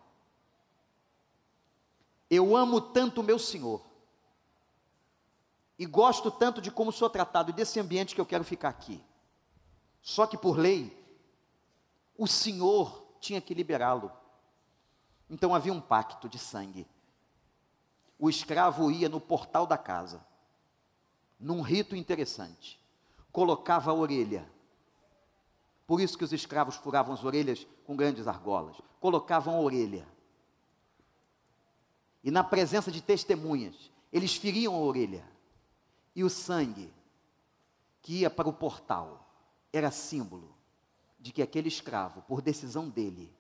Eu 2.31 2.57
amo 2.57 2.81
tanto 2.81 3.21
o 3.21 3.25
meu 3.25 3.39
Senhor. 3.41 3.85
E 5.77 5.85
gosto 5.85 6.31
tanto 6.31 6.61
de 6.61 6.71
como 6.71 6.93
sou 6.93 7.11
tratado 7.11 7.51
e 7.51 7.53
desse 7.53 7.81
ambiente 7.81 8.15
que 8.15 8.21
eu 8.21 8.27
quero 8.27 8.45
ficar 8.45 8.69
aqui. 8.69 9.03
Só 10.05 10.25
que 10.25 10.39
por 10.39 10.57
lei, 10.57 10.97
o 12.17 12.29
Senhor 12.29 13.05
tinha 13.19 13.41
que 13.41 13.53
liberá-lo. 13.53 14.13
Então 15.29 15.53
havia 15.53 15.73
um 15.73 15.81
pacto 15.81 16.29
de 16.29 16.39
sangue. 16.39 16.87
O 18.17 18.31
escravo 18.31 18.93
ia 18.93 19.09
no 19.09 19.21
portal 19.21 19.67
da 19.67 19.77
casa, 19.77 20.25
num 21.41 21.61
rito 21.61 21.97
interessante, 21.97 22.81
colocava 23.33 23.91
a 23.91 23.95
orelha. 23.95 24.49
Por 25.89 26.01
isso 26.01 26.17
que 26.17 26.23
os 26.23 26.33
escravos 26.33 26.77
furavam 26.77 27.13
as 27.13 27.25
orelhas 27.25 27.67
com 27.85 27.97
grandes 27.97 28.29
argolas. 28.29 28.81
Colocavam 29.01 29.57
a 29.57 29.61
orelha 29.61 30.07
e 32.25 32.31
na 32.31 32.43
presença 32.43 32.91
de 32.91 33.03
testemunhas, 33.03 33.91
eles 34.11 34.35
feriam 34.35 34.75
a 34.75 34.79
orelha. 34.79 35.23
E 36.17 36.25
o 36.25 36.31
sangue 36.31 36.91
que 38.01 38.21
ia 38.21 38.31
para 38.31 38.49
o 38.49 38.53
portal 38.53 39.24
era 39.77 39.91
símbolo 39.91 40.55
de 41.19 41.33
que 41.33 41.43
aquele 41.43 41.69
escravo, 41.69 42.23
por 42.23 42.41
decisão 42.43 42.89
dele, 42.89 43.33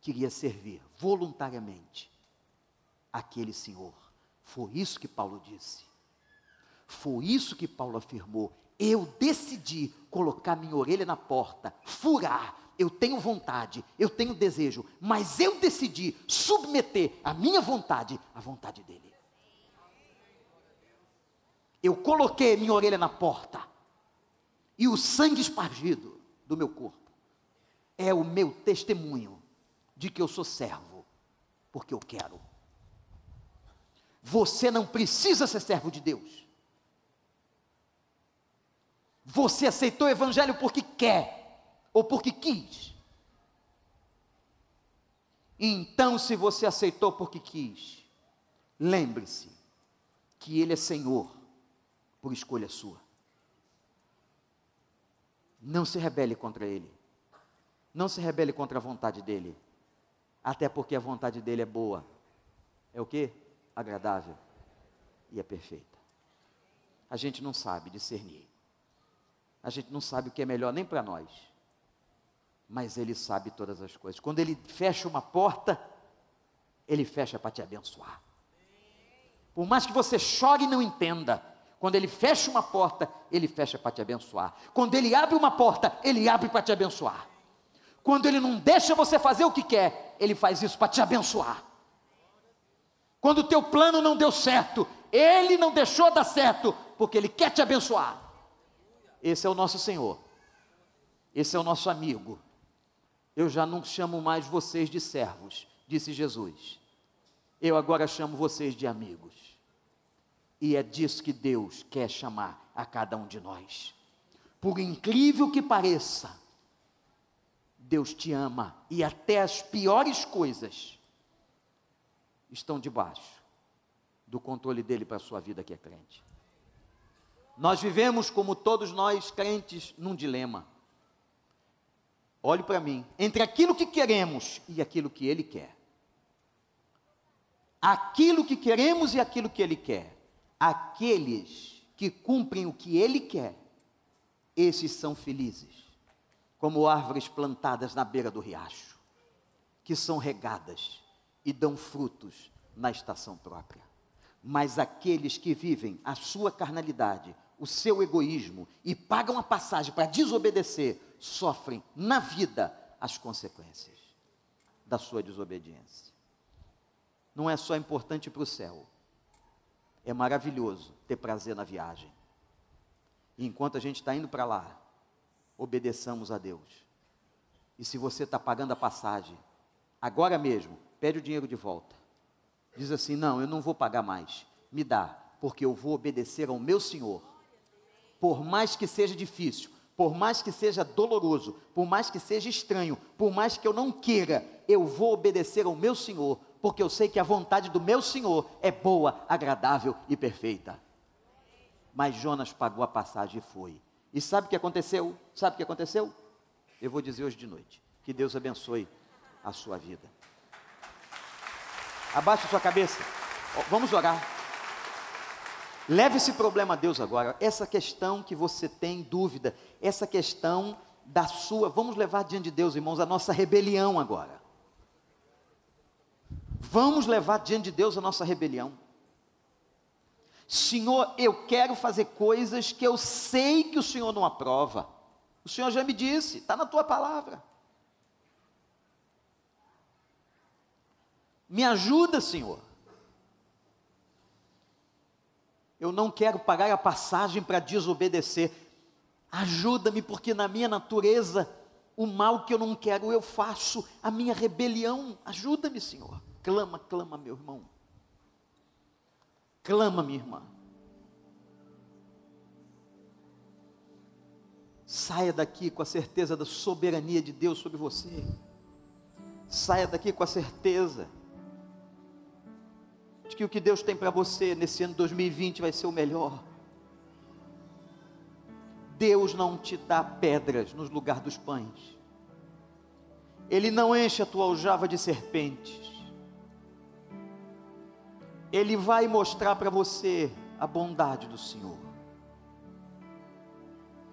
queria 0.00 0.30
servir 0.30 0.82
voluntariamente 0.98 2.10
aquele 3.12 3.52
senhor. 3.52 3.94
Foi 4.44 4.70
isso 4.72 5.00
que 5.00 5.08
Paulo 5.08 5.40
disse. 5.44 5.84
Foi 6.86 7.24
isso 7.24 7.56
que 7.56 7.66
Paulo 7.66 7.96
afirmou. 7.96 8.52
Eu 8.78 9.06
decidi 9.18 9.94
colocar 10.10 10.56
minha 10.56 10.76
orelha 10.76 11.06
na 11.06 11.16
porta, 11.16 11.74
furar 11.84 12.62
eu 12.78 12.90
tenho 12.90 13.18
vontade, 13.20 13.84
eu 13.98 14.08
tenho 14.08 14.34
desejo, 14.34 14.84
mas 15.00 15.38
eu 15.38 15.58
decidi 15.60 16.16
submeter 16.26 17.12
a 17.22 17.32
minha 17.32 17.60
vontade 17.60 18.18
à 18.34 18.40
vontade 18.40 18.82
dele. 18.82 19.12
Eu 21.82 21.96
coloquei 21.96 22.56
minha 22.56 22.72
orelha 22.72 22.98
na 22.98 23.08
porta, 23.08 23.60
e 24.78 24.88
o 24.88 24.96
sangue 24.96 25.40
espargido 25.40 26.20
do 26.46 26.56
meu 26.56 26.68
corpo 26.68 27.10
é 27.96 28.12
o 28.12 28.24
meu 28.24 28.52
testemunho 28.52 29.40
de 29.96 30.10
que 30.10 30.20
eu 30.20 30.28
sou 30.28 30.44
servo, 30.44 31.04
porque 31.70 31.94
eu 31.94 31.98
quero. 31.98 32.40
Você 34.22 34.70
não 34.70 34.86
precisa 34.86 35.46
ser 35.46 35.60
servo 35.60 35.90
de 35.90 36.00
Deus. 36.00 36.46
Você 39.24 39.66
aceitou 39.66 40.06
o 40.06 40.10
Evangelho 40.10 40.54
porque 40.54 40.82
quer 40.82 41.42
ou 41.92 42.04
porque 42.04 42.30
quis. 42.32 42.92
Então, 45.58 46.18
se 46.18 46.34
você 46.34 46.66
aceitou 46.66 47.12
porque 47.12 47.38
quis, 47.38 48.04
lembre-se 48.78 49.48
que 50.38 50.60
Ele 50.60 50.72
é 50.72 50.76
Senhor 50.76 51.30
por 52.20 52.32
escolha 52.32 52.68
sua. 52.68 53.01
Não 55.62 55.84
se 55.84 55.98
rebele 55.98 56.34
contra 56.34 56.66
Ele. 56.66 56.92
Não 57.94 58.08
se 58.08 58.20
rebele 58.20 58.52
contra 58.52 58.78
a 58.78 58.80
vontade 58.80 59.22
dEle. 59.22 59.56
Até 60.42 60.68
porque 60.68 60.96
a 60.96 61.00
vontade 61.00 61.40
dEle 61.40 61.62
é 61.62 61.66
boa. 61.66 62.04
É 62.92 63.00
o 63.00 63.06
que? 63.06 63.30
Agradável 63.76 64.36
e 65.30 65.38
é 65.38 65.42
perfeita. 65.42 65.98
A 67.08 67.16
gente 67.16 67.42
não 67.42 67.52
sabe 67.52 67.90
discernir. 67.90 68.48
A 69.62 69.70
gente 69.70 69.92
não 69.92 70.00
sabe 70.00 70.28
o 70.28 70.32
que 70.32 70.42
é 70.42 70.46
melhor 70.46 70.72
nem 70.72 70.84
para 70.84 71.02
nós. 71.02 71.28
Mas 72.68 72.96
Ele 72.96 73.14
sabe 73.14 73.50
todas 73.50 73.80
as 73.80 73.96
coisas. 73.96 74.18
Quando 74.18 74.40
Ele 74.40 74.56
fecha 74.66 75.06
uma 75.06 75.22
porta, 75.22 75.80
Ele 76.88 77.04
fecha 77.04 77.38
para 77.38 77.50
te 77.50 77.62
abençoar. 77.62 78.20
Por 79.54 79.66
mais 79.66 79.86
que 79.86 79.92
você 79.92 80.18
chore 80.18 80.64
e 80.64 80.66
não 80.66 80.82
entenda, 80.82 81.44
quando 81.82 81.96
Ele 81.96 82.06
fecha 82.06 82.48
uma 82.48 82.62
porta, 82.62 83.12
Ele 83.28 83.48
fecha 83.48 83.76
para 83.76 83.90
te 83.90 84.00
abençoar. 84.00 84.54
Quando 84.72 84.94
Ele 84.94 85.16
abre 85.16 85.34
uma 85.34 85.50
porta, 85.50 85.98
Ele 86.04 86.28
abre 86.28 86.48
para 86.48 86.62
te 86.62 86.70
abençoar. 86.70 87.26
Quando 88.04 88.26
Ele 88.26 88.38
não 88.38 88.56
deixa 88.56 88.94
você 88.94 89.18
fazer 89.18 89.44
o 89.44 89.50
que 89.50 89.64
quer, 89.64 90.14
Ele 90.20 90.32
faz 90.32 90.62
isso 90.62 90.78
para 90.78 90.86
te 90.86 91.00
abençoar. 91.00 91.60
Quando 93.20 93.38
o 93.38 93.42
teu 93.42 93.64
plano 93.64 94.00
não 94.00 94.16
deu 94.16 94.30
certo, 94.30 94.86
Ele 95.10 95.56
não 95.56 95.72
deixou 95.74 96.08
dar 96.14 96.22
certo, 96.22 96.72
porque 96.96 97.18
Ele 97.18 97.28
quer 97.28 97.50
te 97.50 97.60
abençoar. 97.60 98.16
Esse 99.20 99.48
é 99.48 99.50
o 99.50 99.54
nosso 99.54 99.76
Senhor. 99.76 100.20
Esse 101.34 101.56
é 101.56 101.58
o 101.58 101.64
nosso 101.64 101.90
amigo. 101.90 102.38
Eu 103.34 103.48
já 103.48 103.66
não 103.66 103.82
chamo 103.82 104.22
mais 104.22 104.46
vocês 104.46 104.88
de 104.88 105.00
servos, 105.00 105.66
disse 105.88 106.12
Jesus. 106.12 106.78
Eu 107.60 107.76
agora 107.76 108.06
chamo 108.06 108.36
vocês 108.36 108.72
de 108.72 108.86
amigos. 108.86 109.41
E 110.62 110.76
é 110.76 110.82
disso 110.84 111.24
que 111.24 111.32
Deus 111.32 111.84
quer 111.90 112.08
chamar 112.08 112.70
a 112.72 112.86
cada 112.86 113.16
um 113.16 113.26
de 113.26 113.40
nós. 113.40 113.92
Por 114.60 114.78
incrível 114.78 115.50
que 115.50 115.60
pareça, 115.60 116.38
Deus 117.76 118.14
te 118.14 118.30
ama 118.32 118.76
e 118.88 119.02
até 119.02 119.40
as 119.40 119.60
piores 119.60 120.24
coisas 120.24 120.96
estão 122.48 122.78
debaixo 122.78 123.42
do 124.24 124.38
controle 124.38 124.84
dele 124.84 125.04
para 125.04 125.16
a 125.16 125.20
sua 125.20 125.40
vida 125.40 125.64
que 125.64 125.74
é 125.74 125.76
crente. 125.76 126.22
Nós 127.58 127.82
vivemos, 127.82 128.30
como 128.30 128.54
todos 128.54 128.92
nós 128.92 129.32
crentes, 129.32 129.92
num 129.98 130.14
dilema. 130.14 130.64
Olhe 132.40 132.62
para 132.62 132.78
mim, 132.78 133.04
entre 133.18 133.42
aquilo 133.42 133.74
que 133.74 133.84
queremos 133.84 134.62
e 134.68 134.80
aquilo 134.80 135.10
que 135.10 135.26
ele 135.26 135.42
quer. 135.42 135.76
Aquilo 137.80 138.44
que 138.44 138.56
queremos 138.56 139.12
e 139.12 139.18
aquilo 139.18 139.50
que 139.50 139.60
ele 139.60 139.74
quer. 139.74 140.11
Aqueles 140.64 141.82
que 141.96 142.08
cumprem 142.08 142.66
o 142.66 142.72
que 142.72 142.96
ele 142.96 143.18
quer, 143.18 143.52
esses 144.54 144.92
são 144.92 145.12
felizes, 145.12 145.74
como 146.56 146.86
árvores 146.86 147.26
plantadas 147.26 147.96
na 147.96 148.04
beira 148.04 148.30
do 148.30 148.38
riacho, 148.38 148.96
que 149.82 149.96
são 149.96 150.18
regadas 150.18 151.02
e 151.44 151.52
dão 151.52 151.76
frutos 151.76 152.52
na 152.76 152.92
estação 152.92 153.36
própria. 153.36 153.82
Mas 154.40 154.78
aqueles 154.78 155.36
que 155.36 155.52
vivem 155.52 156.00
a 156.04 156.14
sua 156.14 156.52
carnalidade, 156.52 157.34
o 157.58 157.66
seu 157.66 158.00
egoísmo 158.00 158.68
e 158.84 158.94
pagam 158.94 159.36
a 159.36 159.42
passagem 159.42 159.92
para 159.92 160.06
desobedecer, 160.06 161.00
sofrem 161.18 161.82
na 161.96 162.20
vida 162.20 162.72
as 163.00 163.18
consequências 163.18 163.98
da 164.86 164.96
sua 164.96 165.24
desobediência. 165.24 166.12
Não 167.34 167.50
é 167.50 167.56
só 167.56 167.74
importante 167.74 168.30
para 168.30 168.44
o 168.44 168.46
céu, 168.46 168.86
é 170.04 170.12
maravilhoso 170.12 170.92
ter 171.06 171.16
prazer 171.16 171.54
na 171.54 171.64
viagem. 171.64 172.12
E 173.36 173.46
enquanto 173.46 173.76
a 173.76 173.80
gente 173.80 173.96
está 173.96 174.14
indo 174.14 174.28
para 174.28 174.44
lá, 174.44 174.78
obedeçamos 175.56 176.30
a 176.30 176.38
Deus. 176.38 176.84
E 177.78 177.84
se 177.84 177.98
você 177.98 178.24
está 178.24 178.38
pagando 178.38 178.72
a 178.72 178.76
passagem, 178.76 179.38
agora 180.00 180.38
mesmo, 180.38 180.78
pede 181.00 181.18
o 181.18 181.22
dinheiro 181.22 181.48
de 181.48 181.56
volta. 181.56 181.94
Diz 182.76 182.90
assim: 182.90 183.16
Não, 183.16 183.40
eu 183.40 183.46
não 183.46 183.60
vou 183.60 183.74
pagar 183.74 184.02
mais. 184.02 184.46
Me 184.70 184.84
dá, 184.84 185.06
porque 185.40 185.64
eu 185.64 185.74
vou 185.74 185.94
obedecer 185.94 186.48
ao 186.48 186.58
meu 186.58 186.80
Senhor. 186.80 187.22
Por 188.20 188.44
mais 188.44 188.76
que 188.76 188.86
seja 188.86 189.16
difícil, 189.16 189.70
por 189.96 190.14
mais 190.14 190.40
que 190.42 190.52
seja 190.52 190.84
doloroso, 190.84 191.56
por 191.74 191.86
mais 191.86 192.10
que 192.10 192.18
seja 192.18 192.48
estranho, 192.48 192.96
por 193.16 193.32
mais 193.32 193.56
que 193.56 193.66
eu 193.66 193.72
não 193.72 193.90
queira, 193.90 194.46
eu 194.68 194.86
vou 194.86 195.12
obedecer 195.12 195.66
ao 195.66 195.76
meu 195.76 195.94
Senhor, 195.94 196.38
porque 196.62 196.80
eu 196.80 196.88
sei 196.88 197.08
que 197.08 197.18
a 197.18 197.24
vontade 197.24 197.68
do 197.68 197.80
meu 197.80 198.00
Senhor 198.00 198.48
é 198.62 198.70
boa, 198.70 199.24
agradável 199.28 199.96
e 200.08 200.16
perfeita. 200.16 200.80
Mas 201.92 202.14
Jonas 202.14 202.52
pagou 202.52 202.84
a 202.84 202.88
passagem 202.88 203.38
e 203.38 203.52
foi. 203.52 203.82
E 204.14 204.20
sabe 204.20 204.46
o 204.46 204.50
que 204.50 204.54
aconteceu? 204.54 205.18
Sabe 205.34 205.54
o 205.54 205.56
que 205.56 205.62
aconteceu? 205.64 206.14
Eu 206.80 206.88
vou 206.90 207.02
dizer 207.02 207.24
hoje 207.24 207.36
de 207.36 207.48
noite. 207.48 207.82
Que 208.04 208.12
Deus 208.12 208.36
abençoe 208.36 208.88
a 209.44 209.52
sua 209.52 209.76
vida. 209.76 210.08
Abaixe 212.14 212.46
sua 212.46 212.60
cabeça. 212.60 213.02
Vamos 213.68 213.92
orar. 213.92 214.22
Leve 215.88 216.18
esse 216.18 216.34
problema 216.34 216.74
a 216.74 216.76
Deus 216.76 217.00
agora. 217.00 217.36
Essa 217.40 217.66
questão 217.66 218.22
que 218.22 218.36
você 218.36 218.68
tem 218.68 219.02
dúvida, 219.02 219.54
essa 219.80 220.06
questão 220.06 220.78
da 221.04 221.26
sua, 221.26 221.68
vamos 221.68 221.96
levar 221.96 222.22
diante 222.22 222.44
de 222.44 222.50
Deus, 222.52 222.76
irmãos, 222.76 223.00
a 223.00 223.06
nossa 223.06 223.32
rebelião 223.32 223.98
agora. 223.98 224.41
Vamos 226.62 227.06
levar 227.06 227.38
diante 227.38 227.64
de 227.64 227.72
Deus 227.72 227.98
a 227.98 228.00
nossa 228.00 228.24
rebelião. 228.24 228.72
Senhor, 230.46 231.12
eu 231.18 231.46
quero 231.46 231.74
fazer 231.74 232.04
coisas 232.06 232.72
que 232.72 232.86
eu 232.86 232.96
sei 232.96 233.64
que 233.64 233.78
o 233.78 233.82
Senhor 233.82 234.12
não 234.12 234.24
aprova. 234.24 234.88
O 235.44 235.48
Senhor 235.48 235.70
já 235.70 235.82
me 235.82 235.92
disse, 235.92 236.38
está 236.38 236.56
na 236.56 236.64
tua 236.64 236.84
palavra. 236.84 237.42
Me 241.48 241.64
ajuda, 241.64 242.20
Senhor. 242.20 242.60
Eu 245.80 245.90
não 245.90 246.10
quero 246.10 246.38
pagar 246.38 246.70
a 246.70 246.78
passagem 246.78 247.42
para 247.42 247.58
desobedecer. 247.58 248.52
Ajuda-me, 249.30 250.00
porque 250.00 250.32
na 250.32 250.46
minha 250.48 250.68
natureza, 250.68 251.50
o 251.96 252.06
mal 252.06 252.44
que 252.44 252.54
eu 252.54 252.58
não 252.58 252.74
quero 252.74 253.12
eu 253.12 253.20
faço, 253.20 253.86
a 254.02 254.10
minha 254.10 254.32
rebelião. 254.32 255.18
Ajuda-me, 255.24 255.80
Senhor. 255.80 256.22
Clama, 256.42 256.78
clama, 256.78 257.16
meu 257.16 257.34
irmão. 257.34 257.62
Clama, 259.62 260.02
minha 260.02 260.18
irmã. 260.18 260.42
Saia 264.84 265.32
daqui 265.32 265.70
com 265.70 265.82
a 265.82 265.86
certeza 265.86 266.36
da 266.36 266.44
soberania 266.44 267.22
de 267.22 267.32
Deus 267.32 267.58
sobre 267.58 267.78
você. 267.78 268.24
Saia 269.46 269.86
daqui 269.86 270.12
com 270.12 270.24
a 270.24 270.26
certeza 270.26 271.08
de 273.28 273.36
que 273.36 273.44
o 273.44 273.48
que 273.48 273.60
Deus 273.60 273.82
tem 273.82 273.96
para 273.96 274.10
você 274.10 274.54
nesse 274.54 274.82
ano 274.82 274.94
2020 274.94 275.62
vai 275.62 275.72
ser 275.72 275.86
o 275.86 275.92
melhor. 275.92 276.42
Deus 278.98 279.32
não 279.32 279.56
te 279.56 279.76
dá 279.76 280.02
pedras 280.02 280.74
nos 280.74 280.90
lugares 280.90 281.22
dos 281.22 281.38
pães. 281.38 281.96
Ele 283.48 283.70
não 283.70 283.96
enche 283.96 284.22
a 284.22 284.26
tua 284.26 284.44
aljava 284.44 284.86
de 284.86 284.98
serpentes. 284.98 285.91
Ele 288.52 288.76
vai 288.76 289.08
mostrar 289.08 289.56
para 289.56 289.70
você 289.70 290.30
a 290.60 290.66
bondade 290.66 291.26
do 291.26 291.38
Senhor. 291.38 291.78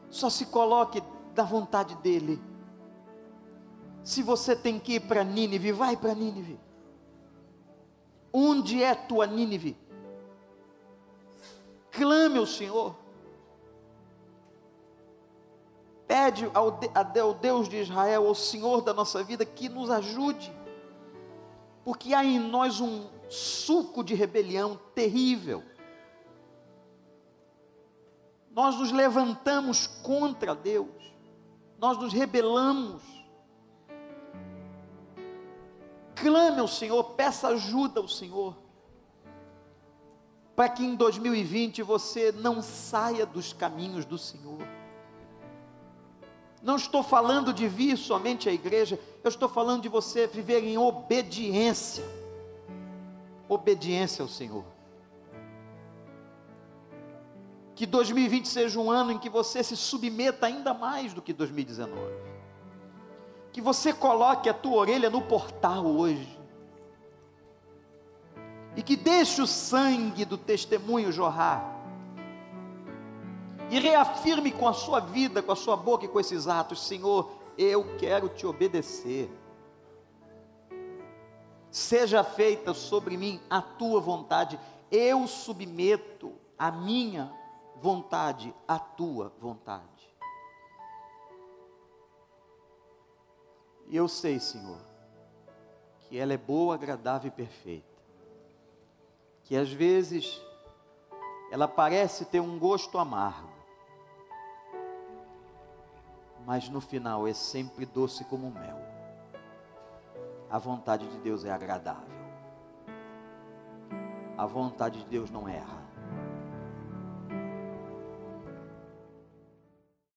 Só 0.10 0.30
se 0.30 0.46
coloque 0.46 1.04
da 1.36 1.44
vontade 1.44 1.96
dEle. 1.96 2.42
Se 4.04 4.24
você 4.24 4.56
tem 4.56 4.80
que 4.80 4.94
ir 4.94 5.02
para 5.02 5.24
Nínive, 5.24 5.72
vai 5.72 5.96
para 5.96 6.16
Nínive. 6.16 6.60
Onde 8.32 8.82
é 8.82 8.96
tua 8.96 9.28
Nínive? 9.28 9.78
Clame 11.92 12.40
ao 12.40 12.46
Senhor. 12.46 12.96
Pede 16.08 16.50
ao, 16.54 16.80
ao 17.22 17.34
Deus 17.36 17.70
de 17.70 17.78
Israel, 17.78 18.26
ao 18.26 18.34
Senhor 18.34 18.82
da 18.82 18.94
nossa 18.94 19.22
vida, 19.22 19.46
que 19.46 19.70
nos 19.70 19.90
ajude. 19.92 20.52
Porque 21.84 22.14
há 22.14 22.24
em 22.24 22.40
nós 22.40 22.80
um 22.80 23.08
suco 23.30 24.04
de 24.04 24.16
rebelião 24.16 24.80
terrível. 24.94 25.64
Nós 28.52 28.78
nos 28.78 28.92
levantamos 28.92 29.88
contra 29.88 30.54
Deus, 30.54 30.90
nós 31.78 31.98
nos 31.98 32.12
rebelamos 32.12 33.20
clame 36.22 36.60
ao 36.60 36.68
Senhor, 36.68 37.04
peça 37.16 37.48
ajuda 37.48 38.00
ao 38.00 38.08
Senhor, 38.08 38.56
para 40.56 40.70
que 40.70 40.84
em 40.84 40.96
2020 40.96 41.82
você 41.82 42.32
não 42.32 42.62
saia 42.62 43.26
dos 43.26 43.54
caminhos 43.54 44.06
do 44.06 44.18
Senhor. 44.18 44.60
Não 46.62 46.76
estou 46.76 47.02
falando 47.02 47.54
de 47.54 47.68
vir 47.68 47.98
somente 47.98 48.50
à 48.50 48.54
igreja, 48.54 49.00
eu 49.24 49.30
estou 49.30 49.48
falando 49.48 49.84
de 49.84 49.90
você 49.90 50.28
viver 50.28 50.64
em 50.64 50.78
obediência. 50.78 52.04
Obediência 53.50 54.22
ao 54.22 54.30
Senhor. 54.30 54.64
Que 57.76 57.86
2020 57.86 58.48
seja 58.48 58.80
um 58.80 58.92
ano 58.92 59.12
em 59.12 59.18
que 59.18 59.30
você 59.30 59.64
se 59.64 59.76
submeta 59.76 60.46
ainda 60.46 60.74
mais 60.74 61.14
do 61.14 61.22
que 61.22 61.34
2019. 61.34 61.92
Que 63.52 63.60
você 63.60 63.92
coloque 63.92 64.48
a 64.48 64.54
tua 64.54 64.78
orelha 64.78 65.10
no 65.10 65.22
portal 65.22 65.86
hoje. 65.86 66.40
E 68.76 68.84
que 68.84 68.96
deixe 68.96 69.42
o 69.42 69.48
sangue 69.48 70.24
do 70.24 70.38
testemunho 70.38 71.12
jorrar 71.12 71.80
e 73.70 73.80
reafirme 73.80 74.52
com 74.52 74.68
a 74.68 74.74
sua 74.74 75.00
vida, 75.00 75.42
com 75.42 75.52
a 75.52 75.56
sua 75.56 75.78
boca 75.78 76.06
e 76.06 76.08
com 76.08 76.20
esses 76.20 76.48
atos: 76.48 76.86
Senhor, 76.86 77.32
eu 77.58 77.96
quero 77.98 78.30
te 78.30 78.46
obedecer. 78.46 79.30
Seja 81.72 82.24
feita 82.24 82.74
sobre 82.74 83.16
mim 83.18 83.40
a 83.50 83.62
tua 83.62 84.00
vontade, 84.00 84.60
eu 84.92 85.28
submeto 85.28 86.34
a 86.58 86.72
minha 86.72 87.32
vontade 87.76 88.54
à 88.68 88.80
tua 88.80 89.32
vontade. 89.40 90.10
E 93.88 93.96
eu 93.96 94.08
sei, 94.08 94.40
Senhor, 94.40 94.80
que 96.02 96.18
ela 96.18 96.34
é 96.34 96.38
boa, 96.38 96.76
agradável 96.76 97.28
e 97.28 97.32
perfeita. 97.32 97.88
Que 99.44 99.56
às 99.56 99.72
vezes 99.72 100.42
ela 101.52 101.68
parece 101.68 102.26
ter 102.26 102.40
um 102.40 102.60
gosto 102.60 102.98
amargo 102.98 103.60
mas 106.50 106.68
no 106.68 106.82
final 106.82 107.28
é 107.28 107.34
sempre 107.34 107.86
doce 107.86 108.26
como 108.26 108.50
mel. 108.50 108.89
A 110.50 110.58
vontade 110.58 111.08
de 111.08 111.20
Deus 111.20 111.46
é 111.46 111.52
agradável. 111.52 112.18
A 114.36 114.46
vontade 114.48 115.00
de 115.00 115.06
Deus 115.06 115.30
não 115.30 115.48
erra. 115.48 115.79